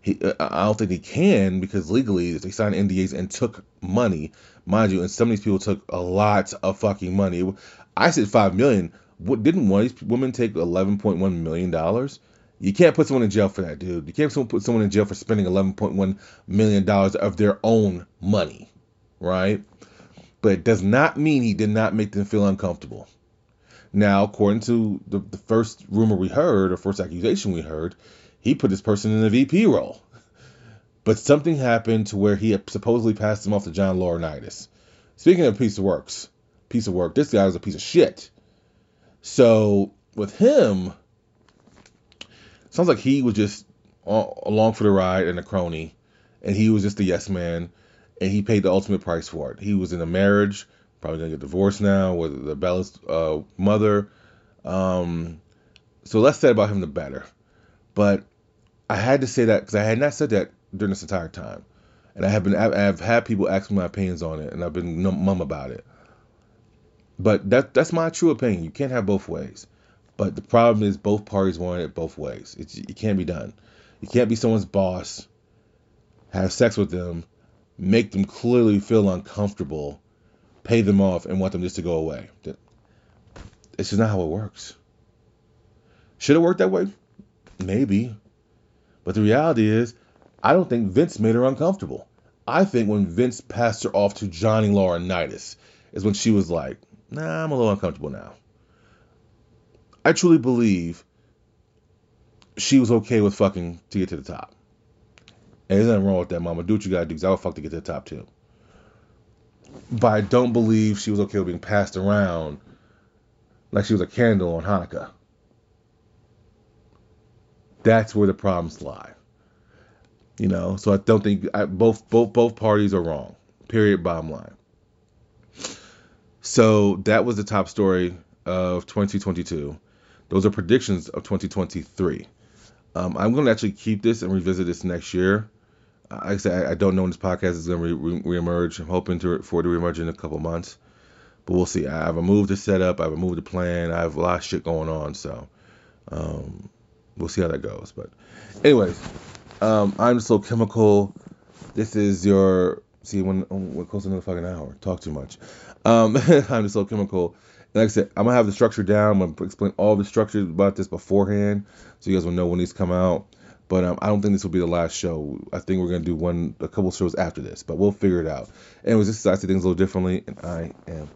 He, 0.00 0.18
uh, 0.20 0.34
I 0.38 0.64
don't 0.64 0.78
think 0.78 0.90
he 0.90 0.98
can 0.98 1.60
because 1.60 1.90
legally 1.90 2.32
they 2.38 2.50
signed 2.50 2.74
NDAs 2.74 3.12
and 3.12 3.30
took 3.30 3.64
money, 3.80 4.32
mind 4.66 4.92
you. 4.92 5.00
And 5.00 5.10
some 5.10 5.28
of 5.28 5.30
these 5.30 5.44
people 5.44 5.58
took 5.58 5.84
a 5.88 6.00
lot 6.00 6.52
of 6.62 6.78
fucking 6.78 7.14
money. 7.14 7.54
I 7.96 8.10
said 8.10 8.28
five 8.28 8.54
million. 8.54 8.92
What 9.18 9.42
didn't 9.42 9.68
one 9.68 9.82
these 9.82 10.02
women 10.02 10.32
take 10.32 10.54
11.1 10.54 11.18
million 11.36 11.70
dollars? 11.70 12.18
You 12.58 12.72
can't 12.72 12.94
put 12.94 13.08
someone 13.08 13.24
in 13.24 13.30
jail 13.30 13.48
for 13.48 13.62
that, 13.62 13.78
dude. 13.78 14.06
You 14.06 14.12
can't 14.12 14.32
put 14.48 14.62
someone 14.62 14.84
in 14.84 14.90
jail 14.90 15.04
for 15.04 15.14
spending 15.14 15.46
11.1 15.46 16.18
million 16.46 16.84
dollars 16.84 17.16
of 17.16 17.36
their 17.36 17.58
own 17.62 18.06
money, 18.20 18.70
right? 19.20 19.62
But 20.40 20.52
it 20.52 20.64
does 20.64 20.82
not 20.82 21.16
mean 21.16 21.42
he 21.42 21.54
did 21.54 21.70
not 21.70 21.94
make 21.94 22.12
them 22.12 22.24
feel 22.24 22.46
uncomfortable. 22.46 23.08
Now, 23.92 24.24
according 24.24 24.60
to 24.60 25.00
the, 25.06 25.18
the 25.18 25.38
first 25.38 25.84
rumor 25.90 26.16
we 26.16 26.28
heard, 26.28 26.72
or 26.72 26.76
first 26.76 27.00
accusation 27.00 27.52
we 27.52 27.60
heard, 27.60 27.94
he 28.40 28.54
put 28.54 28.70
this 28.70 28.80
person 28.80 29.12
in 29.12 29.24
a 29.24 29.30
VP 29.30 29.66
role. 29.66 30.00
But 31.04 31.18
something 31.18 31.56
happened 31.56 32.08
to 32.08 32.16
where 32.16 32.36
he 32.36 32.56
supposedly 32.68 33.14
passed 33.14 33.46
him 33.46 33.52
off 33.52 33.64
to 33.64 33.70
John 33.70 33.98
Laurinaitis. 33.98 34.68
Speaking 35.16 35.44
of 35.44 35.58
piece 35.58 35.78
of 35.78 35.84
works, 35.84 36.28
piece 36.72 36.86
of 36.86 36.94
work, 36.94 37.14
this 37.14 37.30
guy 37.30 37.44
was 37.46 37.56
a 37.56 37.60
piece 37.60 37.74
of 37.74 37.82
shit. 37.82 38.30
So 39.20 39.92
with 40.16 40.36
him, 40.36 40.92
sounds 42.70 42.88
like 42.88 42.98
he 42.98 43.22
was 43.22 43.34
just 43.34 43.66
along 44.04 44.72
for 44.72 44.82
the 44.82 44.90
ride 44.90 45.28
and 45.28 45.38
a 45.38 45.42
crony, 45.42 45.94
and 46.42 46.56
he 46.56 46.70
was 46.70 46.82
just 46.82 46.98
a 46.98 47.04
yes 47.04 47.28
man, 47.28 47.70
and 48.20 48.30
he 48.30 48.42
paid 48.42 48.64
the 48.64 48.72
ultimate 48.72 49.02
price 49.02 49.28
for 49.28 49.52
it. 49.52 49.60
He 49.60 49.74
was 49.74 49.92
in 49.92 50.00
a 50.00 50.06
marriage 50.06 50.66
probably 51.02 51.18
gonna 51.18 51.30
get 51.30 51.40
divorced 51.40 51.82
now 51.82 52.14
with 52.14 52.46
the 52.46 52.56
Bella's 52.56 52.98
uh, 53.06 53.40
mother. 53.58 54.08
Um, 54.64 55.42
so 56.04 56.20
less 56.20 56.38
said 56.38 56.52
about 56.52 56.70
him, 56.70 56.80
the 56.80 56.86
better. 56.86 57.26
But 57.94 58.22
I 58.88 58.96
had 58.96 59.20
to 59.20 59.26
say 59.26 59.46
that 59.46 59.60
because 59.60 59.74
I 59.74 59.82
had 59.82 59.98
not 59.98 60.14
said 60.14 60.30
that 60.30 60.52
during 60.74 60.90
this 60.90 61.02
entire 61.02 61.28
time, 61.28 61.64
and 62.14 62.24
I 62.24 62.28
have 62.28 62.44
been 62.44 62.54
I 62.54 62.78
have 62.78 63.00
had 63.00 63.26
people 63.26 63.50
ask 63.50 63.70
me 63.70 63.76
my 63.76 63.84
opinions 63.84 64.22
on 64.22 64.40
it, 64.40 64.52
and 64.52 64.64
I've 64.64 64.72
been 64.72 65.02
mum 65.02 65.40
about 65.42 65.72
it. 65.72 65.84
But 67.18 67.48
that 67.50 67.74
that's 67.74 67.92
my 67.92 68.10
true 68.10 68.30
opinion. 68.30 68.64
You 68.64 68.70
can't 68.70 68.92
have 68.92 69.06
both 69.06 69.28
ways. 69.28 69.66
But 70.16 70.36
the 70.36 70.42
problem 70.42 70.86
is 70.86 70.96
both 70.96 71.24
parties 71.24 71.58
want 71.58 71.80
it 71.80 71.94
both 71.94 72.18
ways. 72.18 72.54
It's, 72.58 72.76
it 72.76 72.96
can't 72.96 73.18
be 73.18 73.24
done. 73.24 73.54
You 74.00 74.08
can't 74.08 74.28
be 74.28 74.36
someone's 74.36 74.64
boss, 74.64 75.26
have 76.30 76.52
sex 76.52 76.76
with 76.76 76.90
them, 76.90 77.24
make 77.78 78.12
them 78.12 78.24
clearly 78.24 78.78
feel 78.80 79.08
uncomfortable, 79.10 80.00
pay 80.64 80.82
them 80.82 81.00
off 81.00 81.26
and 81.26 81.40
want 81.40 81.52
them 81.52 81.62
just 81.62 81.76
to 81.76 81.82
go 81.82 81.94
away. 81.94 82.28
It's 83.78 83.90
just 83.90 83.98
not 83.98 84.10
how 84.10 84.22
it 84.22 84.28
works. 84.28 84.76
Should 86.18 86.36
it 86.36 86.40
work 86.40 86.58
that 86.58 86.70
way? 86.70 86.88
Maybe. 87.58 88.14
But 89.04 89.14
the 89.14 89.22
reality 89.22 89.66
is, 89.66 89.94
I 90.42 90.52
don't 90.52 90.68
think 90.68 90.90
Vince 90.90 91.18
made 91.18 91.34
her 91.34 91.44
uncomfortable. 91.44 92.06
I 92.46 92.64
think 92.64 92.88
when 92.88 93.06
Vince 93.06 93.40
passed 93.40 93.84
her 93.84 93.90
off 93.90 94.14
to 94.14 94.28
Johnny 94.28 94.68
Laurinaitis 94.68 95.56
is 95.92 96.04
when 96.04 96.14
she 96.14 96.30
was 96.30 96.50
like, 96.50 96.78
nah, 97.12 97.44
I'm 97.44 97.52
a 97.52 97.56
little 97.56 97.72
uncomfortable 97.72 98.10
now. 98.10 98.32
I 100.04 100.12
truly 100.12 100.38
believe 100.38 101.04
she 102.56 102.78
was 102.78 102.90
okay 102.90 103.20
with 103.20 103.34
fucking 103.34 103.80
to 103.90 103.98
get 103.98 104.08
to 104.10 104.16
the 104.16 104.32
top. 104.32 104.54
And 105.68 105.78
there's 105.78 105.86
nothing 105.86 106.04
wrong 106.04 106.18
with 106.18 106.28
that, 106.30 106.40
mama. 106.40 106.62
Do 106.62 106.74
what 106.74 106.84
you 106.84 106.90
gotta 106.90 107.04
do, 107.04 107.10
because 107.10 107.24
I 107.24 107.30
would 107.30 107.40
fuck 107.40 107.54
to 107.54 107.60
get 107.60 107.70
to 107.70 107.76
the 107.76 107.82
top 107.82 108.06
too 108.06 108.26
but 109.90 110.08
I 110.08 110.20
don't 110.20 110.52
believe 110.52 110.98
she 110.98 111.10
was 111.10 111.20
okay 111.20 111.38
with 111.38 111.48
being 111.48 111.58
passed 111.58 111.96
around 111.96 112.58
like 113.70 113.84
she 113.84 113.94
was 113.94 114.00
a 114.00 114.06
candle 114.06 114.56
on 114.56 114.64
Hanukkah. 114.64 115.10
That's 117.82 118.14
where 118.14 118.26
the 118.26 118.34
problems 118.34 118.80
lie. 118.80 119.12
You 120.38 120.48
know, 120.48 120.76
so 120.76 120.92
I 120.92 120.96
don't 120.96 121.22
think 121.22 121.46
I, 121.54 121.66
both 121.66 122.08
both 122.08 122.32
both 122.32 122.56
parties 122.56 122.94
are 122.94 123.02
wrong. 123.02 123.36
Period. 123.68 124.02
Bottom 124.02 124.30
line. 124.30 124.54
So 126.42 126.96
that 127.04 127.24
was 127.24 127.36
the 127.36 127.44
top 127.44 127.68
story 127.68 128.14
of 128.44 128.86
2022. 128.86 129.78
Those 130.28 130.44
are 130.44 130.50
predictions 130.50 131.08
of 131.08 131.22
2023. 131.22 132.26
Um, 132.94 133.16
I'm 133.16 133.32
going 133.32 133.46
to 133.46 133.50
actually 133.50 133.72
keep 133.72 134.02
this 134.02 134.22
and 134.22 134.32
revisit 134.32 134.66
this 134.66 134.84
next 134.84 135.14
year 135.14 135.48
like 136.12 136.24
I 136.24 136.36
said, 136.36 136.66
I 136.66 136.74
don't 136.74 136.94
know 136.94 137.02
when 137.02 137.10
this 137.10 137.16
podcast 137.16 137.52
is 137.52 137.66
going 137.66 137.82
to 137.82 137.96
re- 137.96 138.20
re- 138.20 138.38
reemerge. 138.38 138.78
I'm 138.80 138.86
hoping 138.86 139.18
to, 139.20 139.40
for 139.42 139.60
it 139.60 139.62
to 139.64 139.68
reemerge 139.68 139.98
in 139.98 140.08
a 140.08 140.12
couple 140.12 140.38
months, 140.38 140.76
but 141.46 141.54
we'll 141.54 141.66
see. 141.66 141.86
I 141.86 142.04
have 142.04 142.16
a 142.16 142.22
move 142.22 142.48
to 142.48 142.56
set 142.56 142.82
up. 142.82 143.00
I 143.00 143.04
have 143.04 143.12
a 143.12 143.16
move 143.16 143.36
to 143.36 143.42
plan. 143.42 143.92
I 143.92 144.00
have 144.00 144.16
a 144.16 144.20
lot 144.20 144.38
of 144.38 144.44
shit 144.44 144.64
going 144.64 144.88
on, 144.88 145.14
so 145.14 145.48
um, 146.10 146.68
we'll 147.16 147.28
see 147.28 147.40
how 147.40 147.48
that 147.48 147.62
goes. 147.62 147.92
But, 147.96 148.10
anyways, 148.62 149.00
um, 149.60 149.94
I'm 149.98 150.20
so 150.20 150.38
chemical. 150.38 151.14
This 151.74 151.96
is 151.96 152.26
your 152.26 152.82
see 153.04 153.22
when 153.22 153.46
we're 153.48 153.84
close 153.84 154.02
to 154.02 154.08
another 154.08 154.22
fucking 154.22 154.44
hour. 154.44 154.76
Talk 154.80 155.00
too 155.00 155.10
much. 155.10 155.38
Um, 155.84 156.16
I'm 156.48 156.64
just 156.64 156.74
so 156.74 156.84
chemical. 156.84 157.34
like 157.74 157.84
I 157.84 157.88
said, 157.88 158.10
I'm 158.16 158.24
gonna 158.24 158.36
have 158.36 158.46
the 158.46 158.52
structure 158.52 158.82
down. 158.82 159.22
I'm 159.22 159.34
gonna 159.34 159.46
explain 159.46 159.72
all 159.76 159.96
the 159.96 160.04
structures 160.04 160.48
about 160.48 160.76
this 160.76 160.88
beforehand, 160.88 161.66
so 162.00 162.10
you 162.10 162.16
guys 162.16 162.24
will 162.24 162.32
know 162.32 162.46
when 162.46 162.58
these 162.58 162.72
come 162.72 162.92
out. 162.92 163.26
But 163.68 163.84
um, 163.84 163.98
I 164.02 164.08
don't 164.08 164.20
think 164.20 164.34
this 164.34 164.44
will 164.44 164.50
be 164.50 164.58
the 164.58 164.66
last 164.66 164.94
show. 164.94 165.38
I 165.52 165.58
think 165.58 165.80
we're 165.80 165.90
gonna 165.90 166.04
do 166.04 166.14
one, 166.14 166.54
a 166.60 166.68
couple 166.68 166.90
shows 166.90 167.14
after 167.14 167.40
this, 167.40 167.62
but 167.62 167.78
we'll 167.78 167.92
figure 167.92 168.20
it 168.20 168.26
out. 168.26 168.50
Anyways, 168.84 169.06
this 169.06 169.18
is 169.18 169.26
I 169.26 169.34
see 169.36 169.46
things 169.46 169.64
a 169.64 169.68
little 169.68 169.78
differently, 169.78 170.22
and 170.26 170.38
I 170.40 170.72
am 170.88 171.08